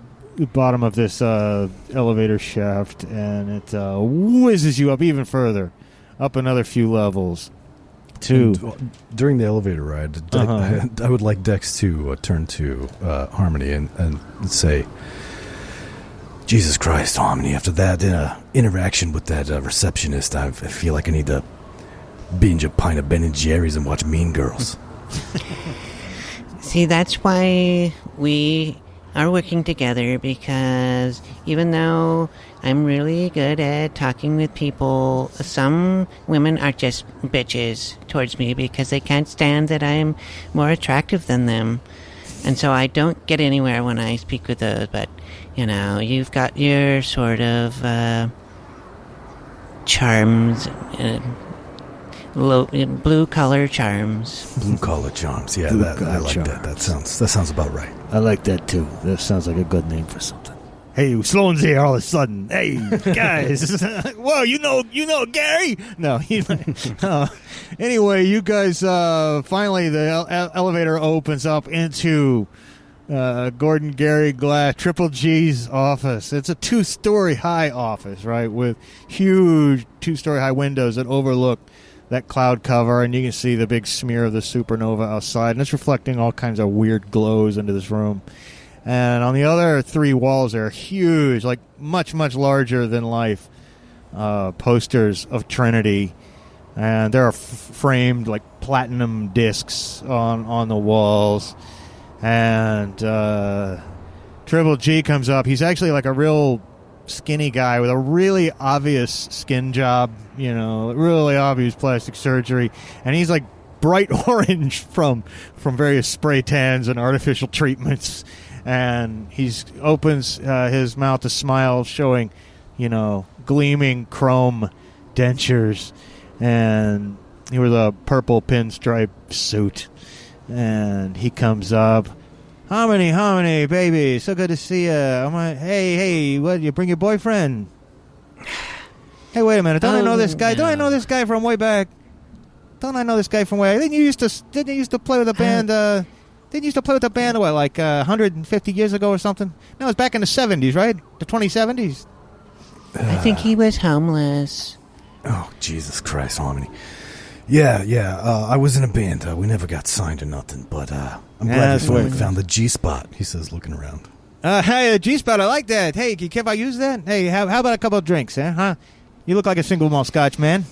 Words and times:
bottom 0.52 0.82
of 0.82 0.94
this 0.94 1.20
uh, 1.22 1.68
elevator 1.92 2.38
shaft, 2.38 3.04
and 3.04 3.50
it 3.50 3.74
uh, 3.74 3.98
whizzes 4.00 4.78
you 4.78 4.90
up 4.92 5.02
even 5.02 5.24
further, 5.24 5.72
up 6.20 6.36
another 6.36 6.64
few 6.64 6.90
levels. 6.90 7.50
To 8.20 8.34
And, 8.34 8.64
uh, 8.64 8.72
during 9.14 9.38
the 9.38 9.44
elevator 9.44 9.82
ride, 9.82 10.12
De- 10.30 10.38
Uh-huh. 10.38 10.86
I 11.04 11.08
would 11.08 11.20
like 11.22 11.42
Dex 11.42 11.76
to 11.78 12.12
uh, 12.12 12.16
turn 12.22 12.46
to 12.48 12.88
uh, 13.02 13.26
Harmony 13.26 13.72
and, 13.72 13.90
and 13.98 14.18
say, 14.50 14.86
Jesus 16.46 16.76
Christ, 16.78 17.16
Harmony, 17.16 17.54
after 17.54 17.70
that 17.72 18.02
uh, 18.04 18.36
interaction 18.54 19.12
with 19.12 19.26
that 19.26 19.50
uh, 19.50 19.60
receptionist, 19.60 20.36
I, 20.36 20.46
I 20.46 20.50
feel 20.52 20.94
like 20.94 21.08
I 21.08 21.12
need 21.12 21.26
to 21.26 21.42
binge 22.40 22.64
a 22.64 22.70
pint 22.70 22.98
of 22.98 23.08
Ben 23.08 23.22
and 23.22 23.34
Jerry's 23.34 23.76
and 23.76 23.86
watch 23.86 24.04
Mean 24.04 24.32
Girls. 24.32 24.76
See, 26.60 26.86
that's 26.86 27.22
why 27.22 27.94
we 28.18 28.76
are 29.14 29.30
working 29.30 29.62
together 29.62 30.18
because 30.18 31.22
even 31.46 31.70
though 31.70 32.28
I'm 32.62 32.84
really 32.84 33.30
good 33.30 33.60
at 33.60 33.94
talking 33.94 34.36
with 34.36 34.54
people, 34.54 35.30
some 35.34 36.08
women 36.26 36.58
are 36.58 36.72
just 36.72 37.06
bitches 37.22 37.96
towards 38.08 38.38
me 38.38 38.54
because 38.54 38.90
they 38.90 39.00
can't 39.00 39.28
stand 39.28 39.68
that 39.68 39.82
I'm 39.82 40.16
more 40.52 40.70
attractive 40.70 41.26
than 41.26 41.46
them. 41.46 41.80
And 42.44 42.58
so 42.58 42.72
I 42.72 42.88
don't 42.88 43.24
get 43.26 43.40
anywhere 43.40 43.84
when 43.84 43.98
I 43.98 44.16
speak 44.16 44.48
with 44.48 44.58
those, 44.58 44.88
but 44.88 45.08
you 45.54 45.66
know, 45.66 46.00
you've 46.00 46.32
got 46.32 46.56
your 46.56 47.00
sort 47.02 47.40
of 47.40 47.84
uh, 47.84 48.28
charms, 49.84 50.66
uh, 50.66 51.20
low, 52.34 52.66
blue 52.66 53.26
collar 53.26 53.66
charms. 53.68 54.56
Blue 54.58 54.76
collar 54.78 55.10
charms. 55.10 55.56
Yeah, 55.56 55.70
Blue 55.70 55.78
that, 55.84 55.96
I 55.96 55.98
collar 55.98 56.20
like 56.20 56.44
that. 56.44 56.62
That 56.62 56.78
sounds 56.80 57.18
that 57.18 57.28
sounds 57.28 57.50
about 57.50 57.72
right. 57.72 57.92
I 58.10 58.18
like 58.18 58.44
that 58.44 58.68
too. 58.68 58.86
That 59.04 59.20
sounds 59.20 59.46
like 59.46 59.56
a 59.56 59.64
good 59.64 59.86
name 59.88 60.06
for 60.06 60.20
something. 60.20 60.54
Hey, 60.94 61.20
Sloan's 61.22 61.60
here 61.60 61.80
all 61.80 61.94
of 61.94 61.98
a 61.98 62.00
sudden. 62.00 62.48
Hey, 62.48 62.76
guys. 63.14 63.82
Whoa, 64.16 64.42
you 64.42 64.60
know, 64.60 64.84
you 64.92 65.06
know 65.06 65.26
Gary? 65.26 65.76
No. 65.98 66.20
You 66.28 66.44
uh, 67.02 67.26
anyway, 67.80 68.24
you 68.26 68.42
guys, 68.42 68.82
uh, 68.84 69.42
finally, 69.44 69.88
the 69.88 69.98
ele- 69.98 70.28
ele- 70.30 70.50
elevator 70.54 70.96
opens 70.96 71.46
up 71.46 71.66
into 71.66 72.46
uh, 73.10 73.50
Gordon 73.50 73.90
Gary 73.90 74.32
Glass, 74.32 74.74
Triple 74.76 75.08
G's 75.08 75.68
office. 75.68 76.32
It's 76.32 76.48
a 76.48 76.54
two 76.54 76.84
story 76.84 77.34
high 77.34 77.70
office, 77.70 78.24
right, 78.24 78.50
with 78.50 78.76
huge 79.08 79.86
two 80.00 80.14
story 80.14 80.38
high 80.38 80.52
windows 80.52 80.94
that 80.94 81.08
overlook 81.08 81.58
that 82.10 82.28
cloud 82.28 82.62
cover, 82.62 83.02
and 83.02 83.14
you 83.14 83.22
can 83.22 83.32
see 83.32 83.54
the 83.54 83.66
big 83.66 83.86
smear 83.86 84.26
of 84.26 84.32
the 84.32 84.40
supernova 84.40 85.08
outside, 85.08 85.52
and 85.52 85.60
it's 85.60 85.72
reflecting 85.72 86.18
all 86.18 86.32
kinds 86.32 86.60
of 86.60 86.68
weird 86.68 87.10
glows 87.10 87.56
into 87.56 87.72
this 87.72 87.90
room. 87.90 88.22
And 88.84 89.24
on 89.24 89.34
the 89.34 89.44
other 89.44 89.80
three 89.80 90.12
walls, 90.12 90.52
there 90.52 90.66
are 90.66 90.70
huge, 90.70 91.44
like 91.44 91.60
much, 91.78 92.12
much 92.12 92.34
larger 92.34 92.86
than 92.86 93.04
life 93.04 93.48
uh, 94.14 94.52
posters 94.52 95.26
of 95.30 95.48
Trinity. 95.48 96.14
And 96.76 97.14
there 97.14 97.24
are 97.24 97.28
f- 97.28 97.36
framed, 97.36 98.26
like, 98.26 98.42
platinum 98.60 99.28
discs 99.28 100.02
on, 100.02 100.44
on 100.44 100.68
the 100.68 100.76
walls. 100.76 101.54
And 102.20 103.02
uh, 103.02 103.80
Triple 104.44 104.76
G 104.76 105.02
comes 105.02 105.28
up. 105.28 105.46
He's 105.46 105.62
actually 105.62 105.92
like 105.92 106.04
a 106.04 106.12
real 106.12 106.60
skinny 107.06 107.50
guy 107.50 107.80
with 107.80 107.90
a 107.90 107.96
really 107.96 108.50
obvious 108.52 109.28
skin 109.30 109.72
job, 109.72 110.10
you 110.36 110.54
know, 110.54 110.92
really 110.92 111.36
obvious 111.36 111.74
plastic 111.74 112.14
surgery. 112.16 112.70
And 113.04 113.14
he's 113.14 113.30
like 113.30 113.44
bright 113.80 114.10
orange 114.28 114.80
from 114.84 115.22
from 115.56 115.76
various 115.76 116.08
spray 116.08 116.42
tans 116.42 116.88
and 116.88 116.98
artificial 116.98 117.48
treatments. 117.48 118.24
And 118.64 119.28
he's 119.30 119.66
opens 119.82 120.40
uh, 120.40 120.70
his 120.70 120.96
mouth 120.96 121.20
to 121.20 121.30
smile, 121.30 121.84
showing, 121.84 122.30
you 122.78 122.88
know, 122.88 123.26
gleaming 123.44 124.06
chrome 124.06 124.70
dentures, 125.14 125.92
and 126.40 127.18
he 127.50 127.58
wears 127.58 127.72
a 127.72 127.94
purple 128.06 128.40
pinstripe 128.40 129.10
suit. 129.30 129.88
And 130.48 131.16
he 131.16 131.30
comes 131.30 131.72
up. 131.72 132.08
Harmony, 132.68 133.10
Harmony, 133.10 133.66
baby, 133.66 134.18
so 134.18 134.34
good 134.34 134.48
to 134.48 134.56
see 134.56 134.86
you. 134.86 134.92
I'm 134.92 135.34
like, 135.34 135.58
hey, 135.58 135.96
hey, 135.96 136.38
what? 136.38 136.60
You 136.60 136.72
bring 136.72 136.88
your 136.88 136.96
boyfriend? 136.96 137.68
Hey, 139.32 139.42
wait 139.42 139.58
a 139.58 139.62
minute. 139.62 139.82
Don't 139.82 139.94
I 139.94 140.00
know 140.00 140.16
this 140.16 140.34
guy? 140.34 140.54
Don't 140.54 140.68
I 140.68 140.74
know 140.74 140.90
this 140.90 141.04
guy 141.06 141.24
from 141.24 141.42
way 141.42 141.56
back? 141.56 141.88
Don't 142.80 142.96
I 142.96 143.02
know 143.02 143.16
this 143.16 143.28
guy 143.28 143.44
from 143.44 143.58
way? 143.58 143.78
Didn't 143.78 143.92
you 143.92 144.02
used 144.02 144.20
to? 144.20 144.30
Didn't 144.50 144.68
you 144.68 144.78
used 144.78 144.92
to 144.92 144.98
play 144.98 145.18
with 145.18 145.28
a 145.28 145.34
band? 145.34 145.70
Uh, 145.70 146.04
didn't 146.50 146.64
you 146.64 146.68
used 146.68 146.76
to 146.76 146.82
play 146.82 146.94
with 146.94 147.04
a 147.04 147.10
band? 147.10 147.38
What, 147.38 147.52
like 147.52 147.78
uh, 147.78 148.04
150 148.06 148.72
years 148.72 148.92
ago 148.92 149.10
or 149.10 149.18
something? 149.18 149.52
No, 149.80 149.86
it 149.86 149.88
was 149.88 149.96
back 149.96 150.14
in 150.14 150.20
the 150.20 150.26
70s, 150.26 150.74
right? 150.74 150.96
The 151.18 151.26
2070s. 151.26 152.06
I 152.94 153.16
think 153.16 153.38
he 153.38 153.56
was 153.56 153.76
homeless. 153.76 154.78
Oh, 155.24 155.50
Jesus 155.58 156.00
Christ, 156.00 156.38
Harmony. 156.38 156.70
Yeah, 157.48 157.82
yeah. 157.82 158.16
Uh, 158.16 158.46
I 158.50 158.56
was 158.56 158.76
in 158.76 158.84
a 158.84 158.88
band. 158.88 159.26
Uh, 159.28 159.36
we 159.36 159.46
never 159.46 159.66
got 159.66 159.86
signed 159.86 160.22
or 160.22 160.26
nothing, 160.26 160.66
but 160.70 160.90
uh, 160.90 161.18
I'm 161.40 161.46
glad 161.46 161.58
that's 161.72 161.84
you 161.84 161.90
finally 161.90 162.10
what- 162.10 162.18
found 162.18 162.36
the 162.36 162.42
G 162.42 162.68
spot. 162.68 163.08
He 163.14 163.24
says, 163.24 163.52
looking 163.52 163.72
around. 163.74 164.08
Uh, 164.42 164.60
hey, 164.60 164.94
uh, 164.94 164.98
G-Spot, 164.98 165.40
I 165.40 165.46
like 165.46 165.68
that. 165.68 165.94
Hey, 165.94 166.16
can 166.16 166.28
if 166.30 166.46
I 166.46 166.52
use 166.52 166.76
that? 166.76 167.00
Hey, 167.06 167.28
how, 167.28 167.46
how 167.46 167.60
about 167.60 167.72
a 167.72 167.78
couple 167.78 167.96
of 167.96 168.04
drinks, 168.04 168.36
eh? 168.36 168.50
Huh? 168.50 168.74
You 169.24 169.36
look 169.36 169.46
like 169.46 169.56
a 169.56 169.62
single 169.62 169.88
malt 169.88 170.06
scotch, 170.08 170.38
man. 170.38 170.66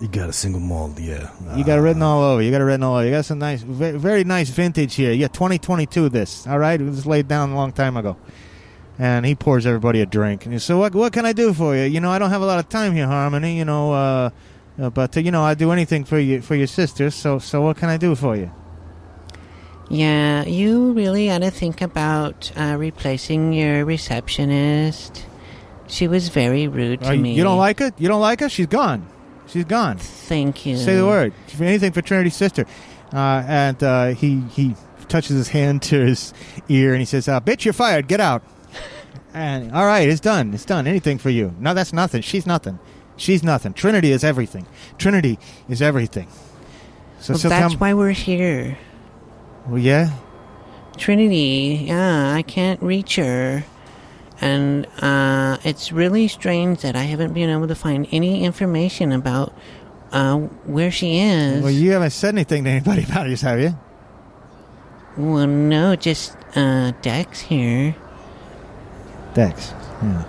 You 0.00 0.06
got 0.06 0.28
a 0.28 0.32
single 0.32 0.60
malt, 0.60 1.00
yeah. 1.00 1.28
You 1.56 1.64
got 1.64 1.78
it 1.78 1.80
written 1.82 2.02
Uh, 2.02 2.06
all 2.06 2.22
over. 2.22 2.40
You 2.42 2.52
got 2.52 2.60
it 2.60 2.64
written 2.64 2.84
all 2.84 2.94
over. 2.94 3.04
You 3.04 3.10
got 3.10 3.24
some 3.24 3.40
nice, 3.40 3.62
very, 3.62 3.98
very 3.98 4.22
nice 4.22 4.48
vintage 4.50 4.94
here. 4.94 5.16
Got 5.18 5.32
2022 5.34 6.08
this. 6.08 6.46
All 6.46 6.60
right, 6.60 6.80
it 6.80 6.84
was 6.84 7.04
laid 7.04 7.26
down 7.26 7.50
a 7.50 7.56
long 7.56 7.72
time 7.72 7.96
ago. 7.96 8.16
And 8.96 9.26
he 9.26 9.34
pours 9.34 9.66
everybody 9.66 10.02
a 10.02 10.06
drink. 10.06 10.44
And 10.44 10.52
he 10.52 10.60
says, 10.60 10.76
"What, 10.76 10.94
what 10.94 11.12
can 11.12 11.26
I 11.26 11.32
do 11.32 11.52
for 11.52 11.74
you? 11.74 11.82
You 11.82 11.98
know, 11.98 12.12
I 12.12 12.20
don't 12.20 12.30
have 12.30 12.42
a 12.42 12.46
lot 12.46 12.60
of 12.60 12.68
time 12.68 12.92
here, 12.94 13.08
Harmony. 13.08 13.58
You 13.58 13.64
know, 13.64 13.92
uh, 13.92 14.30
uh, 14.78 14.90
but 14.90 15.16
uh, 15.16 15.20
you 15.20 15.30
know, 15.30 15.44
I'd 15.44 15.58
do 15.58 15.70
anything 15.72 16.04
for 16.04 16.18
you 16.18 16.40
for 16.42 16.54
your 16.54 16.66
sister. 16.66 17.10
So, 17.10 17.38
so 17.38 17.62
what 17.62 17.76
can 17.76 17.88
I 17.88 17.96
do 17.96 18.14
for 18.14 18.36
you? 18.36 18.50
Yeah, 19.88 20.44
you 20.44 20.92
really 20.92 21.30
ought 21.30 21.42
to 21.42 21.50
think 21.50 21.80
about 21.80 22.50
uh, 22.56 22.74
replacing 22.78 23.52
your 23.52 23.84
receptionist. 23.84 25.24
She 25.86 26.08
was 26.08 26.28
very 26.28 26.66
rude 26.66 27.00
to 27.02 27.10
Uh, 27.10 27.16
me. 27.16 27.34
you 27.34 27.44
don't 27.44 27.58
like 27.58 27.78
her? 27.78 27.92
You 27.96 28.08
don't 28.08 28.20
like 28.20 28.40
her? 28.40 28.48
She's 28.48 28.66
gone. 28.66 29.06
She's 29.46 29.64
gone. 29.64 29.98
Thank 29.98 30.66
you. 30.66 30.76
Say 30.76 30.96
the 30.96 31.06
word. 31.06 31.32
Anything 31.60 31.92
for 31.92 32.02
Trinity's 32.02 32.34
sister. 32.34 32.66
Uh, 33.12 33.44
and 33.46 33.80
uh, 33.84 34.06
he 34.08 34.40
he 34.50 34.74
touches 35.06 35.36
his 35.36 35.48
hand 35.48 35.82
to 35.82 36.04
his 36.04 36.34
ear 36.68 36.90
and 36.92 37.00
he 37.00 37.04
says, 37.06 37.28
uh, 37.28 37.38
"Bitch, 37.40 37.64
you're 37.64 37.72
fired. 37.72 38.08
Get 38.08 38.18
out." 38.18 38.42
and 39.34 39.70
all 39.72 39.86
right, 39.86 40.08
it's 40.08 40.18
done. 40.20 40.52
It's 40.52 40.64
done. 40.64 40.88
Anything 40.88 41.18
for 41.18 41.30
you? 41.30 41.54
No, 41.60 41.72
that's 41.74 41.92
nothing. 41.92 42.22
She's 42.22 42.44
nothing. 42.44 42.80
She's 43.16 43.42
nothing. 43.42 43.72
Trinity 43.72 44.12
is 44.12 44.22
everything. 44.24 44.66
Trinity 44.98 45.38
is 45.68 45.80
everything. 45.80 46.28
So, 47.20 47.32
Well, 47.32 47.38
so 47.40 47.48
that's 47.48 47.72
come- 47.74 47.78
why 47.80 47.94
we're 47.94 48.10
here. 48.10 48.76
Well, 49.66 49.78
yeah. 49.78 50.10
Trinity, 50.96 51.84
yeah, 51.88 52.32
I 52.34 52.42
can't 52.42 52.80
reach 52.82 53.16
her. 53.16 53.64
And 54.40 54.86
uh, 55.00 55.56
it's 55.64 55.92
really 55.92 56.28
strange 56.28 56.82
that 56.82 56.94
I 56.94 57.02
haven't 57.04 57.32
been 57.32 57.48
able 57.48 57.68
to 57.68 57.74
find 57.74 58.06
any 58.12 58.44
information 58.44 59.12
about 59.12 59.54
uh, 60.12 60.36
where 60.36 60.90
she 60.90 61.18
is. 61.20 61.62
Well, 61.62 61.72
you 61.72 61.92
haven't 61.92 62.10
said 62.10 62.34
anything 62.34 62.64
to 62.64 62.70
anybody 62.70 63.02
about 63.08 63.26
this, 63.28 63.40
have 63.40 63.58
you? 63.60 63.76
Well, 65.16 65.46
no, 65.46 65.96
just 65.96 66.36
uh, 66.54 66.92
Dex 67.00 67.40
here. 67.40 67.96
Dex. 69.34 69.72
Yeah. 70.02 70.24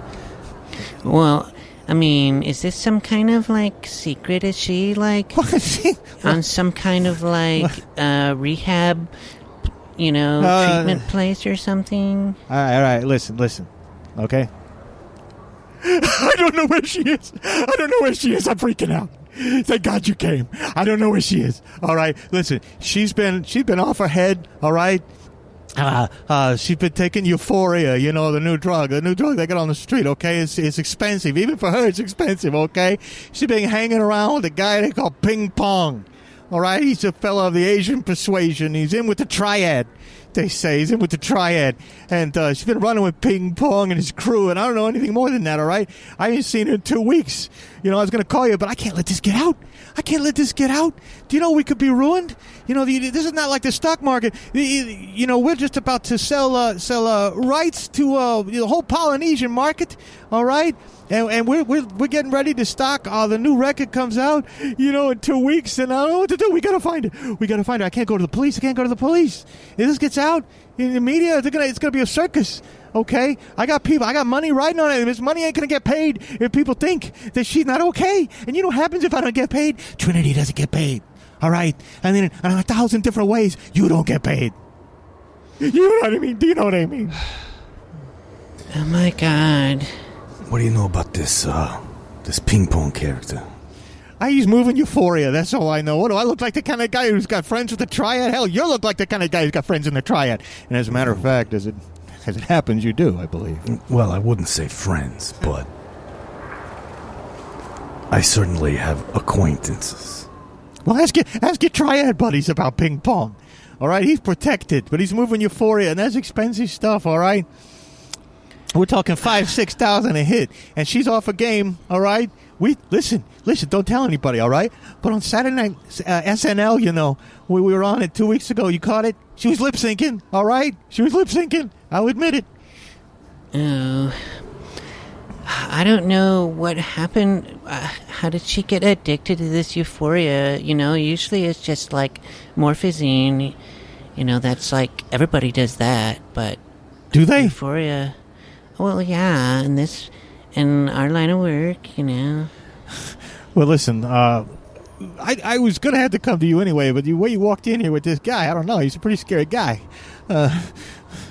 Well, 1.03 1.51
I 1.87 1.93
mean, 1.93 2.43
is 2.43 2.61
this 2.61 2.75
some 2.75 2.99
kind 2.99 3.29
of 3.29 3.47
like 3.49 3.87
secret? 3.87 4.43
Is 4.43 4.57
she 4.57 4.93
like 4.93 5.33
on 6.23 6.43
some 6.43 6.71
kind 6.71 7.07
of 7.07 7.21
like 7.23 7.71
uh, 7.97 8.35
rehab, 8.37 9.07
you 9.95 10.11
know, 10.11 10.41
Uh, 10.41 10.75
treatment 10.83 11.07
place 11.09 11.45
or 11.45 11.55
something? 11.55 12.35
All 12.49 12.55
right, 12.55 12.75
all 12.75 12.81
right. 12.81 13.03
Listen, 13.03 13.37
listen. 13.37 13.67
Okay. 14.17 14.49
I 15.83 16.33
don't 16.37 16.55
know 16.55 16.65
where 16.67 16.83
she 16.85 17.01
is. 17.03 17.31
I 17.43 17.73
don't 17.77 17.89
know 17.89 18.01
where 18.01 18.13
she 18.15 18.33
is. 18.33 18.47
I'm 18.47 18.57
freaking 18.57 18.91
out. 18.91 19.09
Thank 19.65 19.83
God 19.83 20.07
you 20.07 20.15
came. 20.15 20.47
I 20.75 20.83
don't 20.83 20.99
know 20.99 21.11
where 21.11 21.21
she 21.21 21.41
is. 21.41 21.61
All 21.83 21.95
right. 21.95 22.17
Listen, 22.31 22.59
she's 22.79 23.13
been 23.13 23.43
she's 23.43 23.63
been 23.63 23.79
off 23.79 23.99
her 23.99 24.07
head. 24.07 24.47
All 24.63 24.73
right. 24.73 25.03
Uh, 25.77 26.07
uh, 26.27 26.55
she's 26.55 26.75
been 26.75 26.91
taking 26.91 27.23
euphoria, 27.23 27.97
you 27.97 28.11
know, 28.11 28.31
the 28.31 28.39
new 28.39 28.57
drug, 28.57 28.89
the 28.89 29.01
new 29.01 29.13
drug 29.13 29.37
they 29.37 29.45
get 29.45 29.57
on 29.57 29.67
the 29.67 29.75
street, 29.75 30.07
okay? 30.07 30.39
It's, 30.39 30.57
it's 30.57 30.79
expensive. 30.79 31.37
Even 31.37 31.55
for 31.55 31.69
her, 31.69 31.87
it's 31.87 31.99
expensive, 31.99 32.55
okay? 32.55 32.97
She's 33.31 33.47
been 33.47 33.69
hanging 33.69 33.99
around 33.99 34.35
with 34.35 34.45
a 34.45 34.49
guy 34.49 34.81
they 34.81 34.89
call 34.89 35.11
Ping 35.11 35.51
Pong. 35.51 36.05
All 36.49 36.61
right? 36.61 36.81
He's 36.81 37.03
a 37.03 37.11
fellow 37.11 37.47
of 37.47 37.53
the 37.53 37.65
Asian 37.65 38.01
persuasion. 38.01 38.73
He's 38.73 38.93
in 38.93 39.05
with 39.05 39.19
the 39.19 39.25
triad, 39.25 39.85
they 40.33 40.47
say. 40.47 40.79
He's 40.79 40.91
in 40.91 40.99
with 40.99 41.11
the 41.11 41.17
triad. 41.17 41.75
And 42.09 42.35
uh, 42.35 42.53
she's 42.53 42.65
been 42.65 42.79
running 42.79 43.03
with 43.03 43.21
Ping 43.21 43.53
Pong 43.53 43.91
and 43.91 43.99
his 43.99 44.11
crew, 44.11 44.49
and 44.49 44.57
I 44.57 44.65
don't 44.65 44.75
know 44.75 44.87
anything 44.87 45.13
more 45.13 45.29
than 45.29 45.43
that, 45.43 45.59
all 45.59 45.65
right? 45.65 45.89
I 46.17 46.29
ain't 46.29 46.45
seen 46.45 46.67
her 46.67 46.75
in 46.75 46.81
two 46.81 47.01
weeks. 47.01 47.49
You 47.83 47.91
know, 47.91 47.99
I 47.99 48.01
was 48.01 48.09
going 48.09 48.23
to 48.23 48.27
call 48.27 48.47
you, 48.47 48.57
but 48.57 48.69
I 48.69 48.75
can't 48.75 48.95
let 48.95 49.05
this 49.05 49.19
get 49.19 49.35
out. 49.35 49.57
I 49.97 50.03
can't 50.03 50.21
let 50.21 50.35
this 50.35 50.53
get 50.53 50.69
out. 50.69 50.93
Do 51.27 51.35
you 51.35 51.41
know 51.41 51.51
we 51.51 51.63
could 51.63 51.79
be 51.79 51.89
ruined? 51.89 52.35
You 52.67 52.75
know, 52.75 52.85
the, 52.85 53.09
this 53.09 53.25
is 53.25 53.33
not 53.33 53.49
like 53.49 53.63
the 53.63 53.71
stock 53.71 54.01
market. 54.03 54.35
You- 54.53 54.61
You 55.17 55.25
know, 55.25 55.39
we're 55.39 55.55
just 55.55 55.75
about 55.77 56.03
to 56.05 56.17
sell 56.19 56.55
uh, 56.55 56.77
sell 56.77 57.07
uh, 57.07 57.31
rights 57.31 57.87
to 57.89 58.15
uh, 58.15 58.41
the 58.43 58.67
whole 58.67 58.83
Polynesian 58.83 59.51
market. 59.51 59.97
All 60.31 60.45
right, 60.45 60.75
and, 61.09 61.31
and 61.31 61.47
we're, 61.47 61.63
we're 61.63 61.85
we're 61.97 62.07
getting 62.07 62.31
ready 62.31 62.53
to 62.53 62.65
stock. 62.65 63.07
Uh, 63.09 63.25
the 63.27 63.39
new 63.39 63.57
record 63.57 63.91
comes 63.91 64.17
out. 64.17 64.45
You 64.77 64.91
know, 64.91 65.09
in 65.09 65.19
two 65.19 65.39
weeks, 65.39 65.79
and 65.79 65.91
I 65.91 66.03
don't 66.03 66.11
know 66.11 66.19
what 66.19 66.29
to 66.29 66.37
do. 66.37 66.51
We 66.51 66.61
gotta 66.61 66.79
find 66.79 67.05
it. 67.05 67.13
We 67.39 67.47
gotta 67.47 67.63
find 67.63 67.81
it. 67.81 67.85
I 67.85 67.89
can't 67.89 68.07
go 68.07 68.17
to 68.17 68.21
the 68.21 68.27
police. 68.27 68.57
I 68.57 68.61
can't 68.61 68.77
go 68.77 68.83
to 68.83 68.89
the 68.89 68.95
police. 68.95 69.45
If 69.77 69.87
this 69.87 69.97
gets 69.97 70.17
out 70.19 70.45
in 70.77 70.93
the 70.93 71.01
media, 71.01 71.41
gonna, 71.41 71.65
it's 71.65 71.79
gonna 71.79 71.91
be 71.91 72.01
a 72.01 72.05
circus. 72.05 72.61
Okay, 72.97 73.37
I 73.57 73.65
got 73.65 73.83
people. 73.83 74.07
I 74.07 74.13
got 74.13 74.25
money 74.25 74.51
riding 74.51 74.79
on 74.79 74.91
it. 74.91 75.05
This 75.05 75.19
money 75.19 75.43
ain't 75.43 75.55
gonna 75.55 75.67
get 75.67 75.83
paid 75.83 76.21
if 76.41 76.51
people 76.51 76.73
think 76.73 77.13
that 77.33 77.45
she's 77.45 77.65
not 77.65 77.79
okay. 77.79 78.27
And 78.47 78.55
you 78.55 78.63
know 78.63 78.69
what 78.69 78.75
happens 78.77 79.03
if 79.03 79.13
I 79.13 79.21
don't 79.21 79.35
get 79.35 79.49
paid? 79.51 79.77
Trinity 79.97 80.33
doesn't 80.33 80.55
get 80.55 80.71
paid. 80.71 81.03
All 81.41 81.51
right, 81.51 81.75
and 82.01 82.15
then 82.15 82.23
in 82.25 82.51
a 82.51 82.63
thousand 82.63 83.03
different 83.03 83.29
ways, 83.29 83.55
you 83.73 83.87
don't 83.87 84.07
get 84.07 84.23
paid. 84.23 84.51
You 85.59 85.71
know 85.71 86.07
what 86.07 86.13
I 86.13 86.19
mean? 86.19 86.37
Do 86.37 86.47
you 86.47 86.55
know 86.55 86.65
what 86.65 86.73
I 86.73 86.85
mean? 86.85 87.11
Oh 88.75 88.85
my 88.85 89.11
god. 89.11 89.83
What 90.49 90.59
do 90.59 90.63
you 90.65 90.71
know 90.71 90.85
about 90.85 91.13
this 91.13 91.45
uh, 91.45 91.79
this 92.23 92.39
ping 92.39 92.67
pong 92.67 92.91
character? 92.91 93.43
I 94.19 94.29
use 94.29 94.47
moving 94.47 94.75
euphoria. 94.75 95.29
That's 95.29 95.53
all 95.53 95.69
I 95.69 95.81
know. 95.81 95.97
What 95.97 96.09
do 96.09 96.15
I 96.15 96.23
look 96.23 96.41
like? 96.41 96.55
The 96.55 96.63
kind 96.63 96.81
of 96.81 96.89
guy 96.89 97.11
who's 97.11 97.27
got 97.27 97.45
friends 97.45 97.71
with 97.71 97.79
the 97.79 97.85
triad? 97.85 98.33
Hell, 98.33 98.47
you 98.47 98.67
look 98.67 98.83
like 98.83 98.97
the 98.97 99.05
kind 99.05 99.21
of 99.21 99.29
guy 99.29 99.43
who's 99.43 99.51
got 99.51 99.65
friends 99.65 99.85
in 99.85 99.93
the 99.93 100.01
triad. 100.01 100.41
And 100.69 100.77
as 100.77 100.87
a 100.87 100.91
matter 100.91 101.11
of 101.11 101.21
fact, 101.21 101.53
as 101.53 101.67
it 101.67 101.75
as 102.27 102.37
it 102.37 102.43
happens, 102.43 102.83
you 102.83 102.93
do. 102.93 103.17
I 103.19 103.25
believe. 103.25 103.59
Well, 103.89 104.11
I 104.11 104.19
wouldn't 104.19 104.49
say 104.49 104.67
friends, 104.67 105.33
but 105.41 105.67
I 108.11 108.21
certainly 108.21 108.75
have 108.75 108.99
acquaintances. 109.15 110.27
Well, 110.85 110.97
ask 110.97 111.15
your 111.17 111.25
ask 111.41 111.61
your 111.61 111.69
triad 111.69 112.17
buddies 112.17 112.49
about 112.49 112.77
ping 112.77 113.01
pong. 113.01 113.35
All 113.79 113.87
right, 113.87 114.03
he's 114.03 114.19
protected, 114.19 114.89
but 114.89 114.99
he's 114.99 115.13
moving 115.13 115.41
euphoria, 115.41 115.91
and 115.91 115.99
that's 115.99 116.15
expensive 116.15 116.69
stuff. 116.69 117.05
All 117.05 117.19
right, 117.19 117.45
we're 118.73 118.85
talking 118.85 119.15
five, 119.15 119.49
six 119.49 119.75
thousand 119.75 120.15
a 120.15 120.23
hit, 120.23 120.49
and 120.75 120.87
she's 120.87 121.07
off 121.07 121.27
a 121.27 121.33
game. 121.33 121.77
All 121.89 121.99
right, 122.01 122.31
we 122.59 122.77
listen, 122.89 123.23
listen. 123.45 123.69
Don't 123.69 123.85
tell 123.85 124.05
anybody. 124.05 124.39
All 124.39 124.49
right, 124.49 124.71
but 125.01 125.11
on 125.11 125.21
Saturday 125.21 125.55
night 125.55 125.71
uh, 126.05 126.21
SNL, 126.21 126.81
you 126.81 126.91
know, 126.91 127.17
we, 127.47 127.61
we 127.61 127.73
were 127.73 127.83
on 127.83 128.01
it 128.01 128.13
two 128.13 128.25
weeks 128.27 128.49
ago. 128.49 128.67
You 128.67 128.79
caught 128.79 129.05
it. 129.05 129.15
She 129.35 129.49
was 129.49 129.59
lip 129.61 129.75
syncing. 129.75 130.21
All 130.31 130.45
right, 130.45 130.75
she 130.89 131.01
was 131.01 131.13
lip 131.13 131.27
syncing. 131.27 131.69
I'll 131.91 132.07
admit 132.07 132.35
it. 132.35 132.45
Oh. 133.53 134.13
I 135.49 135.83
don't 135.83 136.07
know 136.07 136.45
what 136.45 136.77
happened. 136.77 137.59
Uh, 137.65 137.89
how 138.09 138.29
did 138.29 138.41
she 138.41 138.63
get 138.63 138.83
addicted 138.83 139.37
to 139.37 139.47
this 139.49 139.75
euphoria? 139.75 140.57
You 140.57 140.75
know, 140.75 140.93
usually 140.93 141.45
it's 141.45 141.61
just 141.61 141.93
like 141.93 142.19
morphine. 142.55 143.55
You 144.15 144.25
know, 144.25 144.39
that's 144.39 144.71
like 144.71 145.03
everybody 145.13 145.51
does 145.51 145.77
that, 145.77 146.19
but 146.33 146.57
Do 147.11 147.23
they? 147.25 147.43
euphoria. 147.43 148.15
Well, 148.77 149.01
yeah, 149.01 149.61
in 149.61 149.75
this, 149.75 150.09
in 150.53 150.89
our 150.89 151.09
line 151.09 151.29
of 151.29 151.39
work, 151.39 151.97
you 151.97 152.03
know. 152.03 152.47
Well, 153.55 153.67
listen. 153.67 154.03
Uh, 154.03 154.45
I, 155.19 155.37
I 155.43 155.57
was 155.59 155.77
gonna 155.79 155.97
have 155.99 156.11
to 156.11 156.19
come 156.19 156.39
to 156.39 156.45
you 156.45 156.59
anyway, 156.59 156.91
but 156.91 157.05
the 157.05 157.13
way 157.13 157.29
you 157.29 157.39
walked 157.39 157.67
in 157.67 157.79
here 157.79 157.91
with 157.91 158.03
this 158.03 158.19
guy, 158.19 158.49
I 158.51 158.53
don't 158.53 158.65
know. 158.65 158.79
He's 158.79 158.95
a 158.95 158.99
pretty 158.99 159.17
scary 159.17 159.45
guy. 159.45 159.81
Uh, 160.29 160.49